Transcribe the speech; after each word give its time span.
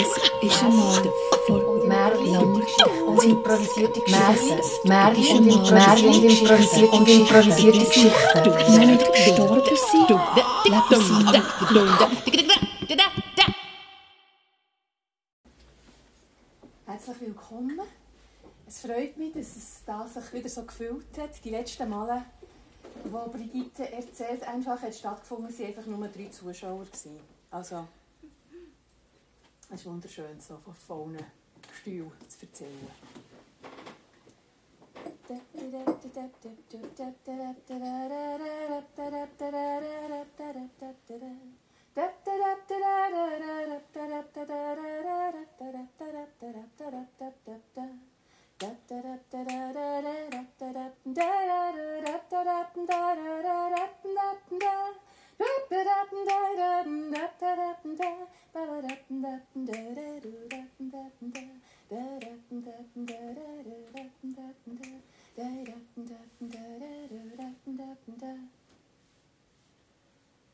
ist 0.00 0.62
einmal 0.62 1.12
vor 1.46 1.86
Märchen 1.86 2.36
und 3.06 3.24
improvisierte 3.24 4.00
Geschichten. 4.00 4.88
Märchen 4.88 5.38
und 5.38 5.48
improvisierte 5.48 6.90
und 6.90 7.08
improvisierte 7.08 7.78
Geschichten. 7.78 8.86
Nicht 8.86 9.12
gestorben 9.12 9.62
sind, 9.66 10.10
leben 11.70 11.98
Herzlich 16.86 17.20
willkommen. 17.20 17.80
Es 18.66 18.80
freut 18.80 19.16
mich, 19.16 19.32
dass 19.32 19.56
es 19.56 19.82
da 19.84 20.06
sich 20.06 20.32
wieder 20.32 20.48
so 20.48 20.62
gefüllt 20.62 21.18
hat. 21.18 21.44
Die 21.44 21.50
letzten 21.50 21.88
Male, 21.88 22.22
wo 23.04 23.28
Brigitte 23.30 23.90
erzählt, 23.92 24.42
einfach 24.46 24.80
hat 24.80 24.94
stattgefunden, 24.94 25.58
waren 25.58 25.66
einfach 25.66 25.86
nur 25.86 26.08
drei 26.08 26.28
Zuschauer. 26.30 26.84
Gewesen. 26.84 27.18
Also, 27.50 27.86
es 29.70 29.80
ist 29.80 29.86
wunderschön, 29.86 30.40
so 30.40 30.58
von 30.58 30.74
vollen 30.74 31.24
Stühlen 31.72 32.12
zu 32.28 32.46
erzählen. 32.46 32.90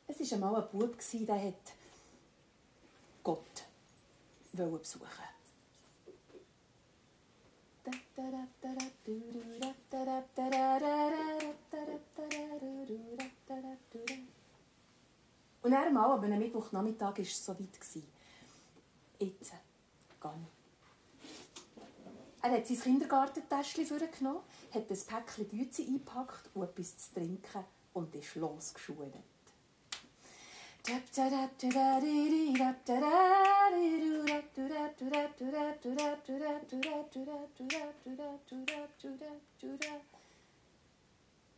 Es 0.08 0.30
war 0.30 0.38
einmal 0.38 0.62
ein 0.62 0.78
Bub, 0.78 0.96
der 1.26 1.42
hat 1.42 1.54
Gott 3.24 3.64
besuchen 4.52 5.26
Und 15.66 15.72
dann 15.72 15.92
mal, 15.92 16.12
am 16.12 16.20
Mittwochnachmittag 16.20 17.18
war 17.18 17.18
es 17.18 17.44
so 17.44 17.52
weit. 17.58 17.76
Jetzt, 19.18 19.52
gang. 20.20 20.46
Er 22.40 22.50
hat 22.52 22.66
sein 22.68 22.80
Kindergartentäschchen 22.80 23.84
vorgenommen, 23.84 24.42
hat 24.72 24.88
ein 24.88 24.96
Päckchen 24.96 25.48
Güte 25.48 25.82
eingepackt 25.82 26.50
und 26.54 26.62
etwas 26.62 26.96
zu 26.96 27.14
trinken 27.14 27.64
und 27.94 28.14
ist 28.14 28.36
losgeschult. 28.36 29.12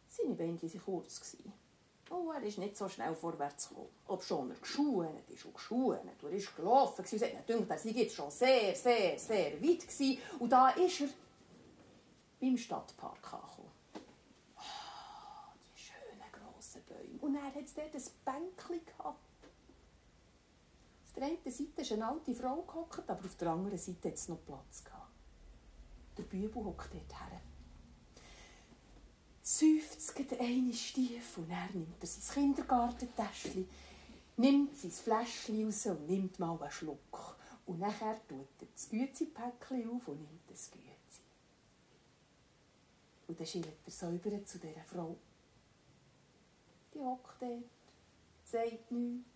Seine 0.09 0.35
Beine 0.35 0.63
waren 0.63 0.83
kurz. 0.83 1.37
Oh, 2.11 2.33
er 2.33 2.43
ist 2.43 2.59
nicht 2.59 2.77
so 2.77 2.89
schnell 2.89 3.15
vorwärts 3.15 3.69
gekommen. 3.69 3.89
Ob 4.07 4.23
schon 4.23 4.51
er 4.51 4.57
geschuhen 4.57 5.11
ist 5.29 5.45
und 5.45 5.55
geschuhen. 5.55 6.01
Er 6.23 6.31
ist 6.31 6.57
gelaufen. 6.57 7.05
Er 7.05 7.39
hat 7.39 7.47
gedacht, 7.47 7.71
er 7.71 7.79
sei 7.79 7.91
jetzt 7.91 8.15
schon 8.15 8.31
sehr, 8.31 8.75
sehr, 8.75 9.19
sehr 9.19 9.53
weit 9.63 9.81
gewesen. 9.81 10.19
Und 10.39 10.51
da 10.51 10.71
ist 10.71 11.03
er 11.03 11.09
beim 12.41 12.57
Stadtpark 12.57 13.33
angekommen. 13.35 13.71
Oh, 14.57 14.61
die 15.65 15.79
schönen 15.79 16.33
grossen 16.33 16.83
Bäume. 16.85 17.19
Und 17.21 17.35
er 17.35 17.45
hat 17.45 17.77
dort 17.77 17.95
ein 17.95 18.03
Bänkchen 18.25 18.87
gehabt. 18.87 19.19
Auf 21.05 21.13
der 21.15 21.25
einen 21.25 21.51
Seite 21.51 21.83
ist 21.83 21.93
eine 21.93 22.07
alte 22.07 22.35
Frau 22.35 22.63
gehockt, 22.63 23.11
aber 23.11 23.25
auf 23.25 23.37
der 23.37 23.49
anderen 23.51 23.79
Seite 23.79 24.09
hat 24.09 24.15
es 24.15 24.29
noch 24.29 24.45
Platz 24.47 24.85
gehabt. 24.85 25.13
Der 26.17 26.23
Bübel 26.23 26.65
hockt 26.65 26.95
dort 26.95 27.21
her 27.21 27.41
seufzt 29.49 30.15
eine 30.39 30.75
Stief 30.75 31.39
und 31.39 31.51
er 31.51 31.71
nimmt 31.73 32.03
er 32.03 32.07
sein 32.07 32.35
Kindergartentäschchen, 32.35 33.67
nimmt 34.37 34.77
sein 34.77 34.91
Fläschchen 34.91 35.65
raus 35.65 35.87
und 35.87 36.07
nimmt 36.07 36.39
mal 36.39 36.61
einen 36.61 36.71
Schluck. 36.71 37.37
Und 37.65 37.81
nachher 37.81 38.21
tut 38.29 38.47
er 38.61 38.67
das 38.75 38.91
Güezi-Päckchen 38.91 39.91
auf 39.91 40.07
und 40.09 40.19
nimmt 40.21 40.51
das 40.51 40.71
Güezi. 40.71 41.23
Und 43.27 43.41
dann 43.41 43.47
schillt 43.47 43.69
er 43.87 43.91
säuber 43.91 44.45
zu 44.45 44.59
dieser 44.59 44.85
Frau. 44.85 45.17
Die 46.93 46.99
hockt 46.99 47.41
dort, 47.41 47.65
sagt 48.45 48.91
nichts 48.91 49.29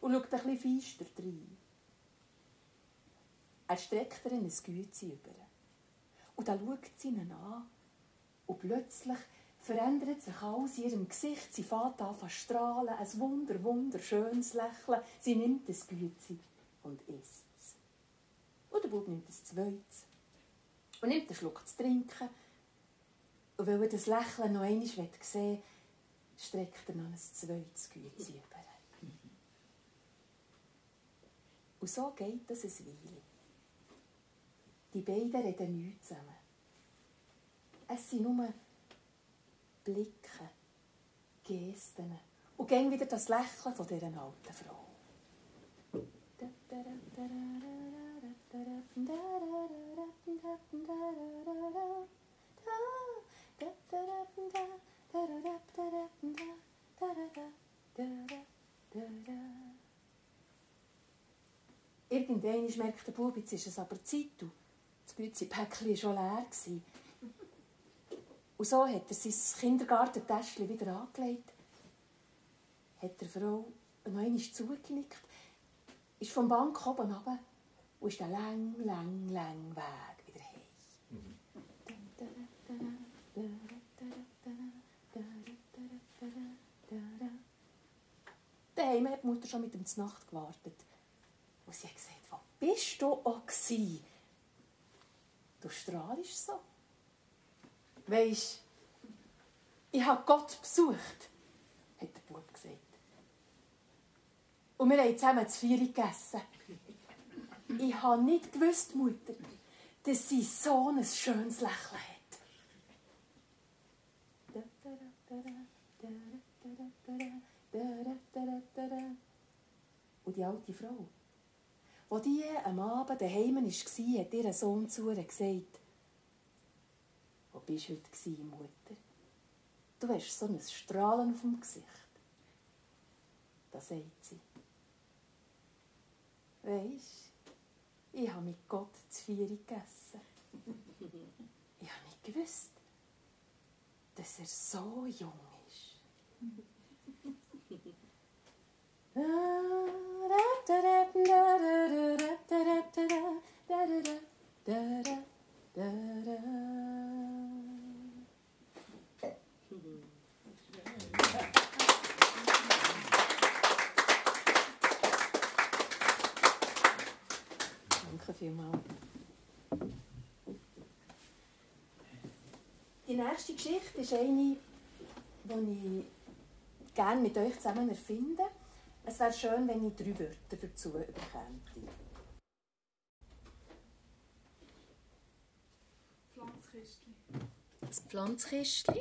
und 0.00 0.12
schaut 0.12 0.32
ein 0.32 0.58
bisschen 0.58 0.80
feister 0.80 1.22
rein. 1.24 1.56
Er 3.66 3.76
streckt 3.76 4.26
ihr 4.26 4.32
ein 4.32 4.48
Güezi 4.48 5.06
über. 5.06 5.34
Und 6.36 6.46
dann 6.46 6.64
schaut 6.64 6.90
sie 6.98 7.08
ihn 7.08 7.32
an 7.32 7.68
und 8.46 8.60
plötzlich 8.60 9.18
verändert 9.60 10.22
sich 10.22 10.36
alles 10.42 10.78
in 10.78 10.84
ihrem 10.84 11.08
Gesicht. 11.08 11.54
Sie 11.54 11.62
fängt 11.62 12.00
an 12.00 12.18
zu 12.18 12.28
strahlen, 12.28 12.88
ein 12.88 13.18
wunder, 13.18 13.62
wunderschönes 13.62 14.54
Lächeln. 14.54 15.00
Sie 15.20 15.36
nimmt 15.36 15.68
das 15.68 15.86
Gützi 15.86 16.38
und 16.82 17.00
isst 17.02 17.46
es. 17.58 17.74
Und 18.70 18.84
der 18.84 18.88
Bub 18.88 19.08
nimmt 19.08 19.26
das 19.28 19.44
zweites 19.44 20.04
und 21.00 21.08
nimmt 21.08 21.28
einen 21.28 21.36
Schluck 21.36 21.66
zu 21.66 21.76
trinken. 21.76 22.28
Und 23.56 23.66
weil 23.66 23.82
er 23.82 23.88
das 23.88 24.06
Lächeln 24.06 24.52
noch 24.52 24.62
einmal 24.62 24.86
sehen 24.86 25.08
will, 25.32 25.62
streckt 26.36 26.88
er 26.88 26.94
noch 26.96 27.04
ein 27.04 27.16
zweites 27.16 27.88
Gützi 27.90 28.32
über. 28.32 28.64
Und 31.84 31.90
so 31.90 32.14
geht 32.16 32.48
das 32.48 32.64
ein 32.64 32.86
Weile. 32.86 33.20
Die 34.94 35.02
beiden 35.02 35.36
reden 35.36 35.76
nichts 35.76 36.08
zusammen. 36.08 36.33
Es 37.88 38.10
sind 38.10 38.22
nur 38.22 38.52
Blicke, 39.84 40.50
Gesten 41.44 42.18
und 42.56 42.68
gehen 42.68 42.90
wieder 42.90 43.06
das 43.06 43.28
Lächeln 43.28 43.74
von 43.74 43.86
dieser 43.86 44.06
alten 44.06 44.52
Frau. 44.52 44.84
Irgendwann 62.08 62.76
merkt 62.78 63.06
der 63.06 63.12
Bub, 63.12 63.36
jetzt 63.36 63.52
ist 63.52 63.66
es 63.66 63.78
aber 63.78 64.02
Zeit. 64.04 64.28
Das 65.04 65.16
Gützi-Päckchen 65.16 65.88
war 65.88 65.96
schon 65.96 66.14
leer. 66.14 66.46
Und 68.56 68.64
so 68.64 68.86
hat 68.86 69.08
er 69.08 69.14
sein 69.14 69.60
Kindergartentäschchen 69.60 70.68
wieder 70.68 70.96
angelegt, 70.96 71.52
hat 73.02 73.20
der 73.20 73.28
Frau 73.28 73.66
noch 74.06 74.20
einmal 74.20 74.38
zugenickt, 74.38 75.18
ist 76.20 76.30
vom 76.30 76.48
Bank 76.48 76.86
oben 76.86 77.12
runter 77.12 77.38
und 78.00 78.08
ist 78.08 78.20
den 78.20 78.30
lang, 78.30 78.74
lang, 78.84 79.28
lang 79.30 79.76
Weg 79.76 80.26
wieder 80.26 80.44
heim. 80.44 81.38
Daheim 88.74 89.08
hat 89.08 89.22
die 89.22 89.26
Mutter 89.26 89.46
schon 89.46 89.62
mit 89.62 89.74
ihm 89.74 89.86
zur 89.86 90.04
Nacht 90.04 90.28
gewartet. 90.28 90.84
Und 91.66 91.74
sie 91.74 91.88
hat 91.88 91.94
gesagt, 91.94 92.16
wo 92.30 92.38
bist 92.60 93.00
du 93.00 93.12
auch 93.12 93.46
gewesen? 93.46 94.04
Du 95.60 95.68
strahlst 95.68 96.46
so. 96.46 96.60
Weisst, 98.06 98.60
ich 99.92 100.04
habe 100.04 100.22
Gott 100.26 100.60
besucht, 100.60 101.30
hat 102.00 102.08
der 102.14 102.32
Bub 102.32 102.52
gesagt. 102.52 102.78
Und 104.76 104.90
wir 104.90 105.02
haben 105.02 105.16
zusammen 105.16 105.48
zu 105.48 105.60
vier 105.60 105.78
gegessen. 105.78 106.40
Ich 107.78 107.94
habe 108.02 108.22
nicht 108.22 108.52
gewusst, 108.52 108.94
Mutter, 108.94 109.34
dass 110.02 110.28
sie 110.28 110.42
so 110.42 110.88
ein 110.88 111.04
schönes 111.04 111.60
Lächeln 111.60 111.92
hat. 111.92 112.38
Und 120.24 120.36
die 120.36 120.44
alte 120.44 120.72
Frau, 120.72 121.06
als 122.10 122.22
die 122.22 122.44
am 122.64 122.80
Abend 122.80 123.20
daheim 123.20 123.56
war, 123.56 124.20
hat 124.20 124.34
ihr 124.34 124.52
Sohn 124.52 124.88
zu 124.88 125.10
ihr 125.10 125.24
gesagt, 125.24 125.40
wo 125.40 125.83
bist 127.66 127.88
heute, 127.88 128.30
Mutter? 128.42 128.96
Du 130.00 130.08
hast 130.08 130.38
so 130.38 130.46
ein 130.46 130.60
Strahlen 130.60 131.34
auf 131.34 131.40
dem 131.40 131.60
Gesicht. 131.60 131.86
Da 133.70 133.80
sagt 133.80 134.24
sie. 134.24 134.40
Weisst, 136.62 137.32
Ich 138.12 138.30
habe 138.30 138.46
mit 138.46 138.68
Gott 138.68 138.94
zu 139.10 139.24
vier 139.24 139.48
gegessen. 139.48 140.20
Ich 141.80 141.90
habe 141.90 142.04
nicht 142.06 142.24
gewusst, 142.24 142.70
dass 144.14 144.38
er 144.38 144.46
so 144.46 145.06
jung 145.06 145.32
ist. 145.68 145.94
Danke 155.76 156.38
vielmals. 168.38 168.78
Die 173.08 173.16
nächste 173.16 173.54
Geschichte 173.54 173.98
ist 174.00 174.12
eine, 174.12 174.56
die 175.44 175.98
ich 175.98 176.94
gerne 176.94 177.20
mit 177.20 177.36
euch 177.36 177.56
zusammen 177.56 177.88
erfinde. 177.88 178.44
Es 179.04 179.18
wäre 179.18 179.32
schön, 179.32 179.66
wenn 179.66 179.88
ich 179.88 179.96
drei 179.96 180.16
Wörter 180.20 180.56
dazu 180.56 180.92
bekäme. 180.92 182.03
Das 188.14 188.22
Pflanzkistchen. 188.22 188.94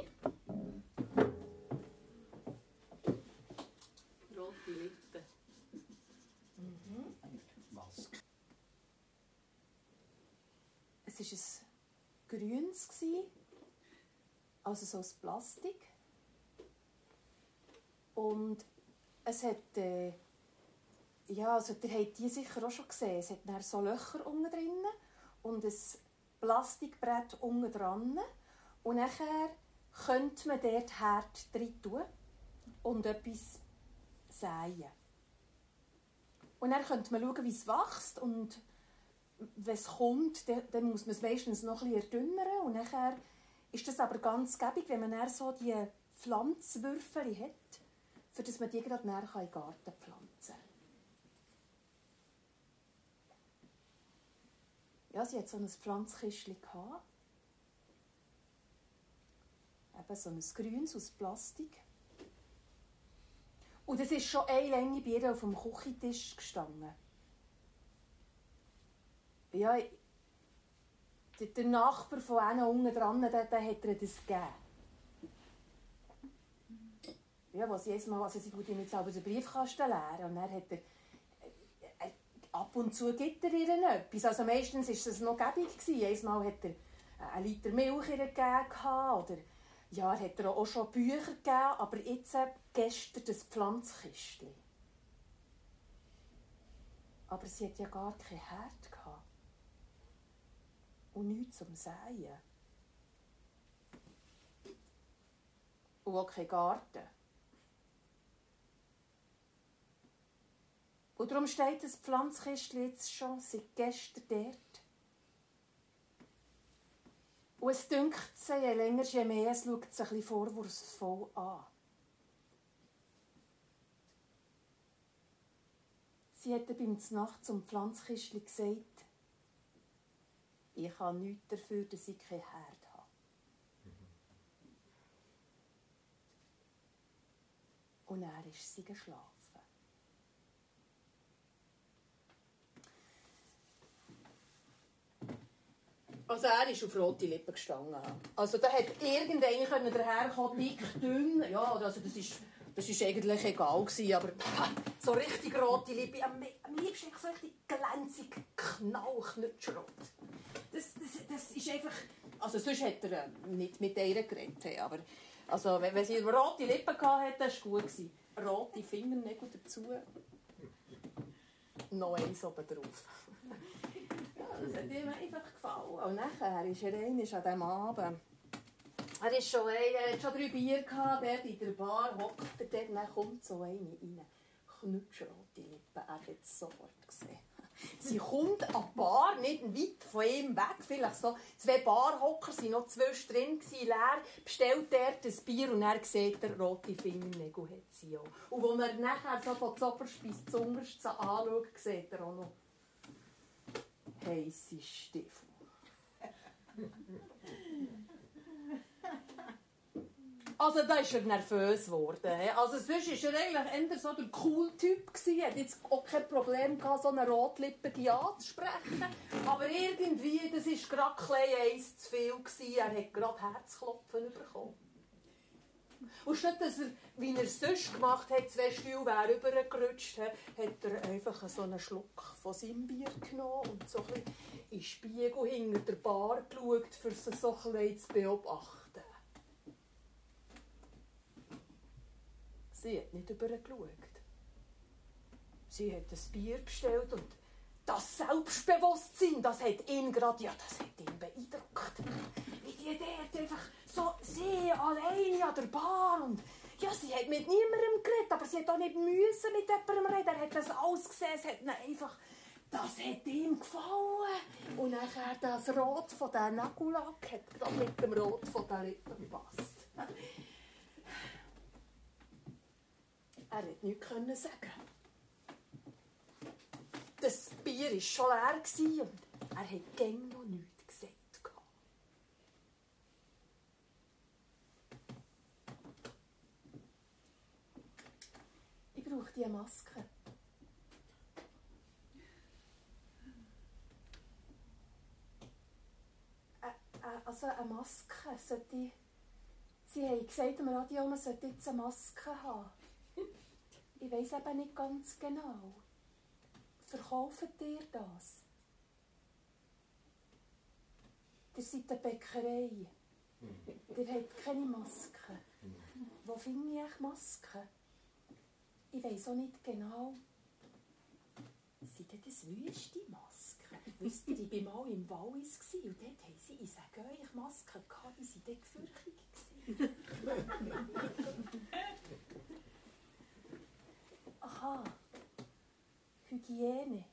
Rote 4.36 4.72
Lippen. 4.72 5.24
Maske. 7.70 8.18
Es 11.06 11.20
war 11.20 11.28
ein 11.28 12.40
grünes, 12.40 12.90
also 14.64 14.86
so 14.88 14.98
aus 14.98 15.14
Plastik. 15.14 15.92
Und 18.16 18.66
es 19.26 19.44
hat, 19.44 19.78
äh, 19.78 20.14
ja, 21.28 21.54
also 21.54 21.76
ihr 21.84 22.00
habt 22.00 22.18
die 22.18 22.30
sicher 22.30 22.66
auch 22.66 22.72
schon 22.72 22.88
gesehen, 22.88 23.20
es 23.20 23.30
hat 23.30 23.64
so 23.64 23.80
Löcher 23.80 24.26
unten 24.26 24.50
drin 24.50 24.84
und 25.44 25.64
ein 25.64 25.74
Plastikbrett 26.42 27.38
unten 27.42 27.72
dran. 27.72 28.20
Und 28.84 28.98
nachher 28.98 29.50
könnte 30.06 30.48
man 30.48 30.60
dort 30.62 31.00
Herd 31.00 31.54
drin 31.54 31.82
tun 31.82 32.04
und 32.82 33.06
etwas 33.06 33.60
säen. 34.30 34.86
Und 36.60 36.72
dann 36.72 36.84
könnte 36.84 37.12
man 37.12 37.22
schauen, 37.22 37.44
wie 37.44 37.50
es 37.50 37.68
wächst 37.68 38.20
und 38.20 38.60
wenn 39.56 39.74
es 39.74 39.86
kommt, 39.86 40.46
dann, 40.48 40.84
muss 40.86 41.06
man 41.06 41.16
es 41.16 41.22
meistens 41.22 41.64
noch 41.64 41.82
bisschen 41.82 41.96
erdünnern 41.96 42.62
und 42.66 42.74
nachher 42.74 43.18
ist 43.72 43.88
das 43.88 44.00
aber 44.00 44.20
ganz 44.20 44.58
gäbig, 44.58 44.88
wenn 44.88 45.02
man 45.02 45.12
dann 45.12 45.30
so 45.30 45.52
die 45.52 45.76
Pflanzwürfel 46.16 47.38
hat, 47.40 47.82
für 48.32 48.44
dass 48.44 48.60
man 48.60 48.70
die 48.70 48.82
gerade 48.82 49.06
näher 49.06 49.24
in 49.34 49.40
den 49.42 49.52
Garten 49.52 49.92
pflanzen 49.92 50.54
kann. 50.54 50.58
Ja, 55.14 55.26
sie 55.26 55.38
hat 55.38 55.50
so 55.50 55.58
ein 55.58 55.68
Pflanzkistchen 55.68 56.60
gehabt. 56.62 57.13
Eben 60.04 60.16
so 60.16 60.30
ein 60.30 60.40
grünes 60.54 60.96
aus 60.96 61.10
Plastik. 61.12 61.72
Und 63.86 64.00
es 64.00 64.12
ist 64.12 64.28
schon 64.28 64.46
eine 64.48 64.70
Länge 64.70 65.02
bei 65.02 65.12
ihr 65.12 65.32
auf 65.32 65.42
dem 65.42 65.56
Küchentisch 65.56 66.36
gestanden. 66.36 66.90
Ja, 69.52 69.78
der, 71.40 71.66
Nachbar 71.66 72.20
von 72.20 72.40
einer 72.40 72.68
unten 72.68 72.94
dran, 72.94 73.22
der, 73.22 73.46
der 73.46 73.64
hat 73.64 73.86
ihr 73.86 73.96
das 73.96 74.18
gegeben. 74.26 74.48
Ja, 77.54 77.70
was 77.70 77.86
jedes 77.86 78.08
Mal, 78.08 78.24
also 78.24 78.40
sie 78.40 78.50
tut 78.50 78.68
ihm 78.70 78.80
jetzt 78.80 78.96
aber 78.96 79.12
den 79.12 79.22
Briefkasten 79.22 79.88
leer 79.88 80.26
und 80.26 80.36
dann 80.36 80.52
hat 80.52 80.72
er, 80.72 80.80
er, 82.00 82.12
ab 82.52 82.76
und 82.76 82.96
zu 82.96 83.16
gibt 83.16 83.44
er 83.44 83.54
ihr 83.54 83.90
etwas. 83.90 84.26
Also 84.26 84.44
meistens 84.44 84.88
war 84.88 84.96
es 84.96 85.20
noch 85.20 85.38
gäbig. 85.38 85.70
Jedes 85.86 86.24
Mal 86.24 86.46
hat 86.48 86.66
er 86.66 86.74
einen 87.34 87.46
Liter 87.46 87.70
Milch 87.70 88.10
ihr 88.10 88.18
gegeben 88.18 88.66
oder 88.84 89.38
ja, 89.94 90.14
er 90.14 90.20
hat 90.20 90.40
ihr 90.40 90.50
auch 90.50 90.66
schon 90.66 90.92
Bücher 90.92 91.18
gegeben, 91.18 91.76
aber 91.78 91.98
jetzt 92.00 92.34
äh, 92.34 92.48
gestern 92.74 93.24
das 93.26 93.44
Pflanzkistchen. 93.44 94.54
Aber 97.28 97.48
sie 97.48 97.68
hat 97.68 97.78
ja 97.78 97.88
gar 97.88 98.18
kein 98.18 98.40
Herd 98.40 98.92
gehabt. 98.92 99.24
Und 101.14 101.28
nichts 101.28 101.58
zum 101.58 101.76
Säen. 101.76 102.42
Und 106.04 106.16
auch 106.16 106.28
kein 106.28 106.48
Garten. 106.48 107.08
Und 111.16 111.32
darum 111.32 111.46
steht 111.46 111.84
das 111.84 111.96
Pflanzkistchen 111.98 112.90
jetzt 112.90 113.14
schon 113.14 113.40
seit 113.40 113.76
gestern 113.76 114.24
dort. 114.28 114.60
Und 117.64 117.70
es 117.70 117.88
dünkt 117.88 118.38
sie, 118.38 118.58
je 118.58 118.74
länger, 118.74 119.04
je 119.04 119.24
mehr, 119.24 119.52
es 119.52 119.64
schaut 119.64 119.86
sich 119.86 120.06
ein 120.06 120.18
bisschen 120.18 120.24
vorwurfsvoll 120.24 121.30
an. 121.34 121.66
Sie 126.34 126.54
hat 126.54 126.66
beim 126.66 126.98
Nacht 127.12 127.46
zum 127.46 127.64
Pflanzkistchen 127.64 128.44
gesagt, 128.44 129.06
ich 130.74 131.00
habe 131.00 131.18
nichts 131.18 131.48
dafür, 131.48 131.86
dass 131.86 132.06
ich 132.10 132.20
kein 132.20 132.42
Herd 132.42 132.86
habe. 132.92 133.08
Und 138.08 138.22
dann 138.24 138.46
ist 138.52 138.76
sie 138.76 138.84
geschlafen. 138.84 139.33
Also 146.34 146.48
er 146.48 146.68
ist 146.68 146.84
auf 146.84 146.96
rote 146.96 147.28
Lippen 147.28 147.54
gestanden. 147.54 147.96
Also 148.36 148.58
da 148.58 148.68
hat 148.70 148.86
irgendeiner 149.00 149.68
können 149.68 149.94
daherkommen, 149.94 150.58
dick, 150.58 150.82
dünn. 151.00 151.44
Ja, 151.52 151.74
also 151.76 152.00
das 152.00 152.16
ist, 152.16 152.40
das 152.76 152.90
ist 152.90 153.04
eigentlich 153.04 153.46
egal 153.46 153.86
gewesen, 153.86 154.14
aber 154.16 154.30
so 155.00 155.12
richtig 155.12 155.62
rote 155.62 155.94
Lippen. 155.94 156.24
Am, 156.24 156.42
am 156.64 156.76
liebsten 156.78 157.12
so 157.22 157.28
richtig 157.28 157.54
glänzig, 157.68 158.32
knallknutschrot. 158.56 159.86
Das, 160.72 160.94
das, 160.96 161.28
das 161.30 161.52
ist 161.52 161.70
einfach... 161.70 161.94
Also 162.40 162.58
sonst 162.58 162.82
hat 162.82 163.04
er 163.04 163.26
äh, 163.26 163.28
nicht 163.50 163.80
mit 163.80 163.96
ihr 163.96 164.24
geredet, 164.24 164.80
aber... 164.80 164.98
Also 165.50 165.80
wenn, 165.80 165.94
wenn 165.94 166.04
sie 166.04 166.18
rote 166.18 166.66
Lippen 166.66 166.98
hatte, 167.00 167.36
das 167.38 167.64
war 167.64 167.72
gut. 167.74 167.84
Gewesen. 167.84 168.12
Rote 168.44 168.82
Fingernägel 168.82 169.50
dazu. 169.54 169.88
Noch 171.92 172.16
eins 172.16 172.44
oben 172.44 172.66
drauf. 172.66 173.04
Das 174.62 174.76
hat 174.76 174.92
ihm 174.92 175.10
einfach 175.10 175.44
gefallen. 175.54 176.00
Und 176.04 176.16
nachher 176.16 176.66
ist 176.66 176.84
er 176.84 176.94
einmal 176.94 177.10
an 177.10 177.44
diesem 177.44 177.64
Abend. 177.64 178.20
Er 179.24 179.38
ist 179.38 179.50
schon, 179.50 179.70
er 179.70 180.14
hat 180.14 180.22
schon 180.22 180.34
drei 180.34 180.50
Bier 180.50 180.84
gehabt, 180.84 181.24
dort 181.24 181.46
in 181.46 181.58
der 181.58 181.72
Bar 181.72 182.14
hockt 182.18 182.44
er 182.60 182.66
dort, 182.66 182.90
dann 182.94 183.14
kommt 183.14 183.46
so 183.46 183.62
eine 183.62 183.80
rein. 183.80 184.26
Knutschrote 184.80 185.62
Lippen, 185.62 185.80
er 185.96 186.08
hat 186.08 186.42
es 186.42 186.60
sofort 186.60 187.08
gesehen. 187.08 187.40
Sie 188.00 188.18
kommt 188.18 188.64
an 188.76 188.84
die 188.92 188.98
Bar, 188.98 189.36
nicht 189.40 189.64
weit 189.64 190.04
von 190.04 190.24
ihm 190.26 190.56
weg, 190.56 190.76
vielleicht 190.82 191.16
so 191.16 191.38
zwei 191.58 191.80
Barhocker, 191.80 192.52
sind 192.52 192.72
noch 192.72 192.88
zwischendrin 192.88 193.60
drin, 193.60 193.88
leer, 193.88 194.22
bestellt 194.44 194.94
er 194.94 195.14
das 195.22 195.42
Bier 195.42 195.72
und 195.72 195.82
er 195.82 196.04
sieht, 196.04 196.44
er 196.44 196.60
rote 196.60 196.94
Fingernägel 196.94 197.64
hat 197.64 197.92
sie 197.92 198.18
auch. 198.18 198.26
Und 198.50 198.82
als 198.82 198.92
er 198.92 199.00
nachher 199.00 199.42
so 199.42 199.56
von 199.56 199.78
Zoberst 199.78 200.22
bis 200.22 200.46
zum 200.46 200.68
Untersten 200.68 201.08
anschaut, 201.08 201.68
sieht 201.76 202.12
er 202.12 202.26
auch 202.26 202.36
noch 202.36 202.52
heisse 204.26 204.80
Stiefel. 204.80 205.48
Also 210.58 210.84
da 210.84 210.96
ist 210.96 211.14
er 211.14 211.22
nervös 211.22 211.86
geworden. 211.86 212.32
Also 212.56 212.78
sonst 212.78 212.90
war 212.90 213.34
er 213.34 213.72
eigentlich 213.72 213.92
eher 213.92 214.00
so 214.00 214.14
der 214.14 214.30
cool 214.46 214.72
Typ. 214.78 215.12
Er 215.28 215.48
hatte 215.48 215.60
jetzt 215.60 215.80
auch 215.90 216.06
kein 216.06 216.28
Problem, 216.30 216.78
gehabt, 216.78 217.04
so 217.04 217.10
eine 217.10 217.28
Rotlippige 217.28 218.14
anzusprechen. 218.14 219.04
Aber 219.46 219.68
irgendwie, 219.70 220.52
das 220.54 220.66
war 220.66 221.16
gerade 221.16 221.58
eins 221.64 221.98
zu 221.98 222.10
viel. 222.12 222.32
Gewesen. 222.32 222.78
Er 222.78 222.98
hat 222.98 223.14
gerade 223.14 223.42
Herzklopfen 223.42 224.32
bekommen. 224.32 224.83
Und 226.26 226.36
statt 226.36 226.60
dass 226.60 226.80
er, 226.80 226.92
wie 227.18 227.36
er 227.36 227.44
es 227.44 227.60
sonst 227.60 227.94
gemacht 227.94 228.30
hat, 228.30 228.50
zwei 228.50 228.72
Stühle 228.72 229.06
wäre 229.06 229.36
rübergerutscht, 229.36 230.20
hat 230.20 230.84
er 230.84 231.04
einfach 231.10 231.48
so 231.50 231.64
einen 231.64 231.80
Schluck 231.80 232.36
von 232.42 232.54
seinem 232.54 232.88
Bier 232.88 233.10
genommen 233.30 233.72
und 233.72 233.90
so 233.90 234.00
ein 234.00 234.06
bisschen 234.06 234.26
in 234.72 234.80
den 234.80 234.82
Spiegel 234.82 235.46
hinter 235.46 235.80
der 235.80 235.96
Bar 235.96 236.42
geschaut, 236.50 236.86
um 237.04 237.12
es 237.12 237.26
so 237.26 237.58
ein 237.74 237.98
zu 237.98 238.08
beobachten. 238.08 239.02
Sie 242.72 243.00
hat 243.00 243.14
nicht 243.14 243.30
rübergeschaut. 243.30 243.90
Sie 245.70 245.96
hat 245.96 246.12
ein 246.12 246.32
Bier 246.32 246.58
bestellt 246.58 247.14
und 247.14 247.24
das 247.86 248.18
Selbstbewusstsein, 248.18 249.42
das 249.42 249.62
hat 249.62 249.90
ihn 249.90 250.12
gerade, 250.12 250.44
ja, 250.44 250.52
das 250.58 250.80
hat 250.80 251.00
ihn 251.00 251.20
beeindruckt. 251.20 251.94
Wie 252.64 252.72
die 252.72 252.98
dort 252.98 253.42
einfach 253.42 253.58
so, 253.94 254.12
sie 254.22 254.72
alleine 254.72 255.46
an 255.46 255.56
der 255.56 255.68
Bar 255.68 256.24
und 256.24 256.42
ja, 256.80 256.90
sie 256.92 257.14
hat 257.14 257.30
mit 257.30 257.48
niemandem 257.48 258.04
geredet, 258.04 258.32
aber 258.32 258.46
sie 258.46 258.58
hat 258.58 258.70
auch 258.70 258.78
nicht 258.78 258.96
müssen 258.96 259.54
mit 259.54 259.70
jemandem 259.70 260.14
reden. 260.14 260.28
Er 260.28 260.40
hat 260.40 260.56
das 260.56 260.70
alles 260.72 261.08
gesehen, 261.08 261.28
es 261.36 261.46
hat 261.46 261.78
einfach, 261.88 262.18
das 262.72 262.98
hat 262.98 263.26
ihm 263.26 263.60
gefallen. 263.60 264.78
Und 264.78 264.92
nachher 264.92 265.36
das 265.40 265.70
Rot 265.70 266.12
von 266.12 266.32
diesem 266.32 266.56
Nagellack 266.56 267.32
hat 267.32 267.54
gerade 267.54 267.76
mit 267.76 268.02
dem 268.02 268.14
Rot 268.14 268.48
von 268.48 268.68
den 268.68 268.84
Lippen 268.86 269.18
gepasst. 269.18 269.88
Er 273.52 273.58
hat 273.58 273.84
nichts 273.84 274.08
können 274.08 274.36
sagen. 274.36 274.72
Das 277.22 277.52
Bier 277.64 277.94
war 277.94 278.02
schon 278.02 278.26
leer 278.26 279.04
und 279.04 279.52
er 279.52 279.72
hat 279.72 279.96
gäng 279.96 280.28
noch 280.30 280.44
nichts 280.44 280.73
brauche 289.14 289.32
diese 289.34 289.50
Maske. 289.50 290.06
Also 297.26 297.48
eine 297.48 297.66
Maske 297.66 298.38
sollte. 298.38 298.92
Sie 299.86 300.08
haben 300.08 300.26
gesagt 300.26 300.60
am 300.60 300.70
Radio, 300.70 301.08
man 301.08 301.18
sollte 301.18 301.48
jetzt 301.48 301.68
eine 301.68 301.78
Maske 301.78 302.44
haben. 302.44 302.70
Ich 304.00 304.12
weiß 304.12 304.34
eben 304.34 304.58
nicht 304.58 304.76
ganz 304.76 305.20
genau. 305.20 305.74
Verkauft 306.86 307.44
ihr 307.60 307.80
das? 307.92 308.44
Ihr 311.56 311.64
seid 311.64 311.92
eine 311.92 312.00
Bäckerei. 312.00 312.88
Ihr 313.96 314.14
habt 314.14 314.38
keine 314.44 314.66
Maske. 314.66 315.40
Wo 316.26 316.36
finde 316.38 316.86
ich 316.86 317.00
Masken? 317.00 317.62
Ich 318.96 319.04
weiß 319.04 319.30
auch 319.30 319.34
nicht 319.36 319.64
genau. 319.64 320.14
Sind 321.82 322.26
das 322.26 322.46
wüste 322.46 323.00
Masken? 323.10 323.76
Wisst 323.98 324.28
ihr, 324.28 324.40
ich 324.40 324.66
war 324.66 324.86
mal 324.86 324.92
im 324.92 325.10
Wallis 325.10 325.58
und 325.84 326.00
dort 326.00 326.22
haben 326.22 326.38
sie, 326.38 326.54
ich 326.54 326.72
sage 326.72 327.02
euch, 327.02 327.34
Masken 327.34 327.82
gehabt, 327.90 328.20
die 328.20 328.24
waren 328.24 328.44
dort 328.46 328.62
gefürchtig. 328.62 329.14
Aha. 334.42 334.84
Hygiene. 336.26 337.04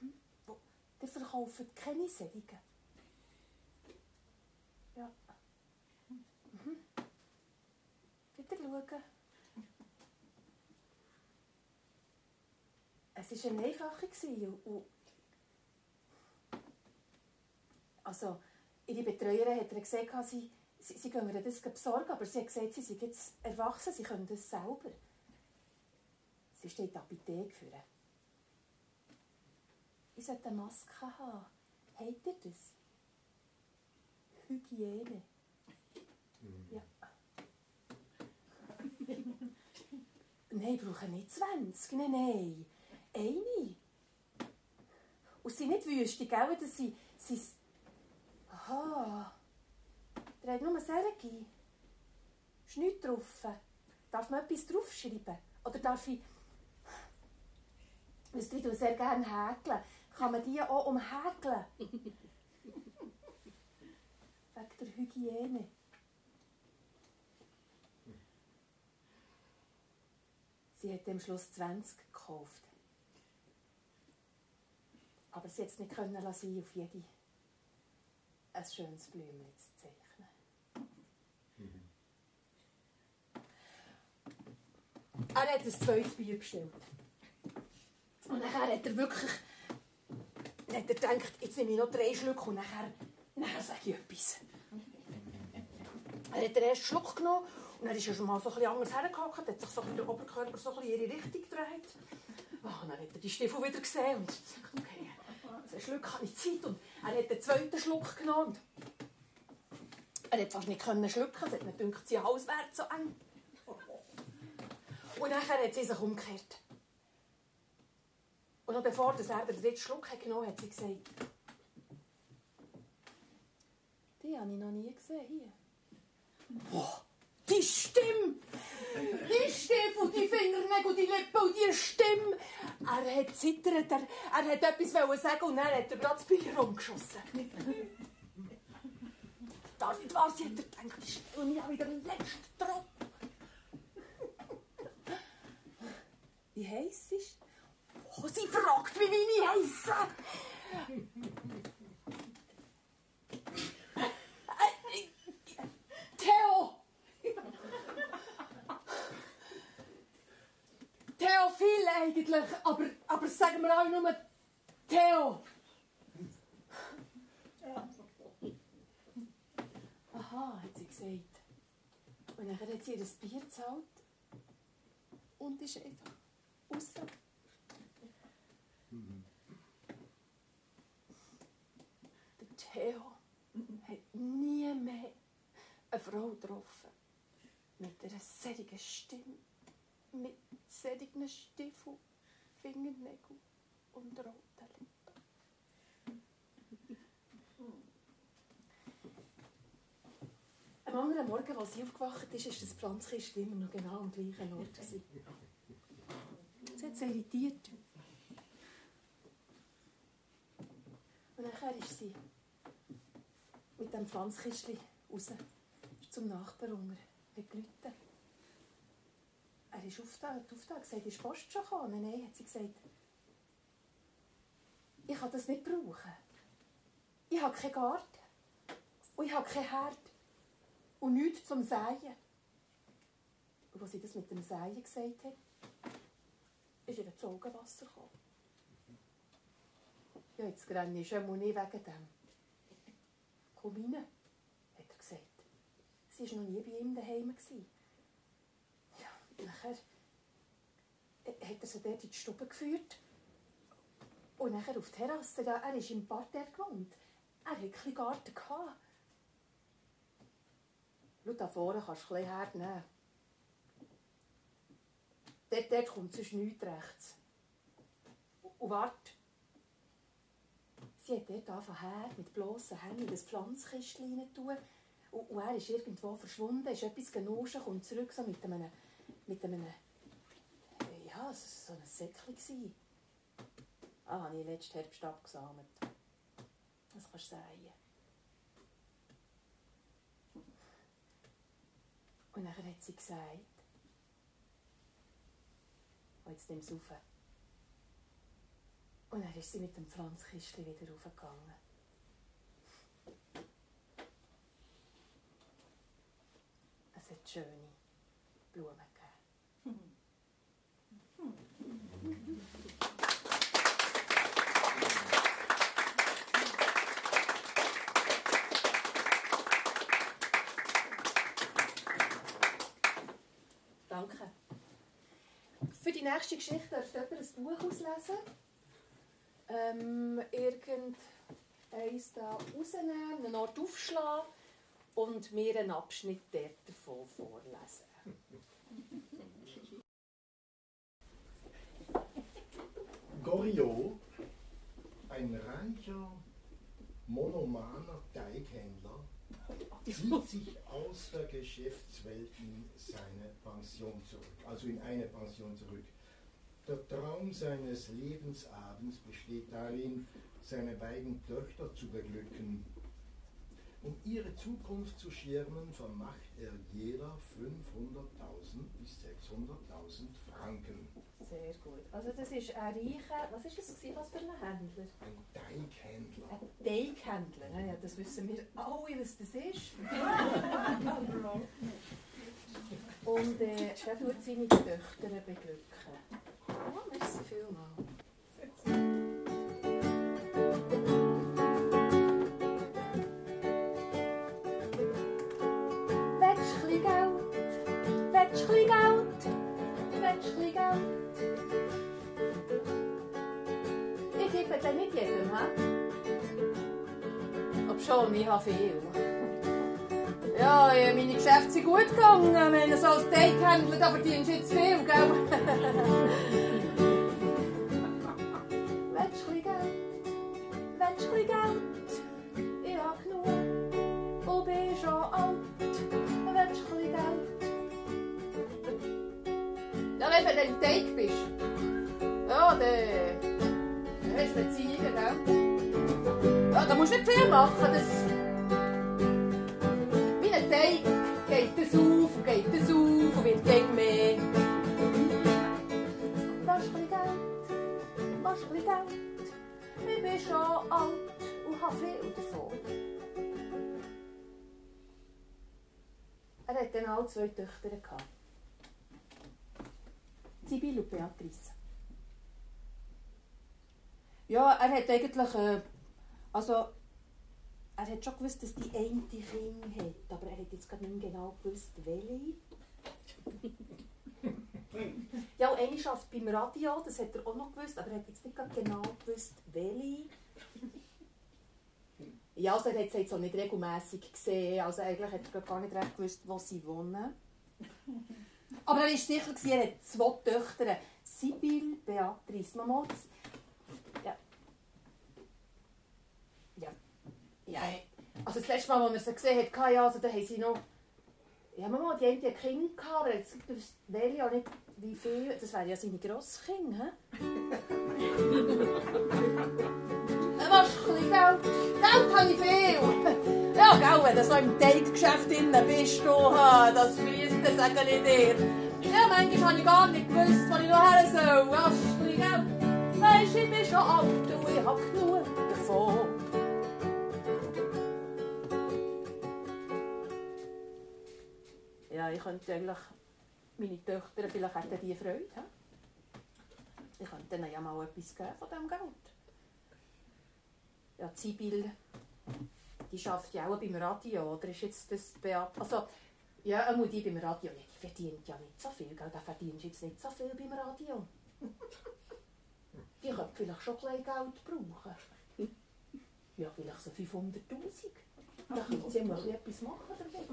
Mhm. 0.00 0.14
Ihr 1.02 1.08
verkauft 1.08 1.74
keine 1.74 2.08
Sädigen. 2.08 2.58
Ja. 4.94 5.10
Mhm. 6.08 6.76
Wieder 8.36 8.56
schauen. 8.56 9.13
Es 13.14 13.44
war 13.44 13.50
eine 13.50 13.64
einfache. 13.64 14.08
Und 14.64 14.84
also, 18.02 18.40
ihre 18.86 19.02
Betreuerin 19.02 19.60
hat 19.60 19.70
gesagt, 19.70 20.10
sie, 20.26 20.50
sie, 20.78 20.98
sie 20.98 21.10
können 21.10 21.42
das 21.42 21.60
besorgen, 21.60 22.10
aber 22.10 22.26
sie 22.26 22.40
hat 22.40 22.48
gesagt, 22.48 22.72
sie 22.74 22.82
sind 22.82 23.00
jetzt 23.02 23.34
erwachsen, 23.42 23.92
sie 23.92 24.02
können 24.02 24.26
das 24.26 24.50
selber. 24.50 24.92
Sie 26.60 26.68
steht 26.68 26.94
Apotheke 26.96 27.50
für. 27.50 27.72
Ich 30.16 30.24
sollte 30.24 30.46
eine 30.48 30.56
Maske 30.56 30.92
haben. 31.18 31.46
Habt 31.96 32.26
ihr 32.26 32.34
das? 32.42 32.72
Hygiene. 34.48 35.22
Mhm. 36.40 36.68
Ja. 36.70 36.82
nein, 40.50 40.74
ich 40.74 40.80
brauche 40.80 41.08
nicht 41.08 41.30
20. 41.30 41.92
Nein, 41.92 42.10
nein. 42.10 42.66
Eine. 43.14 43.76
Und 45.42 45.54
sie 45.54 45.66
nicht 45.66 45.86
wüstig, 45.86 46.28
gell? 46.28 46.56
Dass 46.60 46.76
sie, 46.76 46.96
sie... 47.16 47.40
Aha. 48.50 49.32
Der 50.42 50.54
hat 50.54 50.62
nur 50.62 50.80
Sergi. 50.80 51.46
Ist 52.66 52.76
nichts 52.76 53.02
drauf. 53.02 53.46
Darf 54.10 54.30
man 54.30 54.40
etwas 54.40 54.66
draufschreiben? 54.66 55.38
Oder 55.64 55.78
darf 55.78 56.08
ich... 56.08 56.20
Ihr, 58.32 58.40
ich 58.40 58.78
sehr 58.78 58.94
gerne 58.94 59.24
häkeln. 59.24 59.82
Kann 60.16 60.32
man 60.32 60.44
die 60.44 60.60
auch 60.60 60.86
umhäkeln? 60.86 61.64
Wegen 64.54 64.68
der 64.80 64.96
Hygiene. 64.96 65.68
Sie 70.76 70.92
hat 70.92 71.08
am 71.08 71.20
Schluss 71.20 71.52
20 71.52 71.96
gekauft. 71.98 72.73
Aber 75.34 75.48
sie 75.48 75.62
es 75.62 75.78
nicht 75.78 75.92
können 75.92 76.22
lassen, 76.22 76.58
auf 76.58 76.74
jede 76.74 77.02
ein 78.52 78.64
schönes 78.64 79.06
Blümchen 79.08 79.46
zu 79.56 79.66
zeichnen. 79.82 80.28
Mhm. 81.58 81.82
Er 85.34 85.40
hat 85.40 85.60
ein 85.60 85.70
zweites 85.70 86.14
Bier 86.14 86.38
bestellt. 86.38 86.72
Und 88.28 88.38
nachher 88.38 88.72
hat 88.74 88.86
er 88.86 88.96
wirklich 88.96 89.30
hat 90.72 90.88
er 90.88 90.94
gedacht, 90.94 91.32
jetzt 91.40 91.56
nehme 91.56 91.70
ich 91.72 91.78
noch 91.78 91.90
drei 91.90 92.14
Schluck 92.14 92.46
und 92.46 92.54
nachher, 92.54 92.92
nachher 93.36 93.62
sage 93.62 93.80
ich 93.86 93.94
etwas. 93.94 94.38
Er 96.32 96.44
hat 96.44 96.56
den 96.56 96.62
ersten 96.62 96.84
Schluck 96.84 97.16
genommen 97.16 97.46
und 97.80 97.86
dann 97.86 97.96
ist 97.96 98.08
er 98.08 98.14
schon 98.14 98.26
mal 98.26 98.40
so 98.40 98.48
ein 98.48 98.54
bisschen 98.56 98.70
anders 98.70 98.92
hergehockt, 98.92 99.48
hat 99.48 99.60
sich 99.60 99.70
so 99.70 99.82
der 99.82 100.08
Oberkörper 100.08 100.56
so 100.56 100.70
ein 100.70 100.76
bisschen 100.76 100.94
in 100.94 101.00
ihre 101.00 101.12
Richtung 101.12 101.42
gedreht. 101.42 101.94
Oh, 102.62 102.82
und 102.82 102.88
dann 102.88 102.98
hat 102.98 103.14
er 103.14 103.20
die 103.20 103.30
Stiefel 103.30 103.62
wieder 103.62 103.80
gesehen 103.80 104.16
und 104.16 104.26
gesagt, 104.26 104.72
okay, 104.78 105.10
einen 105.74 105.82
Schluck 105.82 106.12
habe 106.12 106.24
ich 106.24 106.36
Zeit. 106.36 106.64
Und 106.64 106.78
er 107.02 107.18
hat 107.18 107.30
den 107.30 107.40
zweiten 107.40 107.78
Schluck 107.78 108.16
genommen. 108.16 108.56
Er 110.30 110.40
hat 110.40 110.52
fast 110.52 110.68
nicht 110.68 110.82
schlucken, 110.82 111.44
es 111.46 111.52
hat 111.52 111.62
mir 111.62 111.72
gedacht, 111.72 112.08
sein 112.08 112.24
Hals 112.24 112.46
wäre 112.46 112.58
so 112.72 112.82
eng. 112.84 113.14
Und 115.20 115.30
nachher 115.30 115.62
hat 115.62 115.74
sie 115.74 115.84
sich 115.84 115.98
umgekehrt. 115.98 116.60
Und 118.66 118.74
noch 118.74 118.82
bevor 118.82 119.14
er 119.14 119.46
den 119.46 119.62
dritten 119.62 119.76
Schluck 119.76 120.08
genommen 120.20 120.48
hat, 120.48 120.54
hat 120.54 120.60
sie 120.60 120.68
gesagt, 120.68 121.10
die 124.22 124.36
habe 124.36 124.52
ich 124.52 124.58
noch 124.58 124.70
nie 124.70 124.92
gesehen 124.92 125.26
hier. 125.28 125.52
Boah, 126.70 127.04
die 127.48 127.62
Stimme! 127.62 128.34
Die 128.96 129.50
Stimme 129.50 130.00
und 130.02 130.14
die 130.14 130.28
Fingernägel 130.28 130.86
und 130.86 130.96
die 130.96 131.02
Lippen 131.02 131.42
und 131.42 131.54
die 131.56 131.72
Stimme! 131.72 132.38
Er 132.80 133.16
hat 133.16 133.36
zittert, 133.36 133.90
er, 133.90 134.06
er 134.32 134.52
hat 134.52 134.62
etwas 134.62 134.92
sagen 135.22 135.44
und 135.44 135.56
dann 135.56 135.66
hat 135.66 135.90
er 135.90 135.96
gerade 135.96 136.14
das 136.14 136.24
Bier 136.24 136.56
rumgeschossen. 136.56 137.22
Das 139.78 139.98
nicht 139.98 140.14
wahr, 140.14 140.32
sie 140.36 140.44
hat 140.44 140.52
er 140.52 140.82
gedacht, 140.82 140.98
ich 141.02 141.14
stelle 141.14 141.46
mich 141.46 141.60
auch 141.60 141.68
wieder 141.68 141.84
den 141.84 142.04
letzten 142.04 142.58
Tropfen. 142.58 142.84
Wie 146.54 146.68
heiß 146.68 147.12
ist 147.12 147.38
Oh, 148.16 148.28
sie 148.28 148.46
fragt, 148.46 148.98
wie 149.00 149.08
meine 149.08 149.50
heissen. 149.50 149.92
Theo! 156.16 156.73
Theo 161.24 161.48
viel 161.56 161.88
eigentlich, 161.88 162.44
aber, 162.62 162.90
aber 163.06 163.26
sagen 163.28 163.62
wir 163.62 163.80
auch 163.80 163.88
nur 163.88 164.14
Theo. 164.86 165.42
Aha, 170.12 170.62
hat 170.62 170.76
sie 170.76 170.84
gesagt. 170.86 171.40
Und 172.36 172.46
dann 172.46 172.60
hat 172.60 172.84
sie 172.84 172.94
ihr 172.94 173.06
Bier 173.20 173.40
gezahlt 173.40 173.84
und 175.38 175.62
ist 175.62 175.78
einfach 175.78 176.12
raus. 176.70 176.92
Der 182.40 182.56
Theo 182.56 183.12
hat 183.88 184.14
nie 184.14 184.74
mehr 184.74 185.12
eine 185.90 186.00
Frau 186.02 186.28
getroffen. 186.30 186.90
Mit 187.78 188.04
einer 188.04 188.20
solchen 188.20 188.78
Stimme, 188.78 189.38
mit 190.14 190.36
solchen 190.68 191.28
Stiefeln, 191.28 191.98
Fingernägeln 192.62 193.40
und 193.92 194.18
roten 194.18 194.86
Lippen. 196.88 197.14
Am 200.86 200.96
anderen 200.96 201.26
Morgen, 201.26 201.56
als 201.56 201.74
sie 201.74 201.82
aufgewacht 201.82 202.32
ist, 202.32 202.46
war 202.46 202.52
das 202.52 202.72
Pflanzkistchen 202.72 203.42
immer 203.42 203.56
noch 203.56 203.72
genau 203.72 203.98
am 203.98 204.12
gleichen 204.12 204.52
Ort. 204.52 204.76
Sie 204.82 205.02
hat 206.86 206.92
es 206.92 207.00
irritiert. 207.02 207.70
nachher 211.44 211.76
ist 211.76 211.98
sie 211.98 212.12
mit 213.78 213.92
dem 213.92 214.06
Pflanzkistchen 214.06 214.78
raus. 215.10 215.32
Ist 216.00 216.12
zum 216.12 216.28
Nachbarn 216.28 216.72
unter. 216.72 216.96
Hat 217.36 217.50
geläutet. 217.50 218.03
Er 219.74 219.84
ist 219.84 220.00
aufgetaucht, 220.00 220.52
aufgetaucht, 220.52 220.82
gesagt, 220.82 221.06
ist 221.06 221.18
die 221.18 221.22
Post 221.22 221.50
schon 221.52 221.62
gekommen? 221.62 222.00
Nein, 222.00 222.24
hat 222.24 222.34
sie 222.34 222.44
gesagt. 222.44 222.68
Ich 225.06 225.18
kann 225.18 225.30
das 225.30 225.48
nicht 225.48 225.64
brauchen. 225.64 226.12
Ich 227.28 227.42
habe 227.42 227.54
keinen 227.54 227.72
Garten. 227.72 228.18
Und 229.16 229.26
ich 229.26 229.32
habe 229.32 229.48
keinen 229.48 229.68
Herd. 229.68 229.98
Und 231.00 231.14
nichts 231.14 231.46
zum 231.46 231.62
Säen. 231.62 232.16
Und 233.72 233.82
als 233.82 233.92
sie 233.92 234.00
das 234.00 234.14
mit 234.14 234.30
dem 234.30 234.42
Säen 234.42 234.82
gesagt 234.82 235.24
hat, 235.24 235.92
ist 236.86 236.98
ihr 236.98 237.04
das 237.04 237.24
Augenwasser 237.24 237.86
gekommen. 237.86 238.08
Ja, 240.38 240.46
jetzt 240.46 240.68
renne 240.70 241.00
ich 241.00 241.08
schon 241.08 241.38
nicht 241.38 241.56
wegen 241.56 241.84
dem. 241.84 242.08
Komm 243.56 243.76
rein, 243.76 244.06
hat 244.78 244.88
er 244.88 244.96
gesagt. 244.96 245.22
Sie 246.10 246.30
war 246.30 246.38
noch 246.38 246.48
nie 246.48 246.60
bei 246.60 246.78
ihm 246.78 246.94
daheim. 246.94 247.36
Ja, 247.50 247.56
nachher 249.42 249.76
hat 251.26 251.60
er 251.60 251.66
sie 251.66 251.80
dort 251.80 252.04
in 252.04 252.10
die 252.10 252.16
Stube 252.16 252.46
geführt. 252.46 252.98
Und 254.38 254.52
nachher 254.52 254.76
auf 254.76 254.90
die 254.90 254.96
Terrasse. 254.96 255.42
Ja, 255.42 255.56
er 255.56 255.74
ist 255.74 255.90
im 255.90 256.06
Parterre 256.06 256.50
gewohnt. 256.52 256.92
Er 257.44 257.52
hatte 257.52 257.62
ein 257.62 257.70
bisschen 257.70 257.94
Garten. 257.94 258.34
Gehabt. 258.34 258.88
Schau, 261.24 261.32
da 261.32 261.48
vorne 261.48 261.82
kannst 261.84 262.10
du 262.10 262.14
ein 262.14 262.22
bisschen 262.22 262.36
hernehmen. 262.36 262.84
Dort, 265.50 265.72
dort 265.72 265.86
kommt 265.86 266.14
sonst 266.14 266.32
nichts 266.32 266.62
rechts. 266.62 267.16
Und 268.58 268.70
warte. 268.70 269.12
Sie 270.98 271.16
hat 271.16 271.28
dort 271.28 271.48
angefangen 271.50 272.10
mit 272.16 272.32
bloßen 272.32 272.80
Händen 272.80 273.02
in 273.02 273.08
das 273.08 273.22
Pflanzkistchen 273.22 274.18
rein. 274.18 274.58
Und, 275.10 275.30
und 275.30 275.42
er 275.42 275.54
ist 275.54 275.68
irgendwo 275.68 276.16
verschwunden, 276.16 276.66
ist 276.66 276.82
etwas 276.82 277.12
genuschen, 277.12 277.62
kommt 277.62 277.84
zurück 277.84 278.12
so 278.12 278.22
mit 278.22 278.42
einem, 278.42 278.70
mit 279.26 279.42
einem, 279.44 279.66
ja, 281.06 281.32
so 281.32 281.72
ein 281.72 281.86
Säckchen 281.86 282.74
Ah, 284.06 284.20
habe 284.24 284.38
ich 284.38 284.46
letzten 284.46 284.78
Herbst 284.78 285.02
abgesammelt. 285.02 285.66
Das 286.92 287.10
kannst 287.10 287.32
du 287.32 287.36
sagen. 287.36 287.72
Und 292.34 292.44
dann 292.44 292.56
hat 292.56 292.82
sie 292.82 292.94
gesagt, 292.94 293.18
und 296.24 296.32
jetzt 296.32 296.50
nimm 296.50 296.58
es 296.58 296.70
rauf. 296.70 296.90
Und 299.10 299.24
dann 299.24 299.34
ist 299.34 299.52
sie 299.52 299.60
mit 299.60 299.76
dem 299.76 299.86
Pflanzkistchen 299.86 300.66
wieder 300.66 300.92
raufgegangen. 300.92 301.54
Es 306.94 307.10
hat 307.10 307.28
schöne 307.28 307.68
Blumen 308.52 308.76
gegeben. 308.76 308.94
Danke. 323.88 324.30
Für 325.82 325.92
die 325.92 325.93
nächste 326.04 326.36
Geschichte 326.36 326.68
darf 326.70 326.92
jemand 326.92 327.12
ein 327.12 327.44
Buch 327.44 327.64
auslesen. 327.64 328.18
Ähm, 329.48 330.20
irgendeins 330.30 332.12
da 332.14 332.38
rausnehmen, 332.56 333.24
einen 333.24 333.34
Ort 333.34 333.58
aufschlagen 333.58 334.26
und 334.94 335.32
mir 335.32 335.58
einen 335.58 335.70
Abschnitt 335.70 336.22
dort 336.32 336.56
davon 336.66 337.06
vorlesen. 337.08 337.84
Goriot, 343.22 344.00
ein 345.08 345.34
reicher, 345.34 346.12
monomaner 347.06 348.02
Teighändler, 348.12 348.83
zieht 349.84 350.28
sich 350.28 350.56
aus 350.66 351.10
der 351.12 351.24
Geschäftswelt 351.24 352.30
in 352.38 352.64
seine 352.76 353.30
Pension 353.42 354.02
zurück, 354.04 354.24
also 354.46 354.66
in 354.66 354.80
eine 354.82 355.04
Pension 355.04 355.54
zurück. 355.56 355.84
Der 356.66 356.88
Traum 356.88 357.30
seines 357.32 357.88
Lebensabends 357.88 358.98
besteht 358.98 359.52
darin, 359.52 360.06
seine 360.42 360.72
beiden 360.72 361.22
Töchter 361.26 361.74
zu 361.74 361.86
beglücken. 361.88 362.64
Um 363.84 363.94
ihre 364.04 364.34
Zukunft 364.34 364.98
zu 364.98 365.10
schirmen, 365.10 365.70
vermacht 365.72 366.30
er 366.40 366.52
jeder 366.72 367.16
500.000 367.38 367.44
bis 368.80 368.98
600.000 368.98 370.08
Franken. 370.26 370.88
Sehr 371.28 371.52
gut. 371.62 371.84
Also 371.92 372.10
das 372.16 372.32
ist 372.32 372.54
ein 372.54 372.74
reicher, 372.74 373.28
was 373.30 373.44
ist 373.44 373.58
es 373.58 373.76
gewesen, 373.76 373.96
was 373.96 374.08
für 374.08 374.20
ein 374.20 374.30
Händler? 374.40 374.86
Ein 375.00 375.18
Teighändler. 375.34 376.26
Ein 376.30 376.48
Teighändler. 376.64 377.60
Ja, 377.66 377.76
das 377.80 377.96
wissen 377.98 378.28
wir 378.28 378.46
alle, 378.54 379.00
was 379.00 379.18
das 379.18 379.34
ist. 379.34 379.72
Und 383.04 383.40
äh, 383.40 383.68
er 383.68 383.98
tut 383.98 384.22
seine 384.22 384.48
Töchter 384.48 385.08
beglücken. 385.26 385.60
Ja, 386.48 386.84
merci 386.90 387.18
vielmals. 387.24 387.84
Willst 398.30 398.48
du 398.48 398.52
ein 398.52 398.58
bisschen 398.58 398.68
Geld? 398.68 399.06
Ich 404.18 404.32
gebe 404.32 404.58
dir 404.58 404.72
nicht 404.72 404.94
jedem, 404.94 405.30
hä? 405.30 405.44
Obschon, 407.70 408.14
ich 408.14 408.26
habe 408.26 408.42
viel. 408.42 408.80
Ja, 410.38 410.72
meine 410.94 411.14
Geschäfte 411.14 411.50
sind 411.50 411.64
gut 411.64 411.90
gegangen. 411.90 412.34
Wenn 412.34 412.70
du 412.70 412.76
so 412.78 412.86
als 412.86 413.10
Date-Händler, 413.10 413.78
da 413.78 413.90
verdienst 413.90 414.30
du 414.30 414.34
jetzt 414.34 414.52
viel, 414.52 414.78
gell? 414.84 415.10
Date 430.60 430.94
bist. 430.96 431.14
Ja, 432.28 432.54
dann 432.54 432.60
dann 434.02 434.16
hast 434.16 434.36
du 434.36 434.44
Beziehungen, 434.44 434.94
gell? 434.94 435.14
Ja, 436.52 436.64
da 436.64 436.74
musst 436.74 436.92
du 436.92 436.96
nicht 436.98 437.10
viel 437.10 437.28
machen. 437.28 437.72
Das 437.72 438.04
wie 440.20 440.32
ein 440.32 440.50
Teig 440.50 440.84
geht 441.28 441.58
es 441.58 441.74
auf, 441.74 442.10
geht 442.24 442.46
es 442.52 442.70
auf 442.70 443.16
und 443.16 443.24
wird 443.24 443.44
gegen 443.44 443.74
mehr. 443.74 444.16
Du 444.16 444.22
ein 446.50 446.88
Geld? 446.88 447.18
Du 447.96 448.28
ein 448.54 448.54
Geld? 448.54 448.64
Ich 449.86 450.02
bin 450.02 450.18
schon 450.20 450.72
alt 450.72 451.10
und 451.46 451.60
habe 451.60 451.76
viel 451.76 452.12
davon. 452.16 452.52
Er 456.46 456.54
hatte 456.54 456.68
dann 456.72 456.86
auch 456.90 457.06
zwei 457.06 457.28
Töchter. 457.28 457.70
gehabt. 457.70 458.04
Sibylle 460.48 460.82
und 460.82 460.90
Beatrice. 460.90 461.50
Ja, 464.28 464.52
er 464.54 464.70
hat 464.70 464.88
eigentlich, 464.88 465.34
äh, 465.34 465.60
also, 466.32 466.52
er 467.76 467.86
hat 467.86 468.04
schon 468.04 468.16
gewusst, 468.18 468.42
dass 468.42 468.54
die 468.54 468.70
eine 468.74 469.02
Kind 469.02 469.24
hat, 469.76 469.94
aber 470.08 470.26
er 470.26 470.38
hat 470.38 470.52
jetzt 470.52 470.68
gerade 470.68 470.84
nicht 470.84 471.02
mehr 471.02 471.10
genau 471.10 471.36
gewusst, 471.42 471.72
welche. 471.84 472.20
ja, 475.38 475.50
und 475.50 475.58
eine 475.58 475.86
arbeitet 475.86 476.10
beim 476.10 476.28
Radio, 476.28 476.80
das 476.84 476.98
hat 476.98 477.14
er 477.14 477.26
auch 477.26 477.36
noch 477.36 477.52
gewusst, 477.52 477.78
aber 477.78 477.90
er 477.90 477.98
hat 477.98 478.08
jetzt 478.08 478.24
nicht 478.24 478.36
gerade 478.36 478.54
genau 478.62 478.82
gewusst, 479.04 479.34
welche. 479.52 480.04
Ja, 482.36 482.54
also 482.54 482.70
er 482.70 482.80
hat 482.80 482.88
es 482.88 482.94
jetzt 482.94 483.12
auch 483.12 483.18
nicht 483.18 483.34
regelmässig 483.34 484.10
gesehen, 484.10 484.64
also 484.64 484.82
eigentlich 484.82 485.12
hat 485.12 485.20
er 485.32 485.40
gar 485.42 485.60
nicht 485.60 485.74
recht 485.74 485.96
gewusst, 485.96 486.20
wo 486.26 486.38
sie 486.38 486.64
wohnen. 486.64 487.14
Aber 488.66 488.80
er 488.80 488.90
war 488.90 488.96
sicher, 488.96 489.34
er 489.50 489.62
hat 489.62 489.84
zwei 489.84 490.10
Töchter, 490.24 490.76
Sibyl, 491.02 491.76
Beatrice. 491.84 492.56
Mama, 492.56 492.84
das, 492.88 493.06
ja. 494.04 494.16
Ja. 496.56 496.68
Ja, 497.46 497.60
also 498.24 498.40
das 498.40 498.48
letzte 498.48 498.68
Mal, 498.68 498.82
als 498.82 498.94
er 498.94 499.00
sie 499.00 499.14
gesehen 499.14 499.38
hat, 499.38 499.52
ja, 499.72 499.86
also 499.86 499.98
da 499.98 500.08
haben 500.08 500.24
sie 500.24 500.38
noch... 500.38 500.58
Ja, 501.56 501.68
Mama, 501.68 501.94
die 501.94 502.06
haben 502.06 502.20
ja 502.20 502.32
Kinder 502.32 502.74
gehabt, 502.74 503.00
aber 503.00 503.14
jetzt 503.14 503.36
welche 503.86 504.16
ja 504.16 504.28
nicht, 504.28 504.48
wie 504.78 504.94
viel. 504.94 505.36
Das 505.40 505.52
wären 505.52 505.68
ja 505.68 505.76
seine 505.76 505.98
Grosskinder, 505.98 506.84
hä? 506.84 506.90
Was, 510.50 510.76
ein 510.76 510.94
bisschen 510.94 511.10
Geld? 511.10 511.40
habe 512.14 512.32
ich 512.32 512.40
viel. 512.40 512.78
Ja, 513.54 513.76
gell, 513.76 514.04
wenn 514.04 514.16
du 514.16 514.24
so 514.24 514.34
im 514.34 514.58
Teiggeschäft 514.58 515.30
drin 515.30 515.52
bist, 515.66 516.00
du, 516.00 516.06
das 516.06 516.98
fließt, 516.98 517.36
das 517.44 517.56
sage 517.56 517.88
ich 517.88 518.02
dir. 518.02 518.34
Ja, 518.82 519.06
manchmal 519.08 519.50
habe 519.50 519.58
ich 519.58 519.64
gar 519.64 519.86
nicht 519.86 520.08
gewusst, 520.08 520.50
wo 520.50 520.56
ich 520.56 520.68
noch 520.68 520.92
her 520.92 521.06
soll. 521.10 521.54
Astrid, 521.54 522.16
gell? 522.16 523.00
Weisst, 523.00 523.36
ich 523.36 523.50
bin 523.50 523.64
schon 523.64 523.76
alt 523.76 524.06
und 524.06 524.48
ich 524.48 524.64
habe 524.64 524.80
genug 524.90 525.24
davon. 525.50 526.08
Ja, 531.90 532.10
ich 532.10 532.20
könnte 532.20 532.52
eigentlich 532.52 532.76
meine 533.56 533.84
Töchter, 533.84 534.28
vielleicht 534.28 534.54
hätten 534.54 534.86
die 534.86 534.94
Freude. 534.96 535.24
Ich 536.98 537.08
könnte 537.08 537.36
ihnen 537.36 537.52
ja 537.52 537.60
mal 537.60 537.84
etwas 537.84 538.16
geben 538.16 538.30
von 538.38 538.48
diesem 538.48 538.68
Geld. 538.68 538.80
Ja, 540.98 541.10
Sibyl, 541.14 541.70
die 542.94 543.08
arbeitet 543.08 543.34
ja 543.34 543.48
auch 543.48 543.58
beim 543.58 543.74
Radio, 543.76 544.34
oder 544.34 544.48
ist 544.48 544.60
jetzt 544.62 544.90
das 544.92 545.12
Beat... 545.20 545.58
Also, 545.58 545.84
ja, 546.44 546.66
einmal 546.66 546.88
die 546.88 547.00
beim 547.00 547.16
Radio, 547.16 547.50
ja, 547.50 547.56
die 547.56 547.78
verdient 547.78 548.26
ja 548.26 548.38
nicht 548.38 548.60
so 548.60 548.70
viel, 548.70 548.94
gell? 548.94 549.10
Da 549.12 549.20
verdienst 549.20 549.64
jetzt 549.64 549.82
nicht 549.82 550.00
so 550.00 550.10
viel 550.10 550.34
beim 550.34 550.52
Radio. 550.52 551.06
Die 553.02 553.10
könnte 553.10 553.30
vielleicht 553.34 553.62
schon 553.62 553.76
ein 553.86 554.04
Geld 554.04 554.44
brauchen. 554.44 554.94
Ja, 556.36 556.50
vielleicht 556.50 556.80
so 556.80 556.90
500'000. 556.90 557.40
Da 558.48 558.56
könnte 558.56 558.90
sie 558.90 559.02
mal 559.02 559.28
etwas 559.28 559.62
machen 559.62 559.94
damit. 559.98 560.28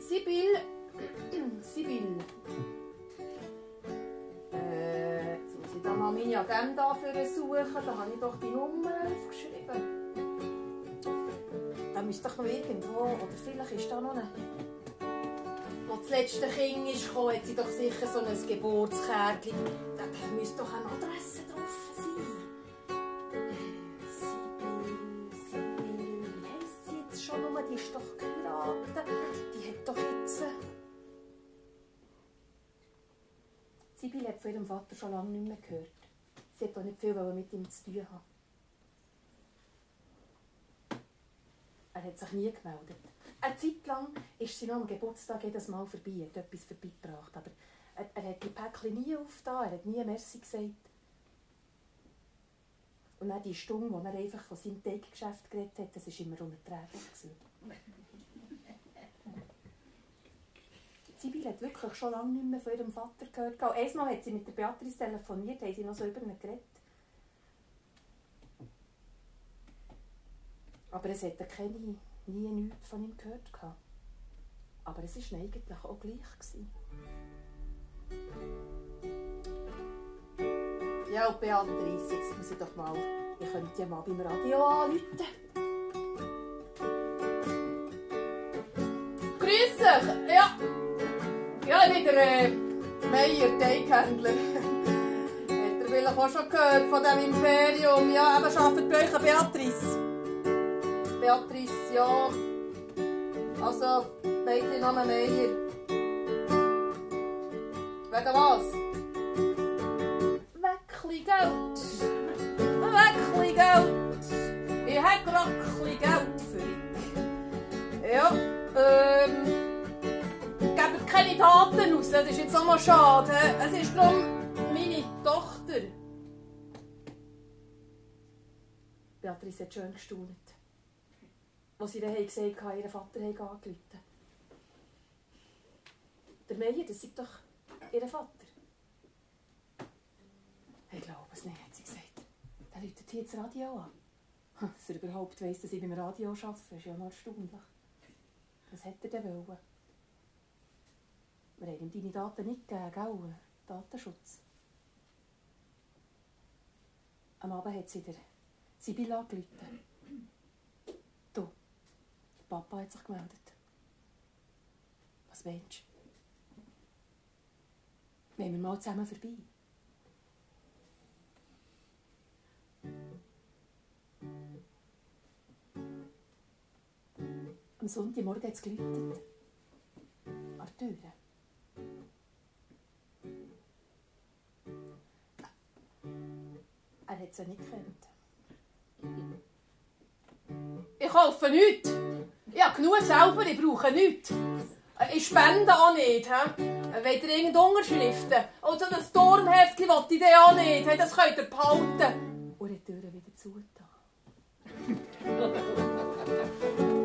Sibyl, 0.00 0.60
Sibyl. 1.62 2.16
Ich 5.80 5.84
da 5.84 5.94
mal 5.94 6.12
meine 6.12 6.38
Agenda 6.38 6.94
suchen. 6.94 7.74
Da 7.74 7.96
habe 7.96 8.10
ich 8.12 8.20
doch 8.20 8.36
die 8.36 8.50
Nummer 8.50 8.92
aufgeschrieben. 9.04 10.00
Da 11.94 12.02
müsste 12.02 12.28
doch 12.28 12.36
noch 12.38 12.44
irgendwo, 12.44 13.00
oder 13.00 13.26
vielleicht 13.44 13.72
ist 13.72 13.90
da 13.90 14.00
noch 14.00 14.12
eine... 14.12 14.28
Wo 15.88 15.96
das 15.96 16.10
letzte 16.10 16.46
Kind 16.46 16.88
ist 16.88 17.08
gekommen, 17.08 17.34
hat 17.34 17.44
sie 17.44 17.54
doch 17.54 17.66
sicher 17.66 18.06
so 18.06 18.20
ein 18.20 18.46
Geburtskärtchen. 18.46 19.54
Da, 19.96 20.04
da 20.04 20.34
müsste 20.38 20.58
doch 20.58 20.72
eine 20.72 20.86
Adresse 20.86 21.42
drauf 21.50 21.90
sein. 21.96 22.26
Sibyl, 24.20 25.30
Sibyl, 25.50 26.24
wie 26.42 26.48
heisst 26.48 26.84
sie 26.88 26.98
jetzt 27.00 27.24
schon? 27.24 27.40
Die 27.68 27.74
ist 27.74 27.94
doch 27.94 28.16
geheiratet. 28.18 29.08
Die 29.54 29.68
hat 29.68 29.88
doch 29.88 29.96
jetzt... 29.96 30.44
äh, 34.00 34.06
Sibyl 34.08 34.28
hat 34.28 34.40
von 34.40 34.52
ihrem 34.52 34.66
Vater 34.66 34.94
schon 34.94 35.10
lange 35.10 35.30
nicht 35.30 35.48
mehr 35.48 35.56
gehört. 35.56 35.90
Sie 36.58 36.64
hat 36.64 36.76
auch 36.76 36.82
nicht 36.82 37.00
viel 37.00 37.14
mit 37.14 37.52
ihm 37.52 37.68
zu 37.68 37.84
tun 37.84 38.06
haben. 38.10 38.30
Er 41.92 42.04
hat 42.04 42.18
sich 42.18 42.32
nie 42.32 42.52
gemeldet. 42.52 42.96
Eine 43.40 43.56
Zeit 43.56 43.86
lang 43.86 44.08
ist 44.38 44.58
sie 44.58 44.66
noch 44.66 44.76
am 44.76 44.86
Geburtstag 44.86 45.42
jedes 45.44 45.68
Mal 45.68 45.86
vorbei, 45.86 46.26
hat 46.26 46.36
etwas 46.36 46.64
vorbeigebracht. 46.64 47.36
Aber 47.36 47.50
er, 47.96 48.10
er 48.14 48.30
hat 48.30 48.42
die 48.42 48.48
Päckchen 48.48 48.94
nie 49.00 49.16
aufgetan, 49.16 49.64
er 49.64 49.72
hat 49.72 49.86
nie 49.86 50.04
Merci 50.04 50.38
gesagt. 50.38 50.70
Und 53.18 53.28
dann 53.28 53.42
die 53.42 53.54
Stunde, 53.54 53.90
wo 53.90 53.98
er 53.98 54.14
einfach 54.14 54.42
von 54.42 54.56
seinem 54.56 54.82
Teiggeschäft 54.82 55.50
geredet 55.50 55.78
hat, 55.78 55.96
das 55.96 56.06
war 56.06 56.26
immer 56.26 56.40
unerträglich. 56.40 57.02
Gewesen. 61.40 61.40
Sibyl 61.40 61.48
hat 61.48 61.60
wirklich 61.60 61.94
schon 61.94 62.12
lange 62.12 62.32
nicht 62.32 62.50
mehr 62.50 62.60
von 62.60 62.72
ihrem 62.72 62.92
Vater 62.92 63.26
gehört. 63.32 63.62
Einmal 63.62 64.14
hat 64.14 64.24
sie 64.24 64.32
mit 64.32 64.46
der 64.46 64.52
Beatrice 64.52 64.98
telefoniert, 64.98 65.60
haben 65.62 65.74
sie 65.74 65.84
noch 65.84 65.94
so 65.94 66.04
über 66.04 66.20
ihn 66.22 66.38
geredet. 66.38 66.62
Aber 70.90 71.08
es 71.08 71.22
hätte 71.22 71.44
keine, 71.44 71.96
nie 72.26 72.48
nichts 72.48 72.88
von 72.88 73.04
ihm 73.04 73.16
gehört. 73.16 73.42
Aber 74.84 75.04
es 75.04 75.32
war 75.32 75.38
eigentlich 75.38 75.84
auch 75.84 76.00
gleich. 76.00 76.18
Gewesen. 76.38 76.70
Ja, 81.12 81.28
und 81.28 81.40
Beatrice, 81.40 82.14
jetzt 82.14 82.36
muss 82.36 82.50
ich 82.50 82.58
doch 82.58 82.74
mal, 82.76 82.96
ich 83.38 83.50
könnte 83.50 83.80
ja 83.80 83.86
mal 83.86 84.02
beim 84.02 84.20
Radio 84.20 84.64
anrufen. 84.64 85.18
Grüß 89.38 89.76
dich! 89.76 90.34
Ja, 90.34 90.56
ja 91.70 91.84
ich 91.86 92.04
bin 92.04 92.14
der 92.14 92.44
äh, 92.46 92.50
Meier, 93.10 93.58
Teighändler. 93.58 94.30
Habt 95.48 95.80
ihr 95.80 95.86
vielleicht 95.86 96.18
auch 96.18 96.28
schon 96.28 96.48
gehört 96.48 96.90
von 96.90 97.02
diesem 97.02 97.24
Imperium? 97.32 98.12
Ja, 98.12 98.38
eben 98.38 98.56
arbeitet 98.56 98.90
bei 98.90 99.04
euch 99.04 99.10
Beatrice. 99.10 99.98
Beatrice, 101.20 101.94
ja. 101.94 102.28
Also, 103.62 104.06
Mädchenname 104.44 105.04
Meier. 105.04 105.50
Wegen 108.10 108.34
was? 108.34 108.79
Das 122.10 122.28
ist 122.28 122.38
jetzt 122.38 122.56
auch 122.56 122.64
mal 122.64 122.78
schade. 122.78 123.32
Es 123.60 123.72
ist 123.72 123.96
darum 123.96 124.22
meine 124.72 125.04
Tochter. 125.22 125.80
Beatrice 129.20 129.64
hat 129.64 129.74
schön 129.74 129.92
gestaunt 129.92 130.60
als 131.80 131.92
sie 131.92 132.00
dann 132.00 132.14
haben 132.14 132.26
gesagt 132.26 132.62
haben, 132.62 132.78
ihr 132.78 132.88
Vater 132.88 133.20
hat 133.20 133.40
angerufen. 133.40 133.76
Der 136.48 136.56
Meier, 136.56 136.84
das 136.84 137.04
ist 137.04 137.18
doch 137.18 137.28
ihr 137.92 138.06
Vater. 138.06 138.28
Ich 140.92 141.00
glaube 141.00 141.26
es 141.32 141.44
nicht, 141.44 141.64
hat 141.64 141.74
sie 141.74 141.82
gesagt. 141.82 142.22
Der 142.74 142.82
läutet 142.82 143.10
hier 143.10 143.22
das 143.22 143.36
Radio 143.36 143.76
an. 143.76 143.90
Dass 144.60 144.90
er 144.90 144.96
überhaupt 145.02 145.40
weiss, 145.40 145.60
dass 145.60 145.72
ich 145.72 145.80
beim 145.80 145.92
Radio 145.92 146.30
arbeite, 146.30 146.74
ist 146.76 146.84
ja 146.84 146.96
noch 146.96 147.06
erstaunlich. 147.06 147.50
Was 148.70 148.84
hätte 148.84 149.10
er 149.10 149.22
denn 149.22 149.46
wollen? 149.46 149.69
Wir 151.60 151.68
haben 151.68 151.78
ihm 151.82 151.92
deine 151.92 152.10
Daten 152.10 152.46
nicht 152.46 152.66
gegeben, 152.66 152.90
gell? 152.90 153.36
Datenschutz. 153.66 154.40
Am 157.40 157.52
Abend 157.52 157.76
hat 157.76 157.88
sie 157.88 158.00
der 158.00 158.14
Sibyl 158.78 159.12
angerufen. 159.12 159.58
Du, 161.34 161.42
der 162.38 162.44
Papa 162.48 162.78
hat 162.78 162.90
sich 162.90 163.04
gemeldet. 163.04 163.52
Was 165.28 165.44
meinst 165.44 165.82
du? 168.36 168.42
Wollen 168.42 168.52
wir 168.52 168.58
mal 168.58 168.80
zusammen 168.80 169.06
vorbei? 169.06 169.36
Am 177.78 177.88
Sonntagmorgen 177.88 178.44
hat 178.44 178.54
es 178.54 178.62
geläutet. 178.62 179.20
An 180.26 180.66
der 180.66 180.76
Tür. 180.78 181.19
Er 187.10 187.18
hat 187.18 187.34
sie 187.34 187.44
nicht 187.44 187.58
gekannt. 187.58 188.06
Ich 190.96 191.08
kaufe 191.08 191.50
nichts. 191.50 191.90
Ich 192.52 192.64
habe 192.64 192.76
genug 192.76 193.00
selber, 193.00 193.44
ich 193.44 193.60
brauche 193.60 193.90
nichts. 193.90 194.32
Ich 195.12 195.26
spende 195.26 195.72
auch 195.72 195.92
nicht. 195.92 196.26
He? 196.26 196.30
Wollt 196.30 197.22
ihr 197.24 197.36
irgendeine 197.36 197.66
Unterschriften? 197.66 198.44
Oder 198.62 198.96
ein 198.96 199.12
Turmheftchen 199.12 199.88
will 199.88 200.18
ich 200.18 200.36
auch 200.36 200.54
nicht. 200.54 200.88
He? 200.88 200.96
Das 200.96 201.16
könnt 201.16 201.36
ihr 201.36 201.50
behalten. 201.50 202.54
Und 202.58 202.68
die 202.68 202.78
Tür 202.84 203.02
wieder 203.02 203.34
zugetan. 203.34 203.88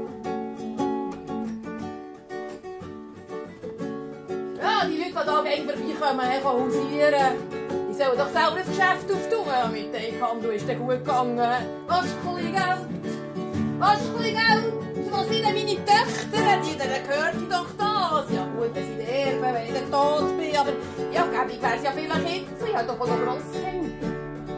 Ja, 4.62 4.86
die 4.88 4.98
Leute, 4.98 5.74
die 5.78 5.84
hier 5.84 5.96
vorbeikommen, 5.96 6.28
können 6.28 6.44
hausieren. 6.44 7.55
Die 7.96 8.04
sollen 8.04 8.18
doch 8.18 8.28
selber 8.28 8.58
ein 8.58 8.66
Geschäft 8.68 9.10
auftun. 9.10 9.48
Ja, 9.48 9.68
mit 9.70 9.94
dem 9.94 9.96
Einhandel 9.96 10.52
ist 10.52 10.68
dann 10.68 10.80
gut 10.80 10.90
gegangen. 10.90 11.38
Was 11.88 12.06
ist 12.06 12.16
ein 12.28 12.52
Geld? 12.52 12.84
Was 13.80 14.02
ist 14.02 14.10
ein 14.10 14.36
Geld? 14.36 14.74
Wo 15.10 15.24
sind 15.24 15.46
denn 15.46 15.56
meine 15.56 15.76
Töchter? 15.86 16.60
Die 16.60 16.76
denen 16.76 17.08
gehört 17.08 17.36
ich 17.40 17.48
doch 17.48 17.72
das. 17.78 18.36
Ja 18.36 18.44
gut, 18.48 18.76
wenn 18.76 18.98
sie 18.98 19.02
erben, 19.02 19.42
wenn 19.42 19.66
ich 19.66 19.74
dann 19.74 19.90
tot 19.90 20.38
bin. 20.38 20.58
Aber 20.58 20.74
ja, 21.14 21.24
gäbig 21.24 21.62
wäre 21.62 21.76
es 21.78 21.84
ja 21.84 21.92
vielleicht 21.92 22.28
jetzt. 22.28 22.68
Ich 22.68 22.76
habe 22.76 22.86
doch 22.86 23.00
noch 23.00 23.08
Grosskinder. 23.08 24.08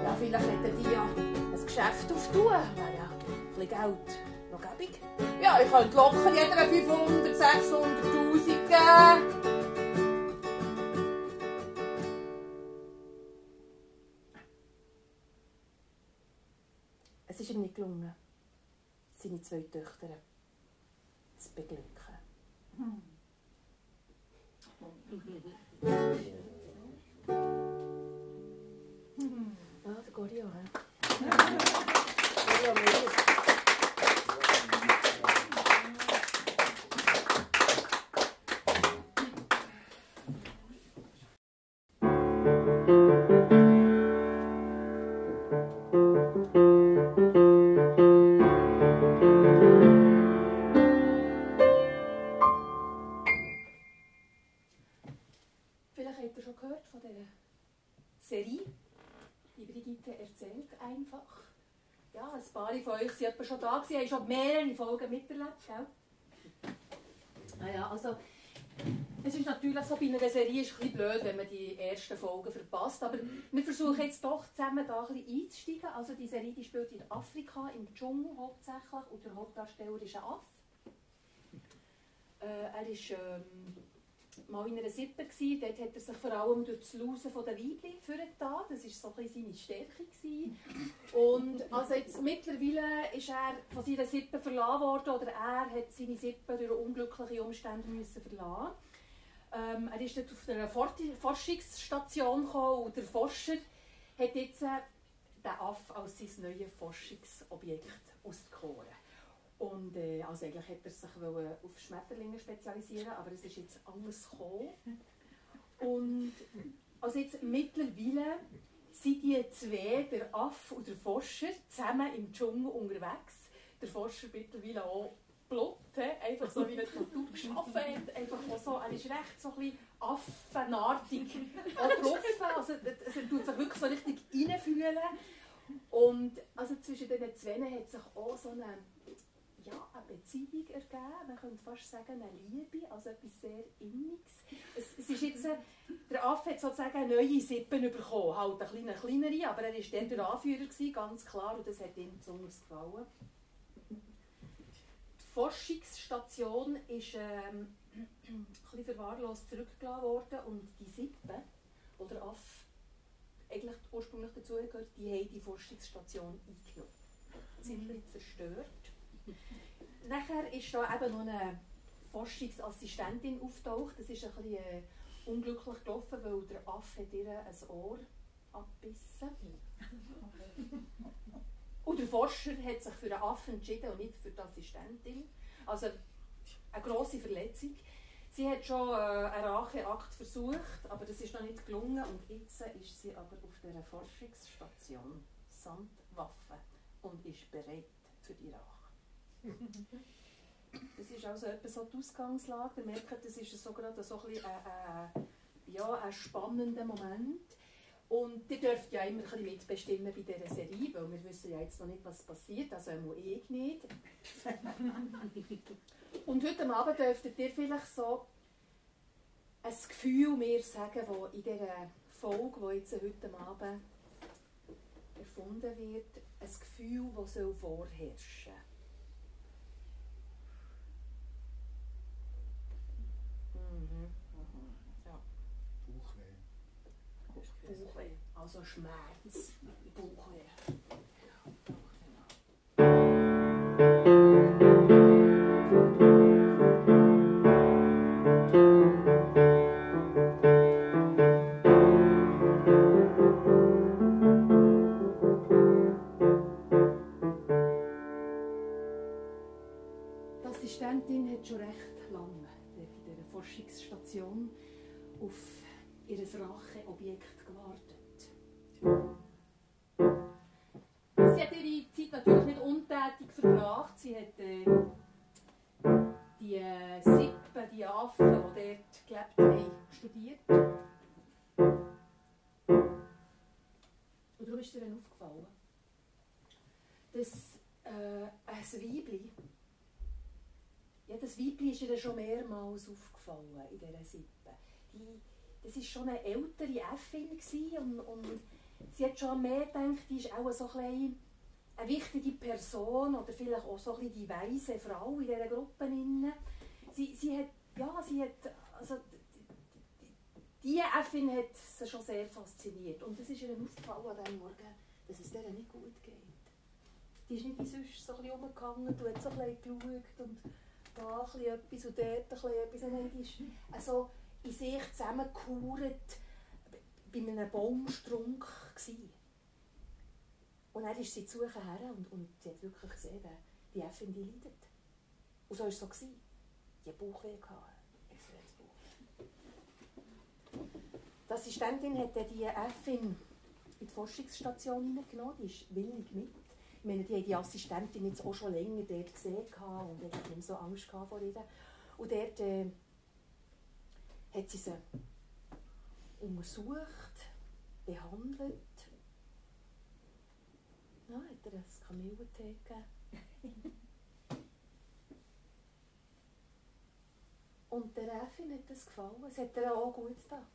Ja, 0.03 0.15
vielleicht 0.17 0.45
hätten 0.45 0.83
die 0.83 0.91
ja 0.91 1.03
ein 1.03 1.63
Geschäft 1.63 2.11
auftun. 2.11 2.43
Wäre 2.43 2.93
ja 2.97 3.05
ein 3.05 3.53
bisschen 3.53 3.69
Geld 3.69 4.17
noch 4.51 4.61
gäbig. 4.61 4.99
Ja, 5.43 5.59
ich 5.63 5.71
könnte 5.71 5.95
locker 5.95 6.31
jeder 6.33 6.57
500, 6.57 7.35
600'000 7.37 8.45
geben. 8.67 9.56
Ist 17.49 17.55
ihm 17.55 17.61
nicht 17.61 17.75
gelungen, 17.75 18.13
seine 19.17 19.41
zwei 19.41 19.61
Töchter 19.61 20.09
zu 21.37 21.49
beglücken. 21.53 21.85
Hm. 22.75 23.01
Ah, 29.85 30.01
der 30.03 30.11
Gorio, 30.11 30.45
hä? 30.51 30.63
Gorio, 32.65 33.26
da 63.67 63.79
gewesen, 63.79 63.99
haben 63.99 64.07
schon 64.07 64.27
mehrere 64.27 64.75
Folgen 64.75 65.09
miterlebt, 65.09 65.67
gell? 65.67 65.85
Ah 67.59 67.69
ja, 67.73 67.89
also 67.89 68.15
es 69.23 69.35
ist 69.35 69.45
natürlich 69.45 69.83
so, 69.83 69.95
bei 69.95 70.05
einer 70.05 70.19
Serie 70.19 70.61
ist 70.61 70.71
es 70.71 70.81
ein 70.81 70.93
blöd, 70.93 71.23
wenn 71.23 71.35
man 71.35 71.49
die 71.49 71.77
ersten 71.77 72.17
Folgen 72.17 72.51
verpasst, 72.51 73.03
aber 73.03 73.17
wir 73.51 73.63
versuchen 73.63 74.01
jetzt 74.01 74.23
doch 74.23 74.45
zusammen 74.51 74.85
da 74.87 75.05
ein 75.05 75.13
bisschen 75.13 75.41
einzusteigen. 75.41 75.89
Also 75.89 76.13
die 76.13 76.27
Serie 76.27 76.53
die 76.53 76.63
spielt 76.63 76.91
in 76.91 77.03
Afrika, 77.09 77.69
im 77.69 77.93
Dschungel 77.93 78.37
hauptsächlich 78.37 79.11
und 79.11 79.25
der 79.25 79.35
Hauptdarsteller 79.35 80.01
ist 80.01 80.15
ein 80.15 80.23
Affe. 80.23 80.45
Äh, 82.39 82.45
er 82.45 82.87
ist 82.87 83.11
ähm, 83.11 83.43
mal 84.47 84.67
in 84.67 84.77
einer 84.77 84.89
Sippe. 84.89 85.25
Gewesen. 85.25 85.61
Dort 85.61 85.79
hat 85.79 85.95
er 85.95 86.01
sich 86.01 86.17
vor 86.17 86.31
allem 86.31 86.65
durch 86.65 86.79
das 86.79 86.93
Lausen 86.93 87.33
der 87.33 87.57
Weibchen 87.57 87.99
vorgetan. 88.01 88.63
Das 88.69 88.83
war 88.83 88.89
so 88.89 89.13
ein 89.17 89.27
seine 89.27 89.53
Stärke. 89.53 90.03
Gewesen. 90.05 90.59
Und 91.13 91.73
also 91.73 91.93
jetzt, 91.93 92.21
mittlerweile 92.21 93.13
ist 93.15 93.29
er 93.29 93.55
von 93.73 93.83
seiner 93.83 94.05
Sippe 94.05 94.39
verlassen 94.39 94.81
worden 94.81 95.09
oder 95.09 95.31
er 95.31 95.69
hat 95.69 95.91
seine 95.91 96.17
Sippe 96.17 96.57
durch 96.57 96.71
unglückliche 96.71 97.43
Umstände 97.43 97.87
müssen 97.87 98.21
verlassen. 98.21 98.75
Ähm, 99.53 99.89
er 99.93 100.01
ist 100.01 100.17
dort 100.17 100.31
auf 100.31 100.49
einer 100.49 100.67
Forschungsstation 101.19 102.45
gekommen 102.45 102.83
und 102.83 102.95
der 102.95 103.05
Forscher 103.05 103.55
hat 104.17 104.35
jetzt 104.35 104.61
äh, 104.61 104.81
den 105.43 105.51
Aff 105.51 105.89
als 105.95 106.17
sein 106.17 106.29
neues 106.41 106.73
Forschungsobjekt 106.77 107.87
auserkoren. 108.23 108.96
Und 109.59 109.95
äh, 109.95 110.21
also 110.21 110.45
eigentlich 110.45 110.67
hätte 110.67 110.85
er 110.85 110.91
sich 110.91 111.09
auf 111.63 111.79
Schmetterlinge 111.79 112.39
spezialisieren 112.39 113.09
aber 113.09 113.31
es 113.31 113.43
ist 113.43 113.57
jetzt 113.57 113.79
anders 113.85 114.29
gekommen. 114.29 114.69
Und 115.79 116.33
also 117.01 117.19
jetzt 117.19 117.41
mittlerweile 117.41 118.39
sind 118.91 119.23
die 119.23 119.43
zwei, 119.51 120.07
der 120.11 120.33
Aff 120.33 120.71
und 120.71 120.87
der 120.87 120.95
Forscher, 120.95 121.49
zusammen 121.69 122.13
im 122.15 122.31
Dschungel 122.31 122.71
unterwegs. 122.71 123.49
Der 123.81 123.87
Forscher 123.89 124.27
mittlerweile 124.33 124.83
auch 124.83 125.13
Blut, 125.49 125.77
einfach 126.21 126.49
so 126.49 126.67
wie 126.67 126.73
eine 126.73 126.83
Natur 126.83 127.25
geschaffen 127.31 127.73
hat. 127.73 128.15
Einfach 128.15 128.39
so, 128.63 128.77
er 128.77 128.89
ist 128.89 129.05
recht 129.05 129.39
so 129.41 129.49
ein 129.49 129.55
bisschen 129.55 129.79
affenartig 129.99 131.33
getroffen. 131.33 132.41
Also, 132.55 132.73
also, 132.73 132.73
er 132.73 133.29
tut 133.29 133.45
sich 133.45 133.57
wirklich 133.57 133.79
so 133.79 133.85
richtig 133.85 134.17
reinfühlen. 134.33 134.97
Und 135.89 136.33
also 136.55 136.75
zwischen 136.81 137.07
diesen 137.07 137.35
zwei 137.35 137.71
hat 137.71 137.89
sich 137.89 138.01
auch 138.15 138.37
so 138.37 138.49
eine 138.49 138.77
ja, 139.67 139.87
eine 139.93 140.05
Beziehung 140.05 140.67
ergeben. 140.67 141.27
Man 141.27 141.35
könnte 141.35 141.63
fast 141.63 141.89
sagen, 141.89 142.21
eine 142.21 142.31
Liebe, 142.49 142.89
also 142.89 143.09
etwas 143.09 143.41
sehr 143.41 143.63
Inniges. 143.79 144.45
Es, 144.75 144.97
es 144.97 145.09
ist 145.09 145.21
jetzt, 145.21 145.45
äh, 145.45 145.57
der 146.09 146.25
Affe 146.25 146.51
hat 146.51 146.59
sozusagen 146.59 146.97
eine 146.97 147.15
neue 147.15 147.39
Sippen 147.39 147.81
bekommen, 147.81 148.37
halt 148.37 148.61
eine 148.61 148.69
kleine, 148.69 148.93
kleinere, 148.93 149.49
aber 149.49 149.63
er 149.63 149.73
war 149.73 149.99
dann 149.99 150.09
der 150.09 150.29
Anführer, 150.29 150.65
gewesen, 150.65 150.93
ganz 150.93 151.25
klar, 151.25 151.57
und 151.57 151.67
das 151.67 151.79
hat 151.81 151.97
ihm 151.97 152.17
besonders 152.17 152.61
gefallen. 152.61 153.05
Die 153.89 155.33
Forschungsstation 155.33 156.77
ist 156.87 157.15
ähm, 157.15 157.75
ein 158.27 158.45
bisschen 158.47 158.85
verwahrlost 158.85 159.49
zurückgelassen 159.49 160.03
worden 160.03 160.39
und 160.47 160.69
die 160.79 160.89
Sippe, 160.89 161.43
wo 161.97 162.05
der 162.05 162.23
Affe 162.23 162.65
eigentlich 163.49 163.77
ursprünglich 163.91 164.31
dazugehört, 164.33 164.87
die 164.97 165.09
haben 165.09 165.29
die 165.29 165.39
Forschungsstation 165.39 166.39
eingenommen. 166.47 166.93
Ziemlich 167.61 168.05
zerstört. 168.07 168.65
Nachher 170.07 170.51
ist 170.53 170.73
da 170.73 170.95
eben 170.95 171.13
noch 171.13 171.21
eine 171.21 171.59
Forschungsassistentin 172.11 173.41
auftaucht. 173.41 173.99
Das 173.99 174.09
ist 174.09 174.23
ein 174.23 174.31
bisschen 174.31 174.55
äh, 174.55 174.81
unglücklich 175.25 175.83
gelaufen, 175.83 176.19
weil 176.23 176.41
der 176.43 176.67
Affe 176.67 177.03
ihr 177.11 177.39
ein 177.39 177.69
Ohr 177.69 177.99
abbissen. 178.53 179.29
und 181.85 181.99
der 181.99 182.07
Forscher 182.07 182.57
hat 182.63 182.81
sich 182.81 182.93
für 182.93 183.09
den 183.09 183.19
Affen 183.19 183.55
entschieden 183.55 183.91
und 183.91 183.99
nicht 183.99 184.17
für 184.19 184.31
die 184.31 184.39
Assistentin. 184.39 185.29
Also 185.65 185.87
eine 186.71 186.83
grosse 186.83 187.19
Verletzung. 187.19 187.75
Sie 188.31 188.47
hat 188.47 188.63
schon 188.63 188.89
äh, 188.89 188.93
einen 188.93 189.45
Racheakt 189.45 190.13
versucht, 190.13 190.59
aber 190.89 191.05
das 191.05 191.21
ist 191.21 191.33
noch 191.33 191.41
nicht 191.41 191.65
gelungen. 191.65 192.03
Und 192.03 192.29
jetzt 192.29 192.61
ist 192.61 193.01
sie 193.01 193.13
aber 193.15 193.35
auf 193.43 193.59
dieser 193.61 193.83
Forschungsstation 193.83 195.23
samt 195.49 195.91
Waffe 196.13 196.53
und 197.01 197.25
ist 197.25 197.49
bereit 197.51 197.89
für 198.21 198.33
die 198.35 198.49
Rache. 198.49 198.76
Das 200.97 201.09
ist 201.09 201.25
also 201.25 201.45
etwa 201.47 201.67
so 201.69 201.85
die 201.85 201.97
Ausgangslage. 201.97 202.81
Ihr 202.81 202.85
merkt, 202.85 203.25
das 203.25 203.37
ist 203.37 203.63
so 203.63 203.71
gerade 203.71 204.03
so 204.03 204.21
ein, 204.21 204.35
ein, 204.35 205.11
ein, 205.13 205.27
ja, 205.67 205.93
ein 205.93 206.13
spannender 206.13 206.85
Moment. 206.85 207.41
Und 208.09 208.49
ihr 208.49 208.59
dürft 208.59 208.91
ja 208.91 209.03
immer 209.03 209.19
ein 209.19 209.23
bisschen 209.23 209.43
mitbestimmen 209.43 210.13
bei 210.13 210.21
dieser 210.21 210.53
Serie, 210.53 210.93
weil 210.93 211.11
wir 211.11 211.23
wissen 211.25 211.51
ja 211.51 211.59
jetzt 211.59 211.79
noch 211.79 211.87
nicht, 211.87 212.03
was 212.05 212.23
passiert, 212.23 212.71
also 212.73 212.91
auch 212.91 213.15
ich 213.17 213.49
nicht. 213.49 213.81
Und 216.25 216.43
heute 216.43 216.73
Abend 216.73 216.99
dürftet 216.99 217.37
ihr 217.37 217.51
vielleicht 217.51 217.87
so 217.87 218.25
ein 219.63 219.73
Gefühl 219.89 220.37
mir 220.37 220.63
sagen, 220.63 221.01
das 221.05 221.33
in 221.33 221.43
dieser 221.43 221.91
Folge, 222.09 222.59
die 222.61 222.77
jetzt 222.77 222.93
heute 222.93 223.37
Abend 223.37 223.81
erfunden 225.17 225.77
wird, 225.77 226.05
ein 226.39 226.47
Gefühl, 226.47 227.09
das 227.15 227.33
vorherrschen 227.59 228.53
soll. 228.53 228.66
Bauchweh, 237.67 238.11
also 238.33 238.63
Schmerz, 238.63 239.53
Bauchweh. 239.93 240.45
Die 260.41 260.47
Assistentin 260.47 261.31
hat 261.31 261.45
schon 261.45 261.57
recht 261.57 261.96
auf 265.27 265.63
ihr 266.07 266.17
Racheobjekt 266.19 267.45
gewartet. 267.45 267.97
Sie 271.17 271.41
hat 271.41 271.51
ihre 271.51 271.91
Zeit 271.91 272.11
natürlich 272.11 272.45
nicht 272.45 272.61
untätig 272.61 273.31
verbracht. 273.33 273.99
Sie 273.99 274.15
hat 274.15 274.39
äh, 274.39 274.63
die 276.39 276.55
äh, 276.55 277.01
Sippen, 277.01 277.69
die 277.73 277.85
Affen, 277.85 278.31
die 278.31 278.35
dort 278.37 278.55
gelebt 279.07 279.37
haben, 279.37 279.71
studiert. 279.91 280.39
Und 284.37 284.47
darum 284.47 284.59
ist 284.59 284.75
ihr 284.75 284.81
dann 284.81 284.97
aufgefallen, 284.97 285.47
dass 287.11 287.59
äh, 287.83 288.29
ein 288.45 288.63
Weibli, 288.73 289.33
ja, 291.07 291.17
das 291.17 291.37
Weibli 291.37 291.71
ist 291.71 291.81
ihr 291.81 291.97
schon 291.97 292.15
mehrmals 292.15 292.89
aufgefallen 292.89 293.61
in 293.71 293.79
dieser 293.79 294.03
Sippe. 294.05 294.36
Die 294.99 295.21
das 295.63 295.75
war 295.75 295.83
schon 295.83 296.09
eine 296.09 296.23
ältere 296.23 296.79
Äffin 296.93 297.29
und, 297.77 297.99
und 297.99 298.41
sie 298.93 299.05
hat 299.05 299.19
schon 299.19 299.41
mehr 299.41 299.65
gedacht, 299.65 299.97
die 300.09 300.17
ist 300.17 300.31
auch 300.31 300.49
so 300.51 300.69
ein 300.75 301.19
eine 301.77 301.89
wichtige 301.89 302.31
Person 302.31 303.15
oder 303.15 303.31
vielleicht 303.31 303.65
auch 303.65 303.77
so 303.77 303.95
ein 303.97 304.11
die 304.11 304.27
weise 304.27 304.79
Frau 304.79 305.19
in 305.19 305.27
dieser 305.27 305.47
Gruppe. 305.47 305.87
Sie, 306.91 307.13
sie 307.13 307.37
hat, 307.37 307.49
ja, 307.77 308.01
sie 308.01 308.23
hat, 308.23 308.55
also 308.79 308.95
diese 310.63 310.81
Äffin 310.99 311.31
hat 311.31 311.55
sie 311.55 311.85
schon 311.85 312.01
sehr 312.01 312.25
fasziniert 312.27 313.03
und 313.03 313.19
es 313.19 313.29
ist 313.29 313.43
ihr 313.43 313.51
aufgefallen 313.51 314.17
an 314.17 314.23
diesem 314.23 314.39
Morgen, 314.39 314.75
dass 315.07 315.19
es 315.19 315.33
ihr 315.33 315.41
nicht 315.51 315.69
gut 315.69 316.01
geht. 316.01 316.13
die 317.29 317.35
ist 317.35 317.45
nicht 317.45 317.59
wie 317.59 317.65
sonst 317.65 318.05
so 318.05 318.13
ein 318.15 318.21
bisschen 318.23 318.39
rumgehangen, 318.39 318.97
du 318.97 319.07
hast 319.07 319.21
so 319.21 319.29
ein 319.29 319.37
bisschen 319.37 319.79
geschaut 319.79 320.19
und 320.19 320.37
da 320.95 321.21
etwas 321.39 321.85
und 321.85 321.97
dort 321.97 322.31
etwas. 322.31 322.81
Nein, 322.81 323.11
die 323.13 323.21
ist 323.21 323.43
also 323.71 324.09
in 324.47 324.53
sich 324.53 324.81
zusammengekauert 324.93 326.17
bei 327.11 327.19
einem 327.19 327.51
Baumstrunk. 327.51 328.45
Gewesen. 328.73 329.09
Und 330.73 330.83
dann 330.83 330.97
ist 330.97 331.13
sie 331.13 331.25
zu 331.25 331.41
her 331.41 331.79
und, 331.95 332.11
und 332.11 332.29
sie 332.39 332.49
hat 332.49 332.61
wirklich 332.61 332.91
gesehen, 332.91 333.19
die 333.73 333.81
Äffin, 333.81 334.13
die 334.13 334.23
leidet. 334.23 334.53
Und 335.49 335.55
so 335.55 335.63
war 335.63 335.69
es 335.69 335.79
so. 335.79 335.87
Gewesen. 335.87 336.21
Die 336.85 336.91
Bauchweh 336.91 337.35
gehabt. 337.37 337.73
Die 341.27 341.33
Assistentin 341.33 341.97
hat 341.97 342.15
die 342.15 342.43
Äffin 342.43 343.15
in 343.79 343.87
die 343.87 343.87
Forschungsstation 343.87 344.81
hineingenommen, 344.87 345.35
die 345.39 345.45
ist 345.47 345.75
willig 345.75 346.11
mit. 346.13 346.29
Ich 346.79 346.85
meine, 346.85 347.03
die 347.03 347.15
haben 347.15 347.25
die 347.25 347.35
Assistentin 347.35 348.05
jetzt 348.05 348.25
auch 348.25 348.33
schon 348.33 348.53
länger 348.53 348.83
dort 348.83 349.13
gesehen 349.13 349.35
und 349.35 350.15
hat 350.15 350.35
nicht 350.35 350.47
so 350.47 350.55
Angst 350.55 350.85
vor 350.85 351.19
ihr. 351.19 351.33
Und 351.97 352.11
dort 352.11 352.39
äh, 352.39 352.65
hat 354.33 354.49
sie 354.49 354.57
sie 354.57 354.73
untersucht, 356.19 357.31
behandelt. 357.85 358.53
Ja, 361.07 361.15
hat 361.15 361.45
er 361.45 361.53
ein 361.53 361.63
Kamillentee 361.87 362.55
gegeben. 362.63 362.85
Und 367.69 367.95
der 367.95 368.23
Äffin 368.23 368.51
hat 368.53 368.69
das 368.69 368.85
gefallen. 368.85 369.23
Es 369.29 369.37
hat 369.37 369.55
ihr 369.55 369.73
auch 369.73 369.93
gut 369.93 370.17
getan. 370.17 370.45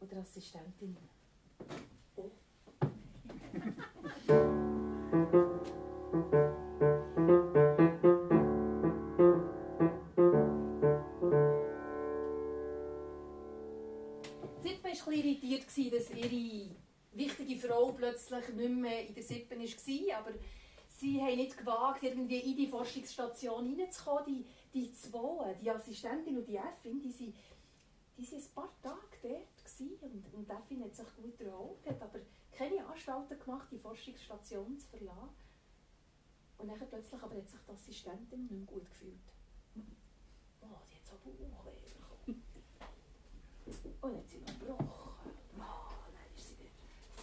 Und 0.00 0.10
der 0.10 0.20
Assistentin. 0.20 0.96
Oh. 2.16 2.30
plötzlich 18.10 18.48
nicht 18.54 18.70
mehr 18.70 19.06
in 19.06 19.14
der 19.14 19.22
Sippe 19.22 19.56
war. 19.56 20.18
Aber 20.18 20.32
sie 20.88 21.20
haben 21.20 21.36
nicht 21.36 21.56
gewagt, 21.56 22.02
irgendwie 22.02 22.38
in 22.38 22.56
die 22.56 22.66
Forschungsstation 22.66 23.66
hineinzukommen. 23.66 24.24
Die, 24.26 24.46
die 24.74 24.92
zwei, 24.92 25.54
die 25.54 25.70
Assistentin 25.70 26.38
und 26.38 26.46
die 26.46 26.56
Äffin, 26.56 27.00
die 27.00 27.12
sind, 27.12 27.34
die 28.16 28.26
ein 28.34 28.54
paar 28.54 28.70
Tage 28.82 29.16
dort 29.22 30.02
und, 30.02 30.34
und 30.34 30.50
Äffin 30.50 30.84
hat 30.84 30.94
sich 30.94 31.06
gut 31.16 31.40
erholt, 31.40 31.86
aber 31.88 32.20
keine 32.52 32.84
Anstalten 32.84 33.38
gemacht, 33.38 33.68
die 33.70 33.78
Forschungsstation 33.78 34.78
zu 34.78 34.88
verlassen. 34.88 35.48
Und 36.58 36.68
dann 36.68 36.76
plötzlich 36.76 37.22
aber 37.22 37.36
hat 37.36 37.48
sich 37.48 37.60
die 37.66 37.72
Assistentin 37.72 38.42
nicht 38.42 38.50
mehr 38.50 38.66
gut 38.66 38.90
gefühlt. 38.90 39.14
Oh, 40.60 40.66
die 40.86 40.96
hat 40.96 41.06
so 41.06 41.14
Bauchweh 41.24 41.46
bekommen. 42.26 42.42
Und 44.02 44.16
hat 44.16 44.28
sie 44.28 44.38
noch 44.38 44.58
gebrochen. 44.58 45.30
Oh, 45.56 45.92
dann 46.12 46.36
ist 46.36 46.48
sie 46.48 46.56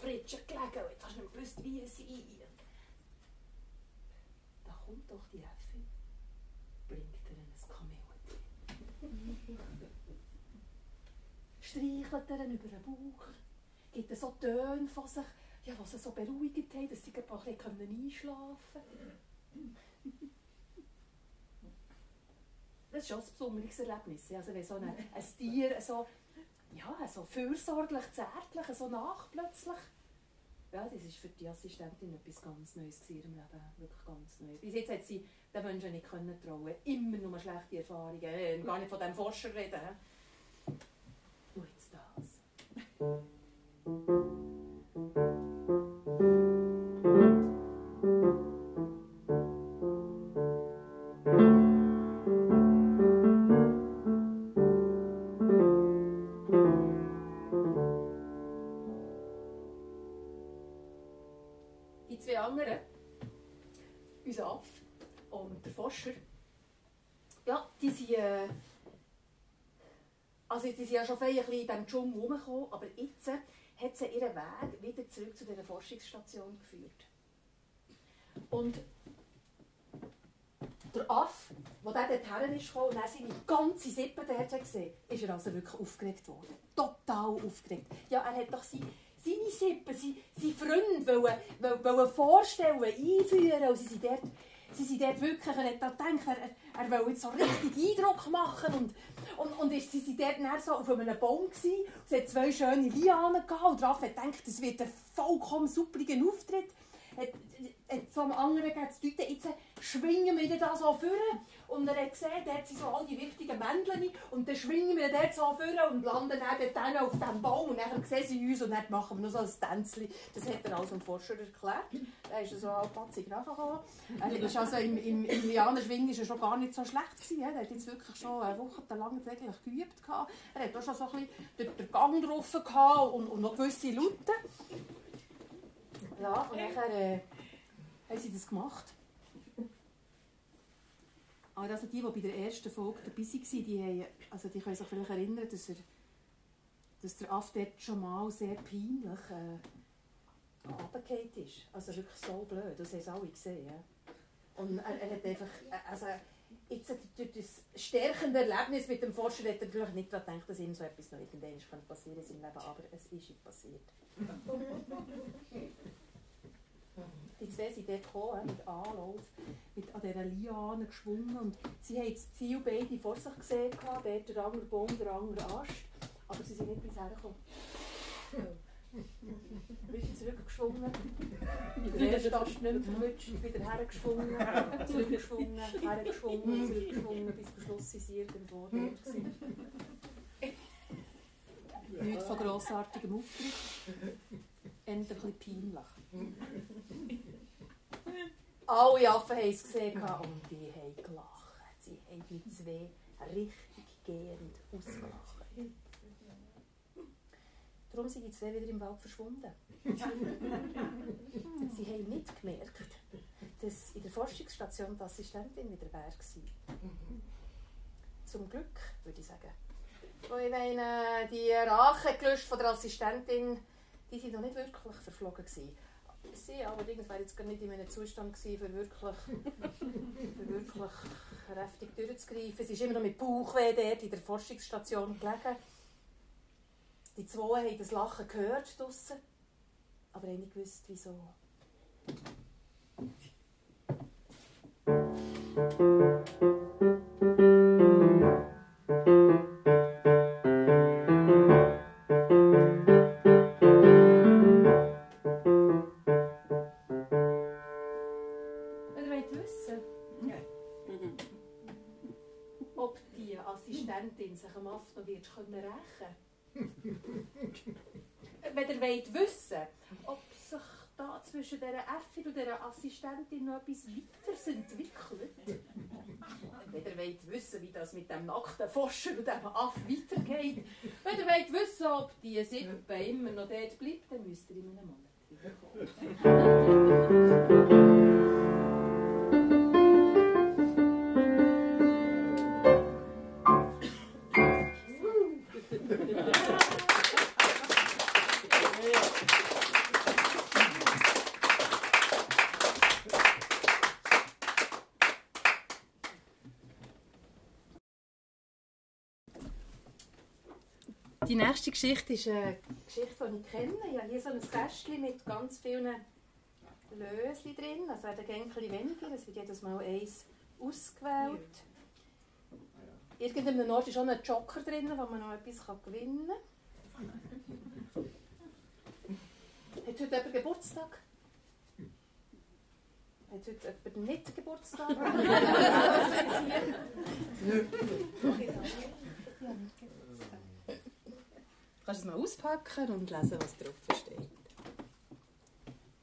dort 0.08 0.20
Fritschen 0.20 0.48
gelegen 0.48 0.86
und 0.86 0.91
jetzt 0.91 1.06
hast 1.06 1.17
du 1.17 1.22
nicht 1.22 1.34
gewusst, 1.34 1.63
wie 1.63 1.86
sie 1.86 2.26
Da 4.65 4.74
kommt 4.86 5.10
doch 5.10 5.26
die 5.32 5.39
Äffin, 5.39 5.86
bringt 6.88 7.04
ihr 7.26 7.38
ein 7.38 7.54
Kamel. 7.67 7.98
Streichelt 11.60 12.30
ihr 12.30 12.46
über 12.46 12.67
den 12.67 12.84
Bauch, 12.84 13.28
gibt 13.91 14.17
so 14.17 14.32
Töne 14.39 14.88
von 14.88 15.08
sich, 15.08 15.26
ja, 15.65 15.74
was 15.78 15.91
sie 15.91 15.98
so 15.98 16.12
beruhigt 16.12 16.74
haben, 16.74 16.89
dass 16.89 17.04
sie 17.04 17.13
ein 17.13 17.24
bisschen 17.24 18.06
einschlafen 18.06 18.58
können. 18.74 19.78
Das 22.89 23.02
ist 23.02 23.10
schon 23.10 23.20
ein 23.20 23.26
besonderes 23.26 23.80
Erlebnis. 23.80 24.32
Also 24.32 24.54
wenn 24.54 24.63
so 24.63 24.76
ein, 24.76 24.88
ein 24.88 25.24
Tier 25.38 25.82
so, 25.82 26.08
ja, 26.72 27.08
so 27.08 27.24
fürsorglich, 27.26 28.12
zärtlich, 28.13 28.78
so 28.78 28.88
nach 28.88 29.30
plötzlich. 29.30 29.78
Ja, 30.71 30.84
das 30.84 31.01
war 31.01 31.10
für 31.10 31.30
die 31.30 31.47
Assistentin 31.47 32.13
etwas 32.13 32.41
ganz 32.41 32.75
Neues 32.75 33.10
in 33.10 33.17
ihrem 33.17 33.34
Leben. 33.36 33.62
Wirklich 33.77 34.06
ganz 34.06 34.39
neu. 34.41 34.58
Bis 34.58 34.73
jetzt 34.73 34.91
hat 34.91 35.03
sie 35.03 35.25
den 35.53 35.63
Menschen 35.63 35.91
nicht 35.93 36.08
können 36.08 36.38
trauen 36.41 36.75
Immer 36.84 37.17
nur 37.17 37.39
schlechte 37.39 37.77
Erfahrungen. 37.77 38.21
Äh, 38.21 38.60
gar 38.60 38.77
nicht 38.80 38.89
von 38.89 38.99
dem 38.99 39.13
Forscher 39.13 39.53
reden. 39.56 39.82
Und 41.56 41.67
jetzt 41.73 41.93
das. 41.93 42.41
Ja, 67.47 67.65
die 67.81 67.89
sind, 67.89 68.12
äh, 68.12 68.47
also 70.49 70.67
die 70.67 70.73
sind 70.73 70.91
ja 70.91 71.05
schon 71.05 71.17
ein 71.19 71.36
bisschen 71.36 71.51
diesem 71.51 71.88
Dschungel 71.88 72.21
herumgekommen, 72.21 72.67
aber 72.71 72.86
jetzt 72.95 73.29
hat 73.29 73.95
sie 73.95 74.05
ihren 74.07 74.36
Weg 74.36 74.81
wieder 74.81 75.10
zurück 75.10 75.38
zu 75.38 75.45
dieser 75.45 75.63
Forschungsstation 75.63 76.60
geführt. 76.60 77.05
Und 78.49 78.79
der 80.93 81.10
Aff, 81.10 81.51
der 81.86 81.93
dort 81.93 82.10
dorthin 82.10 82.55
ist 82.55 82.75
und 82.75 82.93
seine 82.93 83.41
ganze 83.45 83.89
Sippe 83.91 84.25
dort 84.27 84.60
gesehen 84.60 84.93
ist 85.07 85.23
er 85.23 85.33
also 85.33 85.53
wirklich 85.53 85.79
aufgeregt 85.79 86.27
worden. 86.27 86.55
Total 86.75 87.29
aufgeregt. 87.45 87.86
Ja, 88.10 88.21
er 88.21 88.36
hat 88.36 88.53
doch 88.53 88.63
seine, 88.63 88.88
seine 89.23 89.51
Sippe, 89.51 89.93
seine, 89.93 90.15
seine 90.38 90.53
Freunde 90.53 91.07
wollen, 91.07 91.38
wollen, 91.60 91.83
wollen 91.83 92.10
vorstellen, 92.10 92.83
einführen 92.83 93.69
und 93.69 93.77
sie 93.77 93.86
sind 93.86 94.03
dort 94.03 94.21
sie 94.78 94.84
sind 94.84 95.02
dort 95.02 95.20
wirklich, 95.20 95.56
er 95.58 95.63
hat 95.63 95.74
gedacht, 95.74 96.28
er, 96.28 96.82
er 96.82 96.92
will 96.92 97.10
jetzt 97.10 97.22
so 97.22 97.30
richtig 97.30 97.98
Eindruck 97.98 98.30
machen 98.30 98.74
und, 98.76 98.96
und, 99.38 99.60
und 99.60 99.72
ist, 99.74 99.92
sie 99.92 100.00
sind 100.00 100.20
dort 100.20 100.38
so 100.63 100.74
auf 100.74 100.90
einem 100.90 101.20
Baum 101.20 101.50
gewesen, 101.50 101.86
es 102.10 102.18
hat 102.18 102.30
zwei 102.30 102.52
schöne 102.52 102.90
Lianen 102.90 103.46
gehabt 103.48 103.63
und 103.63 103.84
Raff 103.84 104.02
hat 104.02 104.16
gedacht, 104.16 104.46
das 104.46 104.62
wird 104.62 104.82
ein 104.82 104.92
vollkommen 105.13 105.68
suppliger 105.68 106.16
Auftritt. 106.28 106.70
Hat, 107.18 107.30
hat 107.90 108.18
am 108.18 108.32
anderen 108.32 108.70
gegeben, 108.70 108.92
zu 108.92 109.10
deuten, 109.10 109.34
jetzt 109.34 109.48
schwingen 109.82 110.38
wir 110.38 110.60
da 110.60 110.76
so 110.76 110.94
vor 110.94 111.10
und 111.67 111.88
er 111.88 112.01
hat 112.01 112.12
gesehen, 112.12 112.43
dort 112.45 112.65
sind 112.65 112.80
so 112.80 112.88
all 112.88 113.06
die 113.06 113.17
wichtigen 113.17 113.60
Männchen 113.60 114.12
und 114.32 114.47
dann 114.47 114.56
schwingen 114.56 114.95
wir 114.95 115.12
dort 115.12 115.34
so 115.34 115.41
vor 115.41 115.91
und 115.91 116.03
landen 116.03 116.39
dann 116.73 116.97
auf 116.97 117.12
diesem 117.12 117.41
Baum 117.41 117.69
und 117.71 117.80
dann 117.80 118.03
sehen 118.03 118.25
sie 118.25 118.47
uns 118.47 118.62
und 118.62 118.71
dann 118.71 118.86
machen 118.89 119.17
wir 119.17 119.30
noch 119.30 119.32
so 119.32 119.39
ein 119.39 119.84
Tänzchen. 119.86 120.08
Das 120.34 120.47
hat 120.47 120.63
er 120.63 120.77
also 120.77 120.95
dem 120.95 121.01
Forscher 121.01 121.38
erklärt. 121.39 121.86
Er 122.32 122.41
ist 122.41 122.60
so 122.60 122.71
halbpatzig 122.71 123.27
nachgekommen. 123.27 123.80
Er 124.21 124.32
ist 124.32 124.58
also 124.58 124.77
im, 124.77 124.97
im, 124.97 125.25
im 125.25 125.47
Lianenschwingen 125.47 126.10
ist 126.10 126.19
er 126.19 126.25
schon 126.25 126.39
gar 126.39 126.58
nicht 126.58 126.73
so 126.73 126.86
schlecht 126.86 127.15
gewesen. 127.17 127.43
Er 127.43 127.62
hat 127.62 127.69
jetzt 127.69 127.88
wirklich 127.88 128.15
schon 128.15 128.41
eine 128.41 128.58
Woche 128.58 128.82
lang 128.95 129.21
eigentlich 129.27 129.63
geübt. 129.63 130.03
Gehabt. 130.06 130.32
Er 130.53 130.63
hat 130.63 130.75
auch 130.75 130.82
schon 130.82 130.95
so 130.95 131.03
ein 131.03 131.12
bisschen 131.12 131.30
den, 131.60 131.77
den 131.77 131.91
Gang 131.91 132.23
drauf 132.23 132.51
gehabt 132.51 133.13
und, 133.13 133.27
und 133.27 133.41
noch 133.41 133.56
gewisse 133.56 133.91
Laute. 133.91 134.34
Ja, 136.21 136.47
und 136.49 136.58
nachher 136.58 136.89
äh, 136.89 137.19
haben 138.10 138.19
sie 138.19 138.32
das 138.32 138.47
gemacht. 138.47 138.86
Aber 141.58 141.71
also 141.71 141.87
die, 141.87 142.03
die 142.03 142.03
bei 142.03 142.19
der 142.19 142.37
ersten 142.37 142.69
Folge 142.69 142.99
dabei 143.03 143.23
waren, 143.23 143.65
die, 143.65 143.83
haben, 143.83 144.05
also 144.29 144.47
die 144.47 144.60
können 144.60 144.75
sich 144.75 144.85
vielleicht 144.85 145.10
erinnern, 145.10 145.49
dass, 145.49 145.69
er, 145.69 145.75
dass 147.01 147.17
der 147.17 147.33
Aff 147.33 147.51
dort 147.51 147.81
schon 147.81 147.99
mal 147.99 148.29
sehr 148.29 148.53
peinlich 148.53 149.19
äh, 149.31 149.58
ist. 151.41 151.65
Also 151.73 151.95
wirklich 151.95 152.15
so 152.15 152.45
blöd, 152.47 152.75
das 152.77 152.93
haben 152.93 153.01
sie 153.01 153.10
alle 153.10 153.27
gesehen. 153.27 153.73
Und 154.53 154.77
er, 154.77 155.01
er 155.01 155.15
hat 155.15 155.25
einfach, 155.25 155.47
also 155.89 156.05
jetzt 156.69 156.93
durch 157.15 157.31
das 157.31 157.63
stärkende 157.73 158.47
Erlebnis 158.47 158.87
mit 158.87 159.01
dem 159.01 159.12
Forscher 159.12 159.49
hat 159.49 159.60
er 159.60 159.65
natürlich 159.65 159.93
nicht 159.95 160.13
daran 160.13 160.35
gedacht, 160.35 160.49
dass 160.51 160.60
ihm 160.60 160.75
so 160.75 160.83
etwas 160.83 161.12
noch 161.12 161.19
irgendwann 161.19 161.81
passieren 161.87 162.17
kann 162.17 162.23
in 162.23 162.23
seinem 162.23 162.41
Leben, 162.43 162.58
aber 162.58 162.83
es 162.91 163.05
ist 163.08 163.31
ihm 163.31 163.37
passiert. 163.43 163.81
Die 167.40 167.50
zwei 167.50 167.71
sind 167.71 167.88
dort 167.88 168.04
gekommen, 168.04 168.46
mit 168.48 168.67
Anlauf, 168.67 169.21
mit 169.75 169.94
an 169.94 170.02
dieser 170.02 170.25
Liane 170.25 170.85
geschwungen. 170.85 171.38
Und 171.38 171.58
sie 171.81 172.00
haben 172.00 172.12
das 172.12 172.33
Ziel 172.33 172.60
beide 172.63 172.98
vor 172.98 173.15
sich 173.15 173.35
gesehen, 173.35 173.71
dort 173.81 174.29
der 174.29 174.46
andere 174.46 174.65
Baum, 174.65 174.88
der 174.98 175.13
andere 175.13 175.46
Ast. 175.46 175.71
Aber 176.27 176.44
sie 176.44 176.56
sind 176.56 176.67
nicht 176.69 176.81
bis 176.81 176.96
hergekommen. 176.96 177.35
Wieder 179.88 180.15
zurückgeschwungen, 180.15 180.92
der 181.94 182.12
erste 182.12 182.40
Ast 182.40 182.62
nicht 182.62 182.62
mehr 182.62 182.81
verwünscht, 182.81 183.44
wieder 183.44 183.60
hergeschwungen, 183.60 184.35
zurückgeschwungen, 184.88 185.58
hergeschwungen, 185.58 186.67
zurückgeschwungen, 186.67 187.35
bis 187.35 187.54
zum 187.54 187.63
Schluss 187.63 187.92
sind 187.92 188.02
sie 188.02 188.19
irgendwo 188.19 188.67
dort 188.71 188.71
gewesen. 188.71 189.35
Nichts 192.02 192.23
von 192.25 192.38
grossartigem 192.38 193.15
Auftritt, 193.15 193.54
eher 194.85 194.96
ein 194.96 195.06
bisschen 195.06 195.38
peinlich. 195.38 195.96
Alle 198.65 199.10
Affen 199.10 199.37
haben 199.37 199.49
es 199.49 199.63
gesehen 199.63 200.01
und 200.01 200.51
die 200.51 200.73
haben 200.73 200.95
gelacht. 200.95 201.53
Sie 201.79 201.99
haben 202.10 202.23
die 202.29 202.43
zwei 202.49 202.89
richtig 203.33 203.85
gehend 204.03 204.55
ausgelacht. 204.71 205.45
Darum 207.91 208.10
sind 208.10 208.25
die 208.25 208.31
zwei 208.31 208.53
wieder 208.53 208.67
im 208.67 208.79
Wald 208.79 208.99
verschwunden. 208.99 209.51
Sie 209.83 210.03
haben 211.85 212.03
nicht 212.03 212.41
gemerkt, 212.41 212.81
dass 213.60 213.91
in 213.95 214.03
der 214.03 214.12
Forschungsstation 214.12 214.95
die 214.95 215.03
Assistentin 215.03 215.71
wieder 215.71 215.91
wäre. 215.91 216.13
Zum 218.25 218.47
Glück, 218.49 218.79
würde 219.03 219.19
ich 219.19 219.25
sagen. 219.25 219.49
Und 220.29 220.39
ich 220.39 220.51
meine, 220.51 221.27
die 221.31 221.51
Rachegelüste 221.51 222.58
der 222.58 222.71
Assistentin, 222.71 223.60
die 224.12 224.19
sind 224.19 224.33
noch 224.33 224.41
nicht 224.41 224.55
wirklich 224.55 224.95
verflogen 224.95 225.45
gewesen. 225.45 225.75
Sie 226.34 226.63
allerdings 226.63 227.08
wäre 227.10 227.20
jetzt 227.20 227.36
gar 227.36 227.46
nicht 227.46 227.62
in 227.62 227.72
einem 227.72 227.90
Zustand 227.90 228.34
gewesen, 228.34 228.60
für 228.60 228.74
wirklich, 228.74 229.15
für 230.38 230.50
wirklich 230.50 230.92
kräftig 231.48 231.96
durchzugreifen. 231.96 232.65
Sie 232.65 232.74
ist 232.74 232.82
immer 232.82 232.94
noch 232.94 233.02
mit 233.02 233.18
Bauchweh 233.18 233.74
dort 233.74 234.04
in 234.04 234.10
der 234.10 234.20
Forschungsstation 234.20 235.20
gelegen. 235.20 235.56
Die 237.18 237.26
zwei 237.26 237.68
haben 237.68 237.78
das 237.78 237.92
Lachen 237.92 238.28
gehört 238.28 238.80
draussen, 238.80 239.18
aber 240.13 240.28
haben 240.28 240.40
nicht 240.40 240.54
gewusst, 240.54 240.84
wieso. 240.88 241.20
Wenn 247.36 247.67
wollt 268.98 269.13
wissen 269.13 269.67
ob 270.06 270.19
sich 270.33 270.60
da 270.98 271.21
zwischen 271.23 271.60
dieser 271.60 271.79
Äffin 271.79 272.25
und 272.25 272.35
dieser 272.35 272.65
Assistentin 272.65 273.45
noch 273.45 273.62
etwas 273.62 273.85
weiteres 273.87 274.48
entwickelt. 274.48 275.31
Wenn 276.71 276.85
ihr 276.85 276.98
wollt 276.98 277.31
wissen, 277.31 277.62
wie 277.62 277.71
das 277.71 277.93
mit 277.93 278.10
dem 278.10 278.25
nackten 278.25 278.67
Forscher 278.67 279.12
und 279.12 279.27
dem 279.27 279.45
Aff 279.45 279.75
weitergeht. 279.87 280.65
Wenn 281.04 281.19
ihr 281.19 281.25
wollt 281.25 281.54
wissen, 281.54 281.87
ob 281.87 282.19
die 282.21 282.43
Sippe 282.43 282.95
immer 282.95 283.31
noch 283.31 283.48
dort 283.48 283.77
bleibt, 283.77 284.12
dann 284.12 284.27
müsst 284.27 284.50
ihr 284.50 284.58
in 284.58 284.63
einem 284.63 284.75
Monat 284.75 284.98
wiederkommen. 285.29 286.77
Geschichte 311.80 312.13
ist 312.13 312.28
eine 312.28 312.58
Geschichte, 312.88 313.30
die 313.30 313.38
ich 313.38 313.52
kenne. 313.52 313.75
Ich 313.88 314.00
habe 314.00 314.10
hier 314.10 314.19
so 314.19 314.30
ein 314.30 314.42
Kästchen 314.42 315.00
mit 315.00 315.23
ganz 315.23 315.60
vielen 315.60 315.86
Löschen 315.86 317.56
drin. 317.56 317.88
Also 317.88 318.06
werden 318.06 318.25
ein 318.28 318.50
bisschen 318.50 318.71
weniger. 318.71 319.12
Es 319.13 319.28
wird 319.28 319.38
jedes 319.38 319.62
Mal 319.62 319.86
eins 319.86 320.25
ausgewählt. 320.60 321.63
Irgendeinem 323.19 323.69
Ort 323.69 323.90
ist 323.90 323.96
auch 323.96 324.08
ein 324.08 324.19
Joker 324.23 324.62
drin, 324.62 324.90
wo 324.90 324.96
man 324.96 325.19
noch 325.19 325.34
etwas 325.34 325.63
gewinnen 325.86 326.32
kann. 326.96 327.13
Hat 329.75 329.88
heute 329.88 330.04
jemand 330.04 330.34
Geburtstag? 330.34 330.98
Hat 333.30 333.48
heute 333.48 333.75
jemand 333.86 334.10
nicht 334.10 334.36
Geburtstag? 334.36 334.90
Du 341.88 341.94
kannst 341.94 342.06
es 342.06 342.12
mal 342.12 342.21
auspacken 342.21 342.90
und 342.92 343.10
lesen, 343.10 343.40
was 343.40 343.56
drauf 343.56 343.73
steht. 343.96 344.29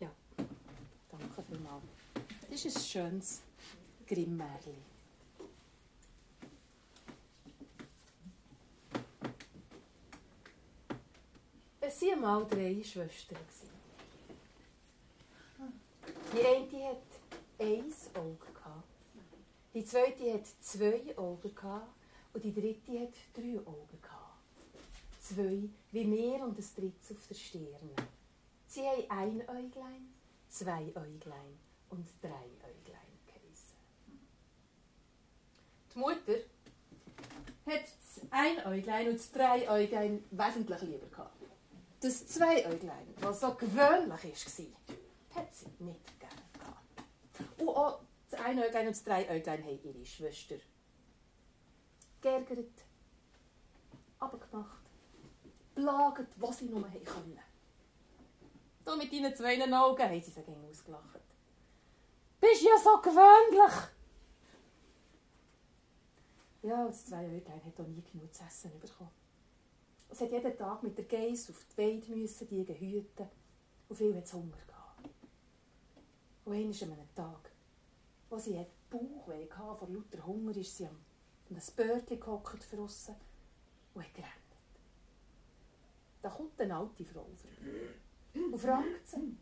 Ja, 0.01 0.11
danke 1.11 1.43
vielmals. 1.43 1.85
Das 2.51 2.64
ist 2.64 2.76
ein 2.78 2.82
schönes 2.82 3.43
Grimmärchen. 4.07 4.82
Es 11.82 12.01
waren 12.01 12.20
mal 12.22 12.47
drei 12.47 12.82
Schwestern. 12.82 13.37
Die 16.32 16.47
eine 16.47 16.89
hat 16.89 17.03
ein 17.59 17.93
Auge. 18.14 18.47
Die 19.74 19.85
zweite 19.85 20.32
hat 20.32 20.47
zwei 20.61 21.14
Augen. 21.18 21.55
Und 22.32 22.43
die 22.43 22.55
dritte 22.55 23.01
hat 23.01 23.12
drei 23.35 23.59
Augen. 23.59 24.14
Zwei 25.25 25.70
wie 25.91 26.05
mehr 26.05 26.43
und 26.43 26.59
das 26.59 26.75
drittes 26.75 27.11
auf 27.11 27.27
der 27.29 27.35
Stirn. 27.35 27.91
Sie 28.66 28.83
haben 28.83 29.09
ein 29.09 29.41
Äuglein, 29.49 30.12
zwei 30.51 30.83
Äuglein 30.89 31.59
und 31.89 32.07
drei 32.20 32.45
Äuglein 32.61 33.14
geheissen. 33.25 33.79
Die 35.95 35.99
Mutter 35.99 36.35
hat 37.64 37.85
das 37.85 38.20
ein 38.31 38.66
Äuglein 38.66 39.09
und 39.09 39.14
das 39.14 39.33
drei 39.33 39.66
Äuglein 39.70 40.22
wesentlich 40.31 40.83
lieber 40.83 41.07
gehabt. 41.07 41.43
Das 42.01 42.27
zwei 42.27 42.66
Äuglein, 42.66 43.14
was 43.20 43.41
so 43.41 43.55
gewöhnlich 43.55 44.11
war, 44.11 45.41
hat 45.43 45.55
sie 45.55 45.70
nicht 45.79 46.20
gerne 46.20 46.43
gehabt. 46.53 47.61
Und 47.62 47.68
auch 47.70 48.01
das 48.29 48.41
ein 48.41 48.59
Äuglein 48.59 48.89
und 48.89 48.95
das 48.95 49.05
drei 49.05 49.31
Äuglein 49.31 49.64
haben 49.64 49.81
ihre 49.83 50.05
Schwester 50.05 50.57
geärgert, 52.20 52.85
abgemacht, 54.18 54.84
belagert, 55.75 56.29
was 56.37 56.59
sie 56.59 56.66
nur 56.66 56.83
können. 56.83 57.41
Du 58.85 58.97
mit 58.97 59.12
deinen 59.12 59.35
zwei 59.35 59.61
Augen 59.72 60.03
haben 60.03 60.22
sie 60.22 60.31
gegen 60.31 60.64
ausgelacht. 60.70 61.20
Bist 62.41 62.62
ja 62.62 62.77
so 62.77 63.01
gewöhnlich! 63.01 63.72
Ja, 66.62 66.87
das 66.87 67.07
zwei 67.07 67.27
Äuglein 67.27 67.62
hat 67.64 67.81
auch 67.81 67.87
nie 67.87 68.03
genug 68.03 68.35
zu 68.35 68.43
essen 68.45 68.79
bekommen. 68.81 69.11
Es 70.09 70.20
hat 70.20 70.31
jeden 70.31 70.57
Tag 70.57 70.83
mit 70.83 70.97
der 70.97 71.05
Geiss 71.05 71.51
auf 71.51 71.64
die 71.72 71.79
Weide 71.79 72.14
müssen, 72.14 72.49
die 72.49 72.64
hüten. 72.64 73.29
Und 73.89 73.97
viel 73.97 74.16
hat 74.16 74.33
Hunger 74.33 74.57
gehabt. 74.66 75.09
Und 76.45 76.55
einmal 76.55 76.83
an 76.83 76.93
einem 76.93 77.14
Tag, 77.14 77.51
wo 78.31 78.39
sie 78.39 78.59
hat 78.59 78.68
Bauchweh 78.91 79.51
hatte, 79.51 79.79
vor 79.79 79.89
lauter 79.89 80.27
Hunger, 80.27 80.57
ist 80.57 80.77
sie 80.77 80.87
an 80.87 80.97
einem 81.51 81.62
Bördchen 81.77 82.20
gehockt 82.20 82.72
draussen 82.72 83.16
und 83.95 84.05
hat 84.05 84.14
gerannt. 84.14 84.43
Da 86.25 86.31
kommt 86.31 86.59
eine 86.59 86.75
alte 86.75 87.05
Frau 87.05 87.27
und 88.35 88.59
fragt 88.59 89.07
sie, 89.07 89.37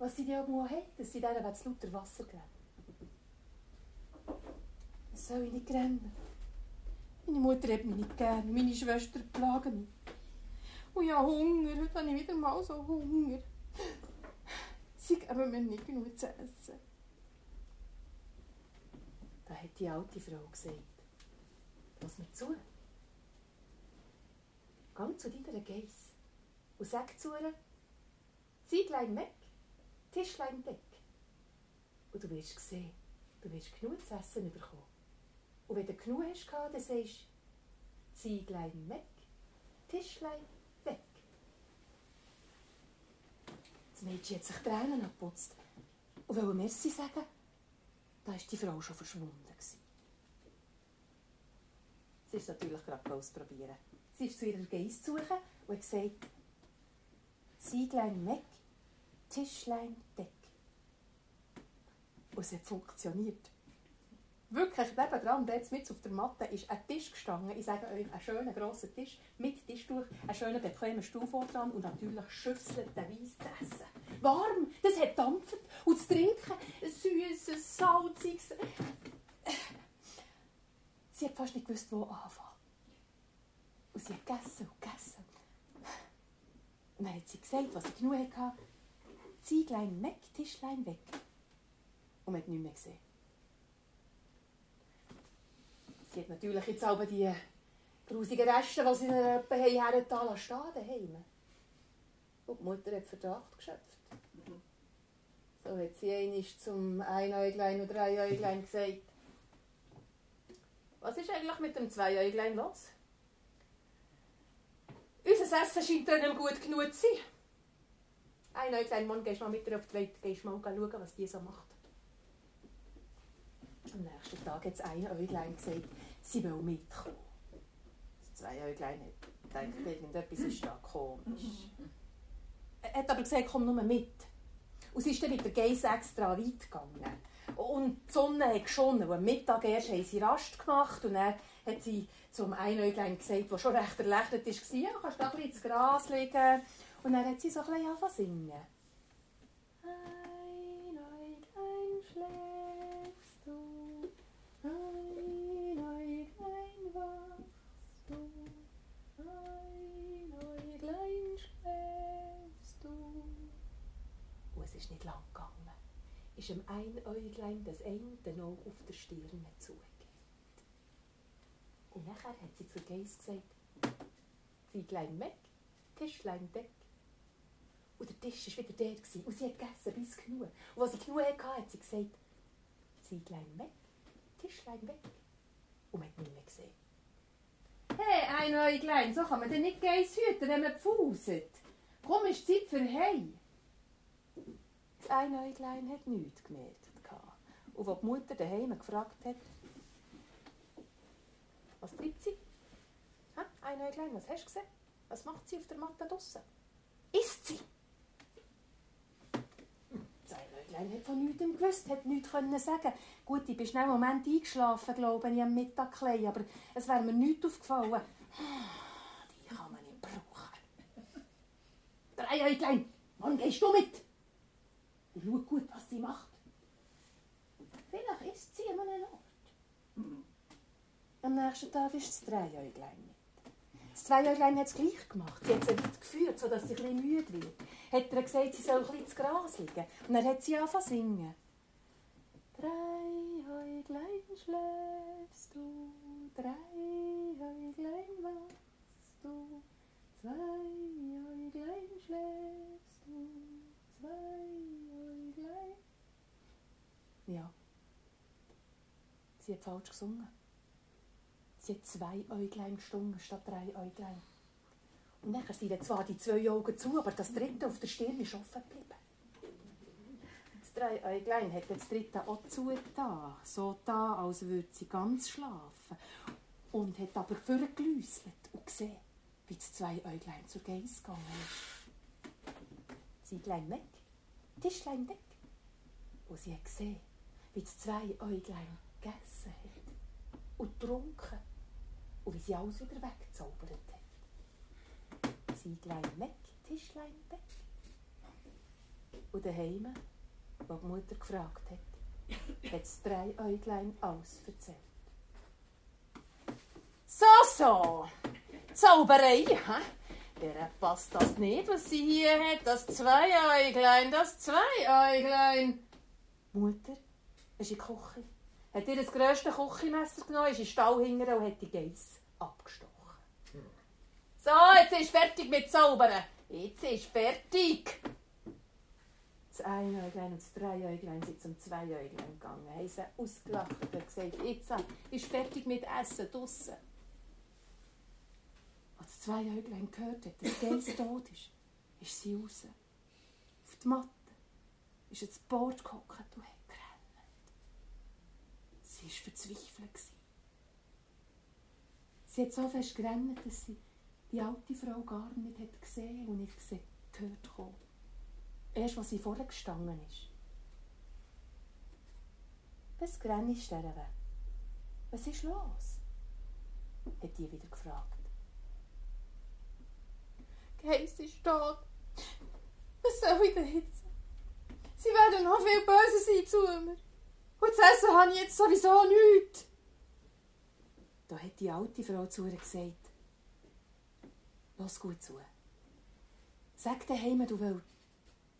was 0.00 0.16
sie 0.16 0.24
denn 0.24 0.52
auch 0.52 0.68
hat, 0.68 0.98
dass 0.98 1.12
sie 1.12 1.20
denen 1.20 1.54
zu 1.54 1.68
lauter 1.68 1.92
Wasser 1.92 2.24
geben. 2.24 2.42
Was 5.12 5.28
soll 5.28 5.44
ich 5.44 5.52
nicht 5.52 5.70
rennen? 5.70 6.10
Meine 7.24 7.38
Mutter 7.38 7.72
hat 7.72 7.84
mich 7.84 7.94
nicht 7.94 8.16
gern, 8.16 8.52
meine 8.52 8.74
Schwester 8.74 9.20
plagen 9.32 9.78
mich. 9.78 9.88
Und 10.92 11.04
ich 11.04 11.12
habe 11.12 11.28
Hunger, 11.28 11.76
heute 11.76 11.94
habe 11.94 12.10
ich 12.10 12.22
wieder 12.22 12.34
mal 12.34 12.64
so 12.64 12.84
Hunger. 12.84 13.38
Sie 14.96 15.20
geben 15.20 15.50
mir 15.52 15.60
nicht 15.60 15.86
genug 15.86 16.18
zu 16.18 16.26
essen. 16.26 16.80
Da 19.44 19.54
hat 19.54 19.78
die 19.78 19.88
alte 19.88 20.20
Frau 20.20 20.48
gesagt, 20.50 20.78
lass 22.00 22.18
mir 22.18 22.32
zu. 22.32 22.56
Geh 24.96 25.16
zu 25.16 25.30
deiner 25.30 25.60
Geiss 25.60 26.07
und 26.78 26.86
sag 26.86 27.18
zu 27.18 27.30
ihr, 27.34 27.52
Zeitlein 28.66 29.16
weg, 29.16 29.34
Tischlein 30.12 30.62
deck. 30.62 30.78
Und 32.12 32.22
du 32.22 32.30
wirst 32.30 32.58
sehen, 32.60 32.92
du 33.40 33.50
wirst 33.52 33.78
genug 33.80 34.04
zu 34.06 34.14
essen 34.14 34.50
bekommen. 34.50 34.82
Und 35.68 35.76
wenn 35.76 35.86
du 35.86 35.94
genug 35.94 36.24
hast, 36.24 36.50
dann 36.50 36.80
sagst 36.80 37.26
du, 38.14 38.18
Zieglein 38.18 38.88
weg, 38.88 39.04
Tischlein 39.88 40.40
weg. 40.84 41.00
Das 43.92 44.02
Mädchen 44.02 44.36
hat 44.36 44.44
sich 44.44 44.56
Tränen 44.56 45.04
abputzt 45.04 45.54
und 46.26 46.36
wollte 46.36 46.54
Merci 46.54 46.90
sagen, 46.90 47.24
da 48.24 48.32
war 48.32 48.38
die 48.38 48.56
Frau 48.56 48.80
schon 48.80 48.96
verschwunden. 48.96 49.48
Sie 52.30 52.36
ist 52.36 52.48
natürlich 52.48 52.84
gerade 52.84 53.14
ausprobieren. 53.14 53.76
Sie 54.18 54.26
ist 54.26 54.38
zu 54.38 54.46
ihrer 54.46 54.64
Geiss 54.64 55.04
suchen 55.04 55.38
und 55.66 55.74
hat 55.74 55.80
gesagt, 55.80 56.26
Zieglein 57.58 58.26
weg, 58.26 58.44
Tischlein 59.28 59.96
deck. 60.16 60.28
Und 62.34 62.40
es 62.40 62.52
hat 62.52 62.62
funktioniert. 62.62 63.50
Wirklich, 64.50 64.96
nebenan, 64.96 65.44
dort 65.44 65.72
mit 65.72 65.90
auf 65.90 66.00
der 66.00 66.10
Matte, 66.10 66.44
ist 66.46 66.70
ein 66.70 66.86
Tisch 66.86 67.10
gestanden. 67.10 67.50
Ich 67.58 67.66
sage 67.66 67.86
euch, 67.88 68.10
ein 68.10 68.20
schöner, 68.20 68.52
grosser 68.54 68.90
Tisch, 68.94 69.18
mit 69.36 69.66
Tischtuch, 69.66 70.04
ein 70.26 70.34
schöner, 70.34 70.58
bequemer 70.58 71.02
Stuhl 71.02 71.28
dran 71.52 71.70
und 71.70 71.82
natürlich 71.82 72.30
Schüsseln 72.30 72.88
Weiss 72.94 73.36
zu 73.36 73.48
essen. 73.60 74.22
Warm, 74.22 74.68
das 74.82 74.98
hat 74.98 75.18
dampft. 75.18 75.58
Und 75.84 75.98
zu 75.98 76.08
trinken, 76.08 76.54
süßes, 76.80 77.76
salziges. 77.76 78.54
Sie 81.12 81.26
hat 81.26 81.34
fast 81.34 81.54
nicht 81.54 81.66
gewusst, 81.66 81.92
wo 81.92 82.04
anfangen. 82.04 82.48
Und 83.92 84.02
sie 84.02 84.14
hat 84.14 84.24
gegessen 84.24 84.68
und 84.70 84.80
gegessen. 84.80 85.37
Und 86.98 87.06
dann 87.06 87.14
hat 87.14 87.28
sie 87.28 87.40
gesagt, 87.40 87.74
was 87.74 87.84
sie 87.84 87.92
genug 87.92 88.36
hatte. 88.36 88.58
Zieglein 89.42 90.02
weg, 90.02 90.16
Tischlein 90.34 90.84
weg. 90.84 90.98
Und 92.24 92.32
man 92.32 92.42
hat 92.42 92.48
nichts 92.48 92.62
mehr 92.64 92.72
gesehen. 92.72 92.98
Sie 96.10 96.20
hat 96.20 96.28
natürlich 96.28 96.66
jetzt 96.66 96.84
aber 96.84 97.06
die 97.06 97.32
grusigen 98.06 98.48
Reste, 98.48 98.84
die 98.84 98.94
sie 98.94 99.06
in 99.06 99.12
der 99.12 99.38
Öppe 99.38 99.54
hergetan 99.54 100.28
haben, 100.28 100.36
stehen 100.36 100.60
daheim. 100.74 101.24
Und 102.46 102.60
die 102.60 102.64
Mutter 102.64 102.96
hat 102.96 103.06
Verdacht 103.06 103.56
geschöpft. 103.56 103.82
So 105.62 105.76
hat 105.76 105.96
sie 105.96 106.12
einmal 106.12 106.44
zum 106.58 107.00
Einäuglein 107.02 107.80
und 107.80 107.88
Dreiäuglein 107.88 108.62
gesagt, 108.62 109.02
was 111.00 111.16
ist 111.16 111.30
eigentlich 111.30 111.58
mit 111.60 111.76
dem 111.76 111.90
Zweiäuglein 111.90 112.56
los? 112.56 112.88
Unser 115.28 115.62
Essen 115.62 115.82
scheint 115.82 116.08
ihnen 116.08 116.36
gut 116.36 116.60
genug 116.62 116.94
zu 116.94 117.00
sein. 117.02 117.20
Einäuglein, 118.54 119.06
morgen 119.06 119.22
gehst 119.22 119.40
du 119.40 119.44
mal 119.44 119.50
mit 119.50 119.66
ihr 119.66 119.76
auf 119.76 119.86
die 119.86 119.94
Welt, 119.94 120.22
gehst 120.22 120.44
mal 120.44 120.58
schauen, 120.62 120.92
was 120.98 121.14
die 121.14 121.26
so 121.26 121.38
macht. 121.40 121.66
Am 123.92 124.00
nächsten 124.00 124.42
Tag 124.44 124.64
hat 124.64 124.72
das 124.72 124.80
eine 124.80 125.10
Äuglein 125.10 125.54
gesagt, 125.54 125.88
sie 126.22 126.42
will 126.42 126.54
mitkommen. 126.54 127.16
Das 128.20 128.34
zwei 128.36 128.62
Äuglein 128.62 129.00
hat 129.00 129.42
gedacht, 129.42 129.86
irgendetwas 129.86 130.38
ist 130.38 130.64
da 130.64 130.78
komisch. 130.82 131.68
Er 132.80 132.94
hat 132.94 133.10
aber 133.10 133.22
gesagt, 133.22 133.48
komm 133.48 133.66
nur 133.66 133.82
mit. 133.82 134.14
Und 134.94 135.02
sie 135.02 135.10
ist 135.10 135.22
dann 135.22 135.30
mit 135.30 135.44
der 135.44 135.52
Geiss 135.52 135.84
extra 135.84 136.36
weit 136.36 136.60
gegangen. 136.60 137.04
Und 137.56 138.00
die 138.08 138.12
Sonne 138.12 138.46
hat 138.46 138.64
geschonnen. 138.64 139.08
Und 139.08 139.16
am 139.16 139.24
Mittag 139.24 139.64
erst 139.64 139.90
haben 139.90 140.04
sie 140.04 140.18
Rast 140.18 140.58
gemacht. 140.58 141.04
Und 141.04 141.14
dann 141.14 141.34
hat 141.68 141.82
sie 141.82 142.08
zum 142.32 142.52
Einäuglein 142.52 143.18
gesagt, 143.18 143.50
der 143.50 143.58
schon 143.58 143.76
recht 143.76 143.98
erleichtert 143.98 144.46
war, 144.46 144.52
ja, 144.78 144.88
kannst 145.00 145.18
du 145.18 145.22
da 145.22 145.30
ein 145.30 145.36
bisschen 145.36 145.50
ins 145.50 145.62
Gras 145.62 146.08
liegen. 146.08 146.62
Und 147.02 147.12
dann 147.12 147.24
hat 147.26 147.40
sie 147.40 147.50
so 147.50 147.60
ein 147.60 147.66
bisschen 147.66 147.86
angefangen 147.86 148.10
zu 148.10 148.16
singen. 148.16 148.52
Einäuglein 150.84 152.02
schläfst 152.02 153.46
du, 153.46 154.10
Einäuglein 154.62 156.26
wachst 156.94 158.08
du, 158.08 158.14
Einäuglein 160.38 161.38
schläfst 161.38 162.82
du. 162.82 162.88
Und 164.54 164.64
es 164.64 164.74
ist 164.74 164.90
nicht 164.90 165.04
lang 165.04 165.22
gegangen. 165.32 165.52
Ist 166.36 166.48
dem 166.50 166.62
Einäuglein 166.68 167.64
das 167.64 167.82
eine 167.82 168.44
Auge 168.44 168.62
auf 168.66 168.82
der 168.86 168.92
Stirn 168.92 169.46
zugeht. 169.58 169.97
Und 171.98 172.06
nachher 172.06 172.28
hat 172.28 172.56
sie 172.56 172.66
zur 172.68 172.82
Geiss 172.82 173.18
gesagt, 173.18 173.42
Zieglein 174.70 175.18
weg, 175.18 175.34
Tischlein 175.96 176.48
deck. 176.52 176.70
Und 177.98 178.08
der 178.08 178.20
Tisch 178.20 178.56
war 178.56 178.64
wieder 178.64 178.78
der. 178.78 178.94
Gewesen. 178.94 179.24
Und 179.24 179.36
sie 179.36 179.46
hat 179.46 179.58
gegessen 179.58 180.00
bis 180.00 180.16
genug. 180.16 180.48
Und 180.76 180.82
als 180.82 180.92
sie 180.92 180.98
genug 180.98 181.20
hatte, 181.20 181.62
hat 181.62 181.70
sie 181.70 181.78
gesagt, 181.78 182.16
Zieglein 183.02 183.46
weg, 183.56 183.72
Tischlein 184.40 184.80
weg. 184.86 184.94
Und 185.90 185.98
man 185.98 186.08
hat 186.08 186.18
nicht 186.18 186.32
mehr 186.32 186.44
gesehen. 186.44 186.70
Hey, 187.96 188.46
Einäuglein, 188.46 189.12
so 189.12 189.24
kann 189.24 189.40
man 189.40 189.50
denn 189.50 189.62
nicht 189.62 189.80
Geiss 189.80 190.16
hüten, 190.16 190.48
wenn 190.48 190.62
man 190.62 190.78
pfuset. 190.78 191.50
Komm, 192.06 192.26
ist 192.26 192.46
Zeit 192.46 192.68
für 192.68 192.78
Hei. 192.78 193.24
Das 195.00 195.10
Einäuglein 195.10 195.88
hat 195.88 196.06
nichts 196.06 196.44
gemerkt. 196.44 196.88
Und 197.74 197.88
als 197.88 198.00
die 198.00 198.06
Mutter 198.06 198.34
daheim 198.34 198.76
gefragt 198.76 199.24
hat, 199.24 199.36
was 201.80 201.94
treibt 201.96 202.22
sie? 202.22 202.36
Ha? 203.36 203.44
Einäuglein, 203.62 204.14
was 204.14 204.28
hast 204.28 204.42
du 204.42 204.46
gesehen? 204.46 204.66
Was 205.08 205.24
macht 205.24 205.48
sie 205.48 205.56
auf 205.56 205.66
der 205.66 205.76
Matte 205.76 206.06
draussen? 206.06 206.42
Isst 207.12 207.46
sie? 207.46 207.60
Das 209.32 210.38
Einäuglein 210.38 210.92
hat 210.92 211.04
von 211.06 211.24
nichts 211.24 211.38
gewusst, 211.38 211.88
hat 211.88 212.04
nichts 212.04 212.30
können 212.30 212.58
sagen. 212.58 212.92
Gut, 213.24 213.48
ich 213.48 213.56
bin 213.56 213.66
schnell 213.66 213.84
einen 213.84 213.92
Moment 213.92 214.26
eingeschlafen, 214.26 214.94
glaube 214.94 215.30
ich, 215.30 215.42
am 215.42 215.54
Mittag, 215.54 215.92
klein, 215.92 216.26
aber 216.26 216.42
es 216.74 216.86
wäre 216.88 217.02
mir 217.02 217.12
nichts 217.12 217.46
aufgefallen. 217.46 218.02
Die 219.44 219.54
kann 219.54 219.72
man 219.72 219.82
nicht 219.82 220.00
brauchen. 220.00 220.58
Der 222.16 222.30
Einäuglein, 222.30 222.92
wann 223.18 223.38
gehst 223.38 223.62
du 223.62 223.72
mit? 223.72 224.02
Und 225.14 225.24
schau 225.24 225.38
gut, 225.38 225.68
was 225.72 225.88
sie 225.88 225.98
macht. 225.98 226.28
Vielleicht 227.90 228.34
isst 228.34 228.56
sie 228.56 228.68
an 228.70 228.80
einem 228.80 229.04
Ort. 229.04 230.26
Am 231.20 231.34
nächsten 231.34 231.72
Tag 231.72 231.92
ist 231.94 232.08
das 232.08 232.24
Dreiäuglein 232.24 233.04
mit. 233.04 233.16
Das 233.92 234.04
Zweiäuglein 234.04 234.56
hat 234.56 234.68
es 234.68 234.74
gleich 234.74 235.08
gemacht. 235.08 235.44
Sie 235.44 235.52
hat 235.52 235.64
sie 235.64 235.70
weit 235.70 236.00
geführt, 236.00 236.38
sodass 236.38 236.68
sie 236.68 236.74
bisschen 236.74 236.94
müde 236.94 237.32
wird. 237.32 237.60
Hat 237.90 238.12
er 238.12 238.22
gesagt, 238.22 238.54
sie 238.54 238.62
soll 238.62 238.80
bisschen 238.80 239.00
ins 239.00 239.16
Gras 239.16 239.58
liegen. 239.58 239.84
Und 240.06 240.14
dann 240.14 240.24
hat 240.24 240.42
sie 240.44 240.56
angefangen 240.56 240.84
zu 240.84 240.88
singen. 240.90 241.34
Dreiäuglein 242.56 244.22
schläfst 244.36 245.54
du, 245.54 245.92
Dreiäuglein 246.36 248.22
wachst 248.22 248.56
du, 249.22 249.62
Zweiäuglein 250.20 251.88
schläfst 252.06 253.06
du, 253.06 253.28
Zweiäuglein. 254.00 255.76
Ja. 257.26 257.50
Sie 259.40 259.52
hat 259.54 259.64
falsch 259.64 259.88
gesungen. 259.88 260.37
Sie 261.68 261.74
hat 261.74 261.86
zwei 261.86 262.24
Äuglein 262.30 262.76
gesungen 262.76 263.20
statt 263.20 263.46
drei 263.46 263.66
Äuglein. 263.76 264.22
Und 265.20 265.34
dann 265.34 265.42
sind 265.52 265.84
zwar 265.84 266.02
die 266.02 266.16
zwei 266.16 266.48
Augen 266.50 266.78
zu, 266.78 266.98
aber 266.98 267.10
das 267.10 267.34
dritte 267.34 267.66
auf 267.66 267.78
der 267.78 267.88
Stirn 267.88 268.18
ist 268.20 268.32
offen 268.32 268.62
geblieben. 268.62 268.94
Das 270.60 270.72
drei 270.72 271.04
Äuglein 271.04 271.52
hat 271.52 271.64
das 271.68 271.86
dritte 271.86 272.26
auch 272.26 272.40
zugetan, 272.48 273.34
so 273.44 273.76
da, 273.84 274.14
als 274.14 274.46
würde 274.46 274.68
sie 274.72 274.86
ganz 274.86 275.28
schlafen. 275.28 275.98
Und 276.72 276.98
hat 276.98 277.14
aber 277.14 277.36
vorgelüsselt 277.36 278.32
und 278.54 278.64
gesehen, 278.64 278.96
wie 279.48 279.54
das 279.54 279.70
zwei 279.74 279.96
Äuglein 280.06 280.46
zur 280.46 280.62
Geiss 280.62 281.02
gegangen 281.02 281.22
ist. 281.44 283.28
Zieglein 283.28 283.68
weg, 283.68 283.82
Tischlein 284.62 285.06
weg. 285.06 285.18
Und 286.30 286.40
sie 286.40 286.54
hat 286.54 286.64
gesehen, 286.64 286.96
wie 287.52 287.60
das 287.60 287.76
zwei 287.76 288.04
Äuglein 288.20 288.78
gegessen 289.02 289.52
hat 289.52 289.78
und 290.58 290.78
getrunken 290.80 291.37
sie 292.48 292.54
alles 292.54 292.80
wieder 292.80 293.02
weggezaubert 293.02 293.70
hat. 293.92 295.56
Zieglein 295.56 296.02
weg, 296.16 296.30
Tischlein 296.66 297.14
weg. 297.28 297.40
Und 299.32 299.44
daheim, 299.44 299.94
wo 300.66 300.74
die 300.74 300.86
Mutter 300.86 301.14
gefragt 301.14 301.70
hat, 301.70 302.72
hat 302.72 302.80
das 302.80 303.02
drei 303.02 303.34
Äuglein 303.38 303.96
alles 304.00 304.42
erzählt. 304.46 304.76
So, 307.06 307.26
so, 307.54 308.08
Zauberei, 308.72 309.44
hä? 309.44 309.82
Der 310.40 310.70
passt 310.80 311.14
das 311.14 311.36
nicht, 311.36 311.68
was 311.68 311.90
sie 311.90 312.02
hier 312.02 312.38
hat, 312.38 312.60
das 312.64 312.86
Zweiäuglein, 312.86 314.10
das 314.10 314.38
Zweiäuglein. 314.38 315.86
Mutter, 316.54 316.96
ist 317.58 317.72
in 317.72 317.76
die 317.76 317.82
Küche 317.82 318.24
hat 318.72 318.86
ihr 318.86 318.96
das 318.96 319.12
grösste 319.12 319.50
Küchenmesser 319.50 320.24
genommen, 320.24 320.52
ist 320.52 320.58
in 320.58 320.64
den 320.64 320.70
Stall 320.70 320.94
und 320.94 321.42
hat 321.44 321.60
die 321.60 321.70
Geiss. 321.70 322.20
So, 324.48 324.54
jetzt 324.82 324.98
ist 324.98 325.10
fertig 325.10 325.50
mit 325.50 325.70
Zaubern. 325.70 326.24
Jetzt 326.48 326.82
ist 326.82 327.04
fertig. 327.04 328.00
Das 329.50 329.60
Einäuglein 329.60 330.32
und 330.32 330.40
das 330.40 330.54
Dreiäuglein 330.54 331.22
sind 331.22 331.42
zum 331.42 331.58
Zweiäuglein 331.58 332.32
gegangen. 332.32 332.66
Haben 332.70 332.88
sie 332.88 333.02
ausgelacht 333.18 333.76
und 333.82 334.06
gesagt, 334.06 334.42
jetzt 334.42 334.72
ist 335.10 335.26
fertig 335.26 335.66
mit 335.66 335.84
Essen 336.00 336.32
draussen. 336.32 336.76
Als 338.96 339.08
das 339.08 339.20
Zweiäuglein 339.20 339.90
gehört 339.90 340.24
hat, 340.24 340.42
dass 340.42 340.60
Geiss 340.60 340.86
tot 340.96 341.28
ist, 341.28 341.50
ist 342.00 342.22
sie 342.22 342.34
raus. 342.34 342.64
Auf 343.66 343.76
die 343.82 343.88
Matte. 343.88 344.08
Ist 345.10 345.24
ins 345.24 345.40
Board 345.40 345.84
gehockt 345.84 346.36
und 346.36 346.42
hat 346.42 346.52
Sie 348.82 349.04
war 349.04 349.10
verzweifelt. 349.10 350.00
Sie 352.26 352.42
hat 352.42 352.52
so 352.54 352.66
fest 352.70 352.96
gerannt, 352.96 353.40
dass 353.44 353.66
sie 353.66 353.76
die 354.30 354.40
alte 354.40 354.74
Frau 354.74 355.00
gar 355.02 355.30
nicht 355.34 355.58
hat 355.58 355.80
gesehen 355.80 356.28
und 356.28 356.40
nicht 356.40 356.54
gesehen, 356.54 356.82
gehört 357.12 357.56
kam. 357.56 357.74
Erst, 358.74 358.98
als 358.98 359.10
sie 359.10 359.18
vorher 359.18 359.46
gestanden 359.46 360.00
ist. 360.08 360.28
Was 362.98 363.18
grennst 363.18 363.70
du? 363.70 364.06
Was 365.10 365.26
ist 365.26 365.42
los? 365.42 365.98
hat 367.22 367.38
die 367.38 367.50
wieder 367.50 367.66
gefragt. 367.66 368.18
Geiss 370.82 371.18
ist 371.18 371.42
tot. 371.42 371.78
Was 373.02 373.20
soll 373.20 373.46
ich 373.46 373.54
denn 373.54 373.74
jetzt? 373.74 374.02
Sie 374.96 375.08
werden 375.08 375.44
noch 375.44 375.60
viel 375.60 375.80
böser 375.80 376.24
sein 376.24 376.46
zu 376.46 376.60
mir. 376.84 376.96
Und 377.60 377.74
zu 377.74 377.82
essen 377.82 378.16
habe 378.16 378.32
ich 378.32 378.40
jetzt 378.40 378.56
sowieso 378.56 379.04
nichts. 379.04 379.66
Da 381.26 381.38
hat 381.38 381.58
die 381.58 381.70
alte 381.70 382.02
Frau 382.02 382.26
zu 382.26 382.46
ihr 382.46 382.56
gesagt, 382.56 383.07
Lass 384.78 385.00
gut 385.00 385.20
zu. 385.20 385.38
Sag 386.76 387.04
daheim, 387.08 387.44
du 387.46 387.58
willst, 387.58 387.84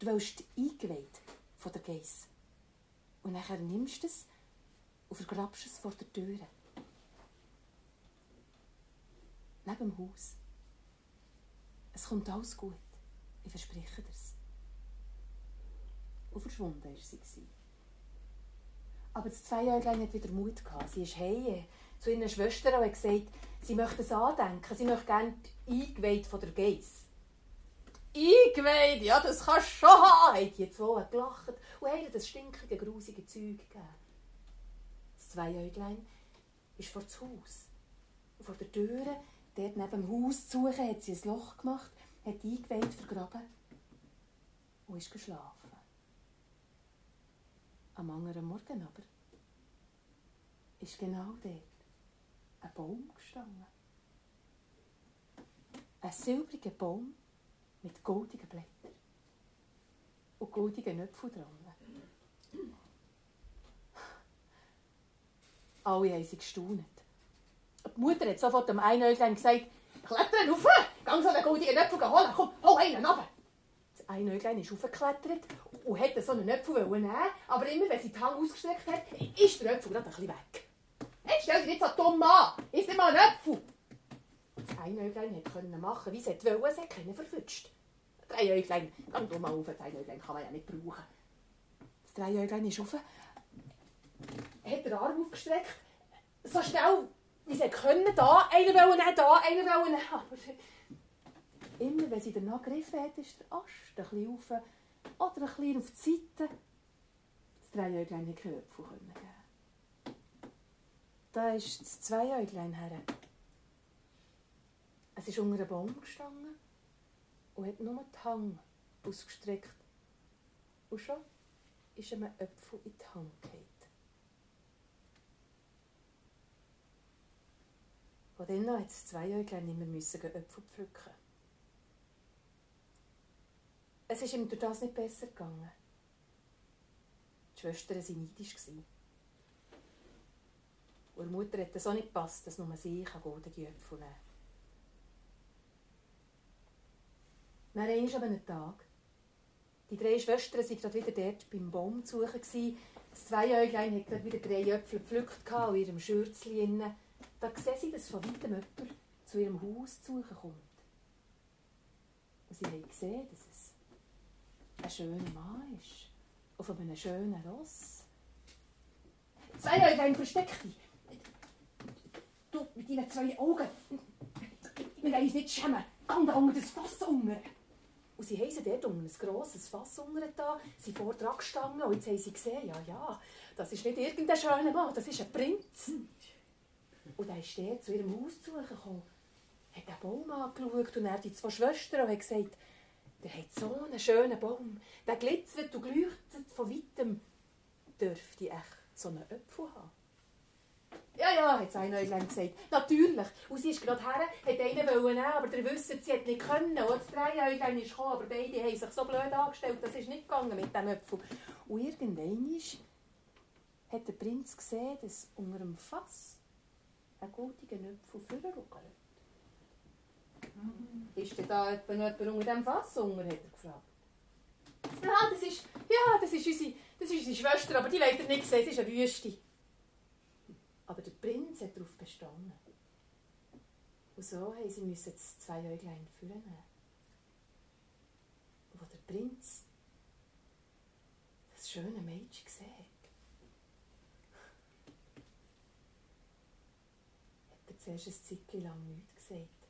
du 0.01 0.07
willst 0.07 0.45
eingeweiht 0.57 1.21
von 1.57 1.73
der 1.73 1.81
Geiss. 1.81 2.27
Und 3.23 3.33
nachher 3.33 3.59
nimmst 3.59 4.03
du 4.03 4.09
es 4.09 4.27
und 5.09 5.16
vergrabst 5.16 5.66
es 5.66 5.79
vor 5.79 5.93
der 5.93 6.12
Tür. 6.12 6.39
Neben 9.64 9.79
dem 9.79 9.99
Haus. 9.99 10.35
Es 11.93 12.05
kommt 12.05 12.29
alles 12.29 12.57
gut. 12.57 12.75
Ich 13.45 13.53
verspreche 13.53 14.03
dir's. 14.03 14.35
Und 16.33 16.41
verschwunden 16.41 16.83
war 16.83 16.97
sie. 16.97 17.47
Aber 19.14 19.29
das 19.29 19.45
Zweijährlein 19.45 20.03
hat 20.03 20.12
wieder 20.12 20.31
Mut 20.31 20.64
gehabt. 20.64 20.91
Sie 20.91 21.03
ist 21.03 21.16
heim 21.16 21.64
zu 22.01 22.13
ihren 22.13 22.29
Schwestern 22.29 22.75
und 22.75 22.85
hat 22.85 22.93
gesagt, 22.93 23.29
sie 23.63 23.75
möchte 23.75 24.03
es 24.03 24.13
andenken. 24.13 24.77
Sie 24.77 24.85
möchte 24.85 25.07
gerne 25.07 25.35
eingeweiht 25.67 26.27
von 26.27 26.41
der 26.41 26.53
Geiss. 26.53 27.05
Eingeweiht? 28.15 29.03
Ja, 29.03 29.21
das 29.21 29.45
kannst 29.45 29.69
du 29.69 29.87
schon 29.87 29.89
haben, 29.89 30.37
haben 30.37 30.55
die 30.57 30.71
zwei 30.71 31.03
gelacht 31.05 31.49
und 31.81 31.89
haben 31.89 32.13
das 32.13 32.29
stinkige, 32.29 32.77
grusige 32.77 33.27
Zeug 33.27 33.59
gegeben. 33.59 33.95
Das 35.17 35.29
Zweijährlein 35.31 36.07
ist 36.79 36.91
vor 36.91 37.03
das 37.03 37.21
Haus. 37.21 37.67
Und 38.39 38.45
vor 38.45 38.55
der 38.55 38.71
Tür, 38.73 39.05
dort 39.55 39.77
neben 39.77 39.91
dem 39.91 40.09
Haus 40.09 40.49
zu 40.49 40.63
suchen, 40.63 40.89
hat 40.89 41.03
sie 41.03 41.13
ein 41.13 41.21
Loch 41.25 41.57
gemacht, 41.59 41.91
hat 42.25 42.45
eingeweiht 42.45 42.95
vergraben 42.95 43.43
und 44.87 44.97
ist 44.97 45.13
geschlafen. 45.13 45.69
Am 47.95 48.11
anderen 48.11 48.45
Morgen 48.45 48.81
aber 48.83 49.03
ist 50.81 50.99
genau 50.99 51.35
dort 51.43 51.78
ein 52.61 52.71
Baum 52.75 53.11
gestanden. 53.15 53.67
Ein 56.01 56.13
silbriger 56.13 56.71
Baum 56.71 57.15
mit 57.83 58.03
goldigen 58.03 58.49
Blättern 58.49 58.93
und 60.39 60.53
goldigen 60.53 60.97
Nöpfen 60.97 61.33
dran. 61.33 61.45
Alle 65.85 66.13
haben 66.13 66.25
sie 66.25 66.37
gestaunt. 66.37 66.85
Die 67.97 68.01
Mutter 68.01 68.29
hat 68.29 68.39
sofort 68.39 68.69
dem 68.69 68.79
Einäuglein 68.79 69.35
gesagt, 69.35 69.67
kletter 70.05 70.51
rauf, 70.51 70.67
geh 71.05 71.23
so 71.23 71.29
einen 71.29 71.43
goldigen 71.43 71.75
Nöpfel 71.75 72.11
holen, 72.11 72.33
komm, 72.35 72.51
hol 72.63 72.79
einen 72.79 73.05
runter. 73.05 73.29
Das 73.97 74.09
Einäuglein 74.09 74.59
ist 74.59 74.71
raufgeklettert 74.71 75.41
und 75.85 75.97
hätte 75.97 76.21
so 76.21 76.33
einen 76.33 76.45
Nöpfel 76.45 76.87
nehmen 76.87 77.11
aber 77.47 77.69
immer, 77.69 77.89
wenn 77.89 78.01
sie 78.01 78.11
die 78.11 78.21
Hand 78.21 78.37
ausgestreckt 78.37 78.87
hat, 78.87 79.03
ist 79.41 79.63
der 79.63 79.73
Nöpfel 79.73 79.93
gerade 79.93 80.05
ein 80.05 80.11
bisschen 80.11 80.29
weg. 80.29 80.68
So 81.79 81.87
dumm 81.97 82.22
an, 82.22 82.53
isst 82.72 82.89
nicht 82.89 82.97
mal 82.97 83.14
einen 83.14 83.16
Nöpfel. 83.16 83.62
Das 84.57 84.79
Einäuglein 84.79 85.43
konnte 85.45 85.79
machen, 85.79 86.12
wie 86.12 86.18
es 86.18 86.26
wollte, 86.26 86.66
es 86.68 86.79
hat 86.79 86.91
keinen 86.91 87.14
verwünscht. 87.14 87.70
Dreiäuglein, 88.29 88.93
ganz 89.11 89.31
dumm 89.31 89.45
auf, 89.45 89.64
das 89.64 89.81
Einäuglein 89.81 90.20
kann 90.20 90.35
man 90.35 90.45
ja 90.45 90.51
nicht 90.51 90.66
brauchen. 90.66 91.05
Das 92.03 92.14
Dreiäuglein 92.14 92.66
ist 92.66 92.81
rauf, 92.81 92.95
hat 92.95 94.85
den 94.85 94.93
Arm 94.93 95.22
aufgestreckt, 95.22 95.76
so 96.45 96.62
schnell, 96.62 97.09
wie 97.47 97.55
sie 97.55 97.68
können, 97.68 98.14
da, 98.14 98.49
einer 98.51 98.74
wollen 98.74 99.14
da, 99.16 99.35
einer 99.37 99.64
wollen. 99.64 99.97
Aber 100.12 100.37
immer, 101.79 102.11
wenn 102.11 102.20
sie 102.20 102.33
danach 102.33 102.62
gegriffen 102.62 103.01
hat, 103.01 103.16
ist 103.16 103.41
der 103.41 103.47
Ast 103.51 103.66
ein 103.97 104.05
bisschen 104.05 104.26
rauf 104.26 104.51
oder 105.18 105.47
ein 105.47 105.57
bisschen 105.57 105.76
auf 105.76 105.91
die 105.91 105.97
Seite. 105.97 106.55
Das 107.61 107.70
Dreiäuglein 107.72 108.26
konnte 108.26 108.43
keinen 108.43 108.59
Apfel 108.59 108.85
geben. 108.85 109.28
Da 111.33 111.55
ist 111.55 111.81
das 111.81 112.01
Zweiäuglein 112.01 112.72
her. 112.72 113.03
Es 115.14 115.29
ist 115.29 115.39
unter 115.39 115.57
einem 115.57 115.68
Baum 115.68 116.01
gestanden 116.01 116.55
und 117.55 117.66
hat 117.66 117.81
nur 117.81 118.05
die 118.12 118.18
Hand 118.24 118.59
ausgestreckt. 119.05 119.74
Und 120.91 120.99
schon 120.99 121.20
ist 121.97 122.12
ihm 122.12 122.22
ein 122.22 122.33
Apfel 122.39 122.81
in 122.85 122.97
die 122.97 123.07
Hand 123.14 123.43
gefallen. 123.43 123.66
Von 128.39 128.47
dann 128.47 128.68
an 128.68 128.83
musste 128.83 128.85
das 128.85 129.07
Zweijähriglein 129.07 129.66
nicht 129.66 130.12
mehr 130.12 130.37
Äpfel 130.37 130.62
pflücken. 130.62 131.12
Es 134.07 134.22
ist 134.22 134.33
ihm 134.33 134.49
durch 134.49 134.61
das 134.61 134.81
nicht 134.81 134.95
besser 134.95 135.26
gegangen. 135.26 135.72
Die 137.57 137.61
Schwestern 137.61 137.97
waren 137.97 138.31
neidisch. 138.39 138.57
Und 141.19 141.25
der 141.25 141.33
Mutter 141.33 141.59
hat 141.59 141.75
es 141.75 141.87
auch 141.87 141.95
nicht 141.95 142.07
gepasst, 142.07 142.47
dass 142.47 142.59
nur 142.59 142.77
sie 142.77 143.05
goldige 143.21 143.66
Äpfel 143.66 143.99
nehmen 143.99 144.12
kann. 144.12 144.29
Dann 147.75 147.89
einmal 147.89 148.14
an 148.14 148.23
einem 148.23 148.47
Tag. 148.47 148.85
Die 149.91 149.97
drei 149.97 150.16
Schwestern 150.21 150.61
waren 150.61 150.79
gerade 150.79 150.95
wieder 150.95 151.11
dort 151.11 151.51
beim 151.51 151.71
Baum 151.73 152.05
zu 152.05 152.21
suchen. 152.21 152.79
Das 153.11 153.25
Zweijähriglein 153.25 153.97
hat 153.97 154.07
gerade 154.07 154.25
wieder 154.25 154.39
drei 154.39 154.62
Äpfel 154.62 155.01
gepflückt 155.01 155.41
in 155.71 155.75
ihrem 155.75 155.99
Schürzchen. 155.99 156.85
Da 157.41 157.51
sehen 157.57 157.75
sie, 157.81 157.91
dass 157.91 158.11
von 158.11 158.25
weitem 158.25 158.53
jemand 158.53 158.66
zu 159.27 159.41
ihrem 159.41 159.61
Haus 159.61 160.01
zu 160.01 160.23
kommt. 160.41 160.55
Und 162.49 162.57
sie 162.57 162.64
haben 162.64 162.89
gesehen, 162.89 163.27
dass 163.29 163.41
es 163.41 163.73
ein 164.85 164.91
schöner 164.91 165.31
Mann 165.33 165.77
ist. 165.81 166.12
Auf 166.59 166.71
einem 166.71 166.95
schönen 166.95 167.35
Ross. 167.45 168.05
Zwei 169.59 170.01
Augen 170.01 170.14
versteckt 170.14 170.62
dich. 170.62 170.88
Du 172.59 172.67
mit 172.75 172.89
deinen 172.89 173.09
zwei 173.09 173.39
Augen. 173.39 173.69
Wir 175.01 175.13
wollen 175.13 175.23
uns 175.23 175.35
nicht 175.35 175.51
schämen. 175.51 175.85
Gang 176.09 176.35
unter 176.35 176.61
das 176.61 176.71
Fass 176.71 177.03
unter. 177.03 177.37
Und 178.17 178.25
sie 178.27 178.35
sie 178.51 178.63
dort 178.65 178.85
unter 178.85 179.01
ein 179.01 179.19
grosses 179.19 179.69
Fass 179.69 180.01
da, 180.37 180.61
sie 180.77 180.93
vor 180.93 181.15
dran 181.15 181.37
gestanden 181.37 181.83
und 181.83 181.95
jetzt 181.95 182.09
haben 182.09 182.19
sie 182.19 182.33
gesehen, 182.33 182.67
ja, 182.67 182.75
ja, 182.89 183.21
das 183.57 183.73
ist 183.73 183.85
nicht 183.85 183.97
irgendein 183.97 184.37
schöner 184.37 184.73
Mann, 184.73 184.93
das 184.93 185.07
ist 185.07 185.21
ein 185.21 185.31
Prinz. 185.31 185.93
Und 187.17 187.29
dann 187.29 187.39
ist 187.39 187.57
der 187.57 187.81
zu 187.81 187.95
ihrem 187.95 188.11
Haus 188.21 188.33
gekommen, 188.43 189.03
hat 189.71 189.87
den 189.87 189.95
Baum 190.03 190.31
angeschaut 190.33 190.97
und 190.97 191.07
er 191.07 191.19
die 191.19 191.33
zwei 191.33 191.51
Schwestern 191.51 192.03
und 192.03 192.11
hat 192.11 192.19
gesagt, 192.19 192.57
der 193.23 193.35
hat 193.35 193.55
so 193.57 193.85
einen 193.85 194.01
schönen 194.01 194.41
Baum, 194.41 194.81
der 195.07 195.17
glitzert 195.17 195.73
und 195.77 195.85
leuchtet 195.85 196.53
von 196.57 196.71
weitem. 196.71 197.21
Dürfte 198.01 198.47
ich 198.47 198.53
so 198.95 199.11
einen 199.11 199.23
Apfel 199.23 199.73
haben? 199.77 199.98
Ja, 201.19 201.35
ja, 201.35 201.59
hat 201.59 201.66
das 201.66 201.77
Einäuglein 201.77 202.29
gesagt. 202.29 202.51
Natürlich. 202.71 203.27
Und 203.49 203.59
sie 203.59 203.71
ist 203.71 203.83
gerade 203.83 204.01
her, 204.01 204.21
hat 204.21 204.61
einen 204.61 205.05
nehmen, 205.05 205.19
aber 205.19 205.49
der 205.49 205.64
wisst, 205.64 206.05
sie 206.05 206.12
hat 206.12 206.25
nicht 206.25 206.39
können. 206.39 206.79
Und 206.79 206.91
das 206.91 207.07
Dreiäuglein 207.09 207.79
ist 207.79 207.91
gekommen, 207.91 208.12
aber 208.12 208.27
beide 208.27 208.62
haben 208.62 208.77
sich 208.77 208.91
so 208.91 209.05
blöd 209.05 209.33
angestellt, 209.33 209.79
das 209.83 209.95
ist 209.97 210.09
nicht 210.09 210.29
gegangen 210.29 210.55
mit 210.55 210.73
dem 210.73 210.89
Apfel. 210.89 211.19
Und 211.66 211.81
irgendwann 211.81 212.61
hat 213.91 214.07
der 214.07 214.12
Prinz 214.12 214.57
gesehen, 214.57 214.97
dass 215.03 215.29
unter 215.35 215.59
dem 215.59 215.77
Fass 215.77 216.37
einen 217.21 217.33
guten 217.33 217.66
Apfel 217.75 218.21
vorruckelt. 218.21 218.85
Mhm. 220.55 221.09
Ist 221.16 221.37
denn 221.37 221.49
da 221.49 221.73
etwa 221.73 221.95
noch 221.95 222.19
jemand 222.19 222.21
unter 222.21 222.55
dem 222.55 222.62
Fass 222.62 222.97
unter, 222.97 223.25
hat 223.25 223.33
er 223.33 223.51
gefragt. 223.51 223.83
Ja, 225.03 225.31
das 225.31 225.43
ist, 225.43 225.64
ja, 225.89 226.21
das 226.21 226.33
ist, 226.33 226.47
unsere, 226.47 226.73
das 227.01 227.11
ist 227.11 227.27
unsere 227.27 227.37
Schwester, 227.37 227.79
aber 227.79 227.89
die 227.89 227.97
ihr 227.97 228.29
nicht 228.29 228.47
sehen, 228.47 228.62
es 228.62 228.73
ist 228.73 228.79
eine 228.79 228.89
Wüste. 228.89 229.37
Aber 230.89 231.03
der 231.03 231.11
Prinz 231.11 231.61
hat 231.61 231.76
darauf 231.76 231.93
bestanden. 231.97 232.53
Und 234.16 234.24
so 234.24 234.55
haben 234.55 234.68
sie 234.68 234.80
müssen 234.80 235.12
das 235.12 235.39
zwei 235.39 235.59
Äuglein 235.70 236.07
führen. 236.18 236.43
Und 238.72 238.80
als 238.80 238.91
der 238.91 238.99
Prinz 238.99 239.64
das 241.55 241.70
schöne 241.70 242.01
Mädchen 242.01 242.45
gesehen 242.45 242.70
hat, 242.70 243.11
hat 247.51 247.68
er 247.68 247.78
zuerst 247.78 248.07
ein 248.09 248.39
Zeitchen 248.39 248.62
lang 248.62 248.86
nichts 248.86 249.14
gesagt. 249.14 249.68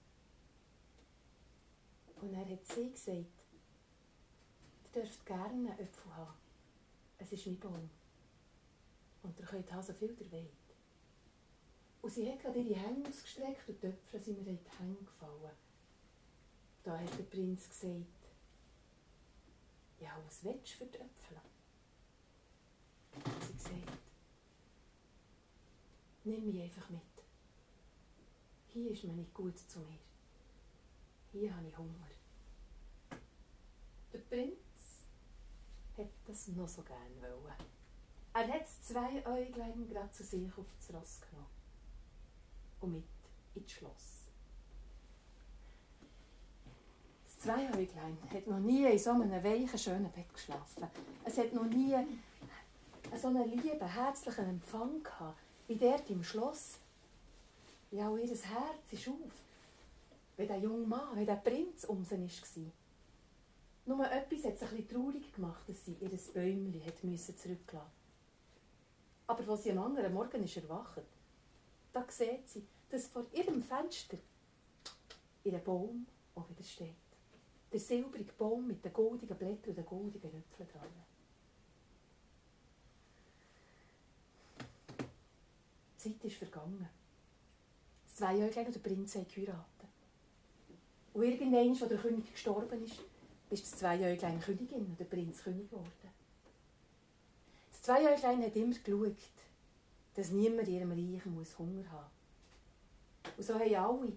Und 2.21 2.33
er 2.33 2.49
hat 2.49 2.67
sie 2.67 2.91
gesagt, 2.93 3.17
ihr 4.85 4.91
dürft 4.95 5.27
gerne 5.27 5.73
einen 5.73 5.81
Apfel 5.81 6.15
haben. 6.15 6.39
Es 7.19 7.33
ist 7.33 7.47
mein 7.47 7.59
Baum. 7.59 7.91
Und 9.25 9.39
ihr 9.41 9.47
könnt 9.47 9.73
haben, 9.73 9.83
so 9.83 9.93
viel 9.93 10.17
ihr 10.21 10.31
wollt. 10.31 10.58
Und 12.01 12.11
sie 12.11 12.31
hat 12.31 12.41
gerade 12.41 12.61
ihre 12.61 12.81
Hände 12.81 13.09
ausgestreckt 13.09 13.69
und 13.69 13.83
die 13.83 13.87
Äpfel 13.89 14.21
sind 14.21 14.43
mir 14.45 14.51
in 14.51 14.59
die 14.59 14.79
Hände 14.79 15.05
gefallen. 15.05 15.57
Da 16.85 16.99
hat 16.99 17.19
der 17.19 17.25
Prinz 17.25 17.69
gesagt, 17.69 18.05
ja, 20.01 20.17
was 20.25 20.45
willst 20.45 20.75
du 20.75 20.79
für 20.79 20.87
die 20.87 20.99
Äpfel? 20.99 21.41
Sie 23.47 23.53
gesagt, 23.53 23.99
Nimm 26.25 26.47
mich 26.47 26.63
einfach 26.63 26.89
mit. 26.91 27.01
Hier 28.69 28.91
ist 28.91 29.05
mir 29.05 29.15
nicht 29.15 29.33
gut 29.33 29.59
zu 29.59 29.79
mir. 29.81 29.99
Hier 31.33 31.57
habe 31.57 31.67
ich 31.67 31.79
Hunger. 31.79 32.09
Der 34.13 34.19
Prinz 34.19 35.07
hat 35.97 36.11
das 36.27 36.49
noch 36.49 36.69
so 36.69 36.83
gern 36.83 37.21
wollen. 37.21 37.55
Er 38.35 38.47
hat 38.47 38.61
das 38.61 38.83
Zweiäuglein 38.83 39.89
gerade 39.89 40.11
zu 40.11 40.23
sich 40.23 40.47
auf 40.57 40.67
das 40.79 40.95
Ross 40.95 41.21
genommen 41.23 41.58
und 42.81 42.93
mit 42.93 43.05
ins 43.55 43.73
Schloss. 43.73 44.27
Das 47.27 47.39
Zweiäuglein 47.39 48.19
hat 48.33 48.47
noch 48.47 48.59
nie 48.59 48.85
in 48.85 48.99
so 48.99 49.11
einem 49.11 49.31
weichen, 49.43 49.79
schönen 49.79 50.11
Bett 50.11 50.33
geschlafen. 50.33 50.89
Es 51.25 51.39
hat 51.39 51.53
noch 51.53 51.67
nie 51.67 51.95
so 53.17 53.29
einen 53.29 53.51
lieben, 53.51 53.87
herzlichen 53.87 54.49
Empfang 54.49 55.03
gehabt, 55.03 55.39
wie 55.67 55.77
dort 55.77 56.09
im 56.11 56.23
Schloss. 56.23 56.79
Ja, 57.91 58.09
auch 58.09 58.17
ihr 58.17 58.27
Herz 58.27 58.93
ist 58.93 59.09
auf, 59.09 59.15
wie 60.37 60.47
der 60.47 60.59
junge 60.59 60.87
Mann, 60.87 61.17
wie 61.17 61.25
der 61.25 61.37
Prinz 61.37 61.85
um 61.85 62.05
sie 62.05 62.17
war. 62.17 62.73
Nur 63.87 64.11
etwas 64.11 64.45
hat 64.45 64.55
es 64.55 64.63
ein 64.63 64.69
bisschen 64.77 64.89
traurig 64.89 65.33
gemacht, 65.33 65.67
dass 65.67 65.85
sie 65.85 65.97
ihr 66.01 66.11
Bäumchen 66.11 66.83
hat 66.85 66.99
zurücklassen 67.39 67.91
Aber 69.27 69.49
als 69.49 69.63
sie 69.63 69.73
am 69.73 69.79
anderen 69.79 70.13
Morgen 70.13 70.45
ist 70.45 70.57
erwacht, 70.59 71.03
da 71.93 72.05
sieht 72.09 72.49
sie, 72.49 72.67
dass 72.91 73.07
vor 73.07 73.27
ihrem 73.33 73.63
Fenster 73.63 74.19
ihr 75.45 75.59
Baum 75.59 76.07
auch 76.35 76.49
wieder 76.49 76.63
steht. 76.63 76.95
Der 77.73 77.81
silbrige 77.81 78.33
Baum 78.33 78.67
mit 78.67 78.85
den 78.85 78.93
goldigen 78.93 79.37
Blättern 79.37 79.71
und 79.71 79.77
den 79.77 79.87
goldigen 79.87 80.29
Äpfeln 80.29 80.69
dran. 80.69 80.89
Die 85.95 85.99
Zeit 85.99 86.25
ist 86.25 86.37
vergangen. 86.37 86.89
Das 88.05 88.17
Zweijährige 88.17 88.73
der 88.73 88.81
Prinz 88.81 89.15
haben 89.17 89.27
geheiratet. 89.29 89.67
Und 91.13 91.23
irgendwann, 91.23 91.71
als 91.71 91.89
der 91.89 91.99
König 91.99 92.33
gestorben 92.33 92.85
ist, 92.85 93.01
ist 93.51 93.65
das 93.65 93.79
Zweijährige 93.79 94.39
Königin 94.45 94.87
und 94.87 95.01
der 95.01 95.05
Prinz 95.05 95.43
König 95.43 95.69
geworden. 95.69 95.91
Das 97.71 97.83
Zweijährige 97.83 98.27
hat 98.47 98.57
immer 98.57 98.75
geschaut, 98.75 99.17
dass 100.19 100.33
niemand 100.33 100.67
in 100.67 100.75
ihrem 100.75 100.91
Reich 100.91 101.25
muss 101.27 101.57
Hunger 101.61 101.89
haben 101.93 102.11
muss. 103.23 103.37
Und 103.37 103.45
so 103.45 103.55
haben 103.55 103.75
alle 103.77 104.13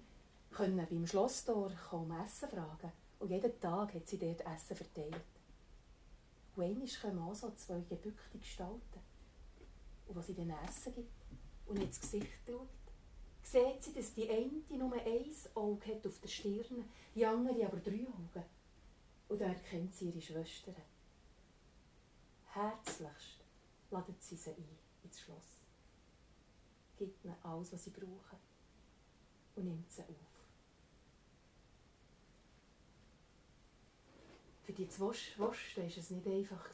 können 0.49 0.87
beim 0.89 1.05
Schlosstor 1.05 1.71
um 1.91 2.11
Essen 2.11 2.49
fragen. 2.49 2.91
Und 3.19 3.29
jeden 3.29 3.59
Tag 3.59 3.93
hat 3.93 4.07
sie 4.07 4.17
dort 4.17 4.41
Essen 4.41 4.77
verteilt. 4.77 5.21
Und 6.55 6.63
einmal 6.63 6.87
kommen 6.99 7.19
auch 7.19 7.35
so 7.35 7.51
zwei 7.51 7.81
gebückte 7.81 8.39
Gestalten. 8.39 8.99
Und 10.07 10.15
was 10.15 10.25
sie 10.25 10.33
dann 10.33 10.49
Essen 10.67 10.95
gibt 10.95 11.11
und 11.67 11.79
ins 11.79 12.01
Gesicht 12.01 12.31
schaut, 12.47 12.67
sieht 13.43 13.83
sie, 13.83 13.93
dass 13.93 14.15
die 14.15 14.27
eine 14.27 14.79
nur 14.79 14.93
ein 14.93 15.35
Auge 15.53 15.85
hat 15.85 16.07
auf 16.07 16.19
der 16.19 16.29
Stirn, 16.29 16.83
die 17.13 17.27
andere 17.27 17.63
aber 17.63 17.77
drei 17.77 18.07
Augen. 18.07 18.45
Und 19.29 19.39
da 19.39 19.45
erkennt 19.45 19.93
sie 19.93 20.09
ihre 20.09 20.19
Schwestern. 20.19 20.75
Herzlichst 22.45 23.45
ladet 23.91 24.23
sie 24.23 24.35
sie 24.35 24.49
ein 24.49 24.79
ins 25.03 25.21
Schloss. 25.21 25.60
Gibt 27.01 27.25
ihnen 27.25 27.35
alles, 27.41 27.73
was 27.73 27.83
sie 27.83 27.89
brauchen 27.89 28.37
und 29.55 29.65
nimmt 29.65 29.91
sie 29.91 30.03
auf. 30.03 30.45
Für 34.61 34.71
die 34.71 34.87
zwei 34.87 35.11
Schwestern 35.11 35.85
war 35.85 35.97
es 35.97 36.11
nicht 36.11 36.27
einfach, 36.27 36.69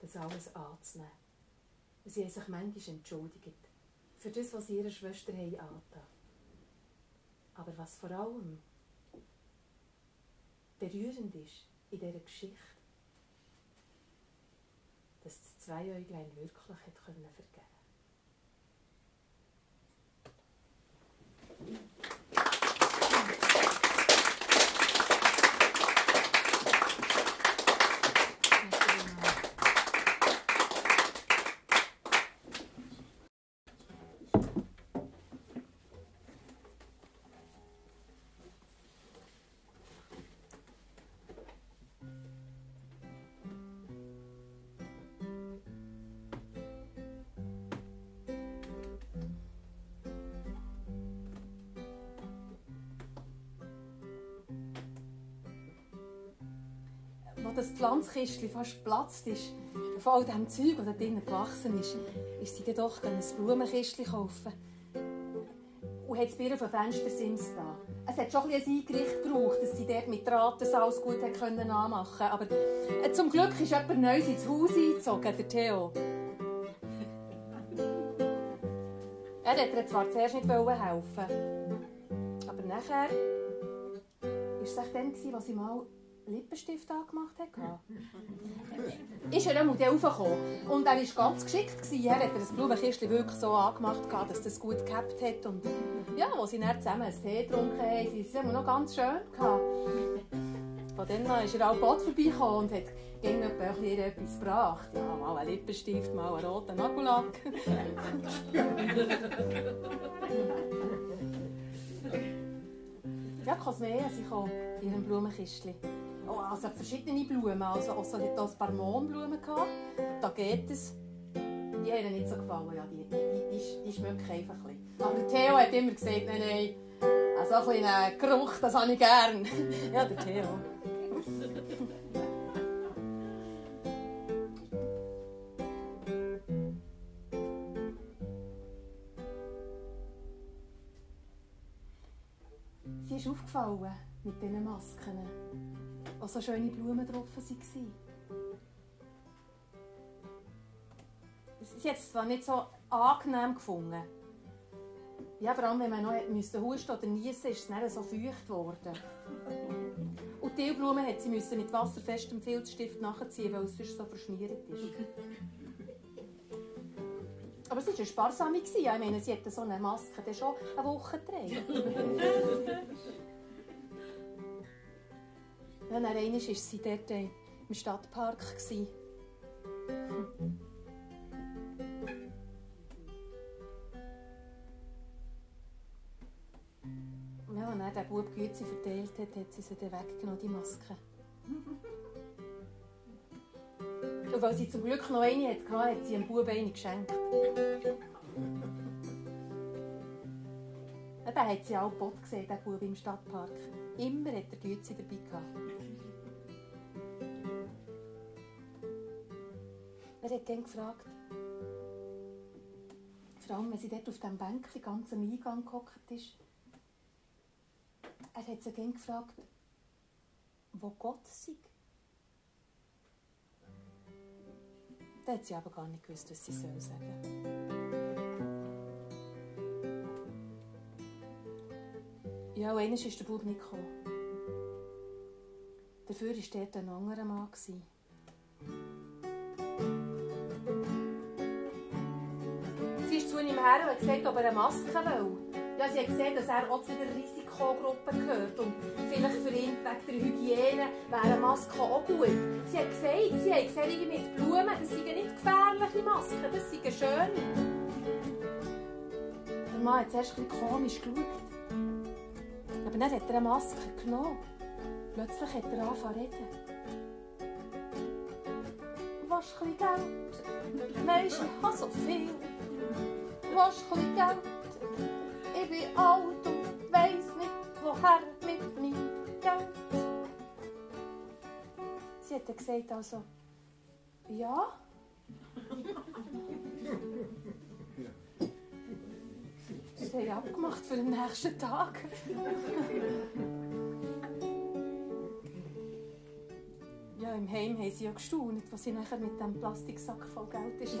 das 0.00 0.16
alles 0.16 0.54
anzunehmen. 0.54 1.10
sie 2.04 2.24
haben 2.24 2.30
sich 2.30 2.48
manchmal 2.48 2.94
entschuldigt 2.94 3.56
für 4.18 4.30
das, 4.30 4.52
was 4.52 4.68
ihre 4.68 4.90
Schwester 4.90 5.32
angetan 5.32 6.06
Aber 7.54 7.78
was 7.78 7.96
vor 7.96 8.10
allem 8.10 8.58
berührend 10.78 11.34
ist 11.36 11.64
in 11.90 12.00
dieser 12.00 12.20
Geschichte, 12.20 12.60
dass 15.24 15.40
das 15.40 15.58
Zweiäuglein 15.60 16.36
wirklich 16.36 16.76
hat 16.84 16.98
vergeben 16.98 17.75
Thank 21.66 21.78
you. 21.80 21.95
Das 57.56 57.70
Pflanzkistchen 57.70 58.50
fast 58.50 58.84
geplatzt 58.84 59.26
ist, 59.26 59.52
von 59.98 60.12
all 60.12 60.24
dem 60.24 60.48
Zeug, 60.48 60.76
das 60.76 60.86
da 60.86 60.92
drinnen 60.92 61.24
gewachsen 61.24 61.80
ist, 61.80 61.96
ist 62.42 62.56
sie 62.56 62.64
dann 62.64 62.76
doch 62.76 63.02
ein 63.02 63.18
Blumenkistchen 63.36 64.04
kaufen. 64.04 64.52
Und 66.06 66.18
hat 66.18 66.28
es 66.28 66.36
bei 66.36 66.44
ihr 66.44 66.54
auf 66.54 66.70
Fenstersims 66.70 67.54
da. 67.56 67.76
Es 68.08 68.16
hat 68.16 68.30
schon 68.30 68.42
ein, 68.42 68.52
ein 68.52 68.62
Eingericht 68.62 69.22
gebraucht, 69.24 69.58
dass 69.60 69.76
sie 69.76 69.86
dort 69.86 70.06
mit 70.06 70.26
das 70.26 70.72
alles 70.72 71.02
gut 71.02 71.16
können 71.38 71.70
anmachen. 71.70 72.26
Aber 72.26 72.46
äh, 73.02 73.10
zum 73.12 73.30
Glück 73.30 73.58
ist 73.60 73.70
jemand 73.70 74.00
Neues 74.00 74.28
ins 74.28 74.46
Haus 74.46 74.70
eingezogen, 74.70 75.36
der 75.36 75.48
Theo. 75.48 75.92
er 79.42 79.56
wollte 79.56 79.86
zwar 79.86 80.08
zuerst 80.10 80.34
nicht 80.36 80.48
helfen, 80.48 81.24
aber 82.46 82.62
nachher 82.62 83.08
war 84.20 84.62
es 84.62 84.76
dann, 84.92 85.34
als 85.34 85.46
sie 85.46 85.54
mal 85.54 85.86
Lippenstift 86.26 86.90
angemacht 86.90 87.36
hat. 87.38 87.48
ist 89.30 89.46
er 89.46 89.60
einmal 89.60 89.76
raufgekommen. 89.76 90.66
Und 90.68 90.86
er 90.86 90.96
war 90.96 91.30
ganz 91.30 91.44
geschickt. 91.44 91.76
Er 91.92 92.16
hat 92.16 92.34
das 92.34 92.52
Blumenkistchen 92.52 93.08
wirklich 93.10 93.36
so 93.36 93.52
angemacht, 93.52 94.02
dass 94.28 94.42
das 94.42 94.58
gut 94.58 94.84
gehabt 94.84 95.22
hat. 95.22 95.46
Und 95.46 95.62
ja, 96.16 96.26
als 96.32 96.50
sie 96.50 96.58
dann 96.58 96.80
zusammen 96.80 97.02
einen 97.02 97.22
Tee 97.22 97.44
getrunken 97.44 97.80
haben, 97.80 98.10
sie 98.10 98.20
es 98.20 98.34
noch 98.34 98.66
ganz 98.66 98.94
schön. 98.94 99.20
Von 100.96 101.06
dann 101.06 101.26
an 101.26 101.44
ist 101.44 101.54
er 101.54 101.70
auch 101.70 101.76
Bad 101.76 102.00
vorbeigekommen 102.00 102.64
und 102.64 102.72
hat 102.72 102.84
gegen 103.22 103.42
etwas 103.42 104.38
gebracht. 104.38 104.88
Ja, 104.94 105.16
mal 105.16 105.36
einen 105.36 105.50
Lippenstift, 105.50 106.14
mal 106.14 106.34
einen 106.34 106.46
roten 106.46 106.76
Nagellack. 106.76 107.40
ja, 113.44 113.54
Cosmea, 113.56 114.08
sie 114.08 114.22
kommt 114.24 114.52
in 114.80 114.90
ihrem 114.90 115.04
Blumenkistchen. 115.04 115.74
Oh, 116.28 116.38
also 116.38 116.68
verschiedene 116.70 117.24
Blumen. 117.24 117.62
Also, 117.62 117.92
also 117.92 118.18
hat 118.18 118.38
ein 118.38 118.58
paar 118.58 118.72
Mohnblumen 118.72 119.40
gehabt. 119.40 119.68
Da 120.20 120.28
geht 120.30 120.70
es. 120.70 120.94
Die 121.34 121.92
haben 121.92 122.12
nicht 122.12 122.28
so 122.28 122.36
gefallen. 122.36 122.74
Ja, 122.74 122.84
die, 122.90 123.04
die, 123.04 123.58
die, 123.58 123.84
die 123.84 123.92
schmecken 123.92 124.30
einfach 124.30 124.54
ein 124.54 124.62
bisschen. 124.62 124.86
Aber 124.98 125.26
Theo 125.28 125.56
hat 125.56 125.72
immer 125.72 125.92
gesagt, 125.92 126.26
nein, 126.26 126.40
nein, 126.40 126.74
also 127.38 127.70
ein 127.70 127.82
bisschen 127.82 128.18
Geruch, 128.18 128.52
das 128.60 128.74
habe 128.74 128.92
ich 128.92 128.98
gern. 128.98 129.46
ja, 129.92 130.04
der 130.04 130.16
Theo. 130.16 130.44
Sie 143.08 143.16
ist 143.16 143.28
aufgefallen 143.28 143.92
mit 144.24 144.42
diesen 144.42 144.64
Masken 144.64 145.18
wo 146.26 146.28
so 146.28 146.40
schöne 146.40 146.72
Blumen 146.72 147.06
drauf 147.06 147.24
waren. 147.36 147.92
Sie 151.78 151.88
hat 151.88 151.96
es 151.96 152.10
zwar 152.10 152.24
nicht 152.24 152.44
so 152.44 152.64
angenehm 152.90 153.54
gefunden. 153.54 154.02
Ja, 155.38 155.54
vor 155.54 155.64
allem, 155.64 155.80
wenn 155.80 155.90
man 155.90 156.02
noch 156.02 156.12
husten 156.62 156.90
oder 156.90 157.06
niesen 157.06 157.50
ist 157.50 157.60
es 157.60 157.68
dann 157.68 157.88
so 157.88 158.02
feucht 158.02 158.46
geworden. 158.48 158.92
Und 160.40 160.58
die 160.58 160.72
Blumen 160.72 161.06
hat 161.06 161.20
sie 161.20 161.28
müssen 161.28 161.58
mit 161.58 161.72
wasserfestem 161.72 162.40
Filzstift 162.40 163.00
nachziehen, 163.00 163.52
weil 163.52 163.64
es 163.64 163.76
sonst 163.76 163.96
so 163.96 164.04
verschmiert 164.04 164.68
ist. 164.68 164.94
Aber 167.68 167.80
es 167.80 167.86
war 167.86 167.94
eine 167.94 168.06
sparsame. 168.06 168.58
Ich 168.58 168.84
meine, 168.84 169.20
sie 169.20 169.32
hätte 169.32 169.50
so 169.50 169.60
eine 169.60 169.78
Maske 169.78 170.34
schon 170.34 170.54
eine 170.76 170.86
Woche 170.86 171.18
getragen. 171.18 171.66
Ja, 175.96 176.02
dann 176.02 176.14
einmal 176.14 176.32
war 176.46 176.54
sie 176.54 176.78
dort 176.82 177.10
äh, 177.10 177.30
im 177.70 177.74
Stadtpark. 177.74 178.44
Hm. 178.68 178.86
Ja, 187.56 187.72
und 187.72 187.78
dann 187.78 187.94
der 187.94 188.02
Bub 188.02 188.26
Gützi 188.34 188.64
verteilt 188.66 189.18
hat, 189.18 189.36
hat 189.36 189.52
sie 189.54 189.62
sie 189.62 189.74
dann 189.74 189.92
weggenommen, 189.92 190.38
die 190.38 190.48
Maske. 190.48 190.96
Und 194.34 194.42
weil 194.42 194.54
sie 194.54 194.68
zum 194.68 194.84
Glück 194.84 195.08
noch 195.08 195.20
eine 195.20 195.48
hatte, 195.48 195.78
hat 195.78 196.04
sie 196.04 196.12
dem 196.12 196.28
Bub 196.28 196.46
eine 196.46 196.70
geschenkt. 196.72 197.10
Dann 201.36 201.48
hat 201.48 201.64
sie 201.64 201.76
auch 201.76 201.92
Bot 201.92 202.20
gesehen, 202.22 202.46
den 202.46 202.58
Bub 202.64 202.82
im 202.82 202.94
Stadtpark. 202.94 203.50
Immer 203.98 204.32
hat 204.32 204.44
er 204.50 204.58
Gützi 204.58 204.94
dabei 204.94 205.16
gehabt. 205.16 205.75
Hat 210.36 210.48
dann 210.48 210.62
gefragt, 210.62 211.06
vor 213.46 213.56
allem 213.56 213.70
wenn 213.70 213.78
sie 213.78 213.88
dort 213.88 214.08
auf 214.08 214.18
dem 214.18 214.36
Bänkchen 214.36 214.82
ganz 214.82 215.12
am 215.12 215.20
Eingang 215.20 215.64
gehockt 215.64 216.10
ist, 216.10 216.36
er 218.34 218.46
hat 218.46 218.62
sie 218.62 218.72
dann 218.72 218.92
gefragt, 218.92 219.34
wo 220.74 220.90
Gott 220.98 221.26
sei. 221.26 221.52
Da 225.24 225.32
hat 225.32 225.44
sie 225.44 225.54
aber 225.54 225.70
gar 225.70 225.88
nicht 225.88 226.02
gewusst, 226.04 226.30
was 226.30 226.44
sie 226.44 226.52
soll 226.52 226.80
sagen 226.80 227.06
Ja, 232.54 232.72
und 232.72 232.78
einmal 232.78 232.98
ist 232.98 233.20
der 233.20 233.24
Bub 233.24 233.44
nicht 233.44 233.60
gekommen. 233.60 233.86
Dafür 236.06 236.30
war 236.30 236.42
dort 236.52 236.76
ein 236.76 236.88
anderer 236.88 237.24
Mann. 237.24 237.48
Ihm 243.46 243.58
her 243.58 243.90
und 243.90 243.98
gesagt, 243.98 244.26
ob 244.26 244.36
er 244.36 244.46
eine 244.46 244.52
Maske 244.52 244.94
will. 244.94 245.38
Ja, 245.78 245.88
sie 245.92 245.98
hat 246.00 246.06
gesehen, 246.06 246.34
dass 246.34 246.48
er 246.48 246.70
auch 246.70 246.82
zu 246.82 246.92
der 246.92 247.14
Risikogruppe 247.14 248.10
gehört. 248.10 248.58
Und 248.58 248.72
vielleicht 249.10 249.36
für 249.36 249.50
ihn 249.50 249.76
wegen 249.76 250.06
der 250.06 250.14
Hygiene 250.14 250.88
wäre 251.10 251.22
eine 251.22 251.36
Maske 251.36 251.80
auch 251.80 252.04
gut. 252.06 252.28
Sie 252.66 252.78
hat 252.78 252.88
gesagt, 252.88 253.42
sie 253.42 253.52
hat 253.52 253.88
irgendwie 253.88 254.06
mit 254.06 254.36
Blumen, 254.36 254.66
das 254.80 254.90
seien 254.90 255.04
nicht 255.04 255.36
gefährliche 255.36 256.02
Masken, 256.02 256.44
das 256.52 256.70
seien 256.70 256.92
schöne. 256.92 257.30
Der 259.72 259.80
Mann 259.82 260.00
hat 260.00 260.10
zuerst 260.10 260.38
ein 260.38 260.48
komisch 260.48 261.00
geschaut. 261.00 261.24
Aber 262.86 262.98
dann 262.98 263.10
hat 263.10 263.22
er 263.28 263.36
eine 263.36 263.40
Maske 263.40 263.80
genommen. 264.02 264.38
Plötzlich 265.14 265.54
hat 265.54 265.72
er 265.72 265.82
angefangen 265.82 266.14
zu 266.14 266.20
reden. 266.20 266.76
Wasch 269.28 269.54
ein 269.60 269.74
bisschen 269.74 269.88
Geld, 269.88 271.06
weisst 271.06 271.42
ich 271.42 271.62
habe 271.62 271.76
so 271.76 271.88
viel. 271.88 272.30
Ein 273.58 273.72
bisschen 273.72 274.14
Geld, 274.14 274.36
ich 275.54 275.70
bin 275.70 275.96
alt 275.96 276.46
und 276.46 276.92
weiss 276.92 277.34
nicht, 277.38 277.50
woher 277.82 278.20
mit 278.44 278.76
meinem 278.76 279.10
Geld. 279.40 279.68
Sie 282.20 282.34
hat 282.34 282.46
gesagt, 282.46 282.92
also, 282.92 283.22
ja. 284.28 284.72
Sie 289.94 290.30
haben 290.30 290.38
abgemacht 290.38 290.84
für 290.84 290.96
den 290.96 291.10
nächsten 291.10 291.58
Tag. 291.58 292.04
Ja, 297.18 297.34
im 297.34 297.50
Heim 297.50 297.78
haben 297.78 297.90
sie 297.90 298.04
ja 298.04 298.12
gestaunt, 298.12 298.70
was 298.70 298.84
sie 298.84 298.92
nachher 298.92 299.16
mit 299.16 299.40
dem 299.40 299.54
Plastiksack 299.58 300.26
voll 300.26 300.46
Geld 300.48 300.78
ist. 300.82 301.00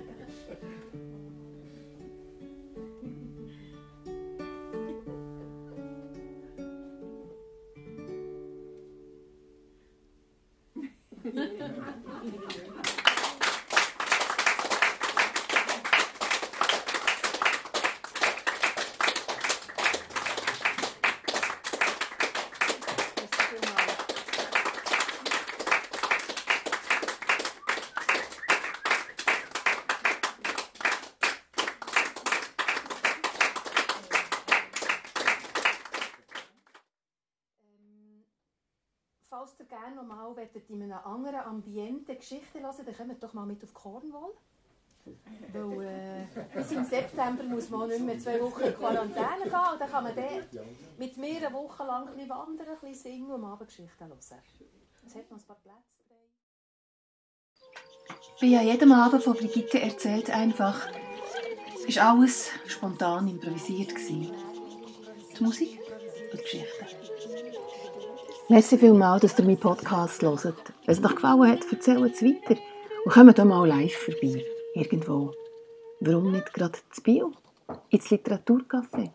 Ambiente 42.21 42.27
Geschichten 42.27 42.63
hören 42.63 42.85
dann 42.85 42.95
kommt 42.95 43.23
doch 43.23 43.33
mal 43.33 43.45
mit 43.45 43.63
auf 43.63 43.73
Cornwall. 43.73 44.31
Weil 45.51 45.81
äh, 45.83 46.25
bis 46.55 46.71
im 46.71 46.85
September 46.85 47.43
muss 47.43 47.69
man 47.69 47.89
nicht 47.89 48.05
mehr 48.05 48.19
zwei 48.19 48.39
Wochen 48.39 48.61
in 48.61 48.75
Quarantäne 48.75 49.43
gehen. 49.43 49.73
Und 49.73 49.81
dann 49.81 49.89
kann 49.89 50.03
man 50.03 50.15
dort 50.15 50.65
mit 50.99 51.17
mehreren 51.17 51.53
Wochen 51.53 51.83
lang 51.87 52.07
ein 52.07 52.13
bisschen 52.13 52.29
wandern, 52.29 52.67
ein 52.67 52.79
bisschen 52.79 53.11
singen 53.11 53.31
und 53.31 53.43
am 53.43 53.45
Abend 53.45 53.67
Geschichten 53.67 54.05
hören. 54.05 54.17
Es 54.19 55.15
hat 55.15 55.31
noch 55.31 55.37
ein 55.37 55.43
paar 55.43 55.57
Plätze 55.57 56.03
frei. 56.07 56.15
Wie 58.39 58.55
an 58.55 58.65
jedem 58.65 58.91
Abend 58.91 59.23
von 59.23 59.33
Brigitte 59.33 59.81
erzählt 59.81 60.29
einfach, 60.29 60.87
ist 61.87 61.97
alles 61.97 62.51
spontan 62.67 63.27
improvisiert 63.27 63.89
gewesen. 63.89 64.31
Die 65.35 65.43
Musik 65.43 65.79
und 66.31 66.39
die 66.39 66.43
Geschichten. 66.43 66.85
Merci 68.49 68.77
vielmals, 68.77 69.23
dass 69.23 69.39
ihr 69.39 69.45
meinen 69.45 69.59
Podcast 69.59 70.21
hört. 70.21 70.70
Wenn 70.85 70.95
es 70.95 71.03
euch 71.03 71.15
gefallen 71.15 71.51
hat, 71.51 71.71
erzählt 71.71 72.15
es 72.15 72.23
weiter 72.23 72.59
und 73.05 73.13
kommt 73.13 73.39
auch 73.39 73.45
mal 73.45 73.67
live 73.67 73.93
vorbei. 73.93 74.43
Irgendwo. 74.73 75.33
Warum 75.99 76.31
nicht 76.31 76.53
gerade 76.53 76.79
zu 76.89 77.01
Bio? 77.03 77.31
Ins 77.89 78.09
Literaturcafé? 78.09 79.11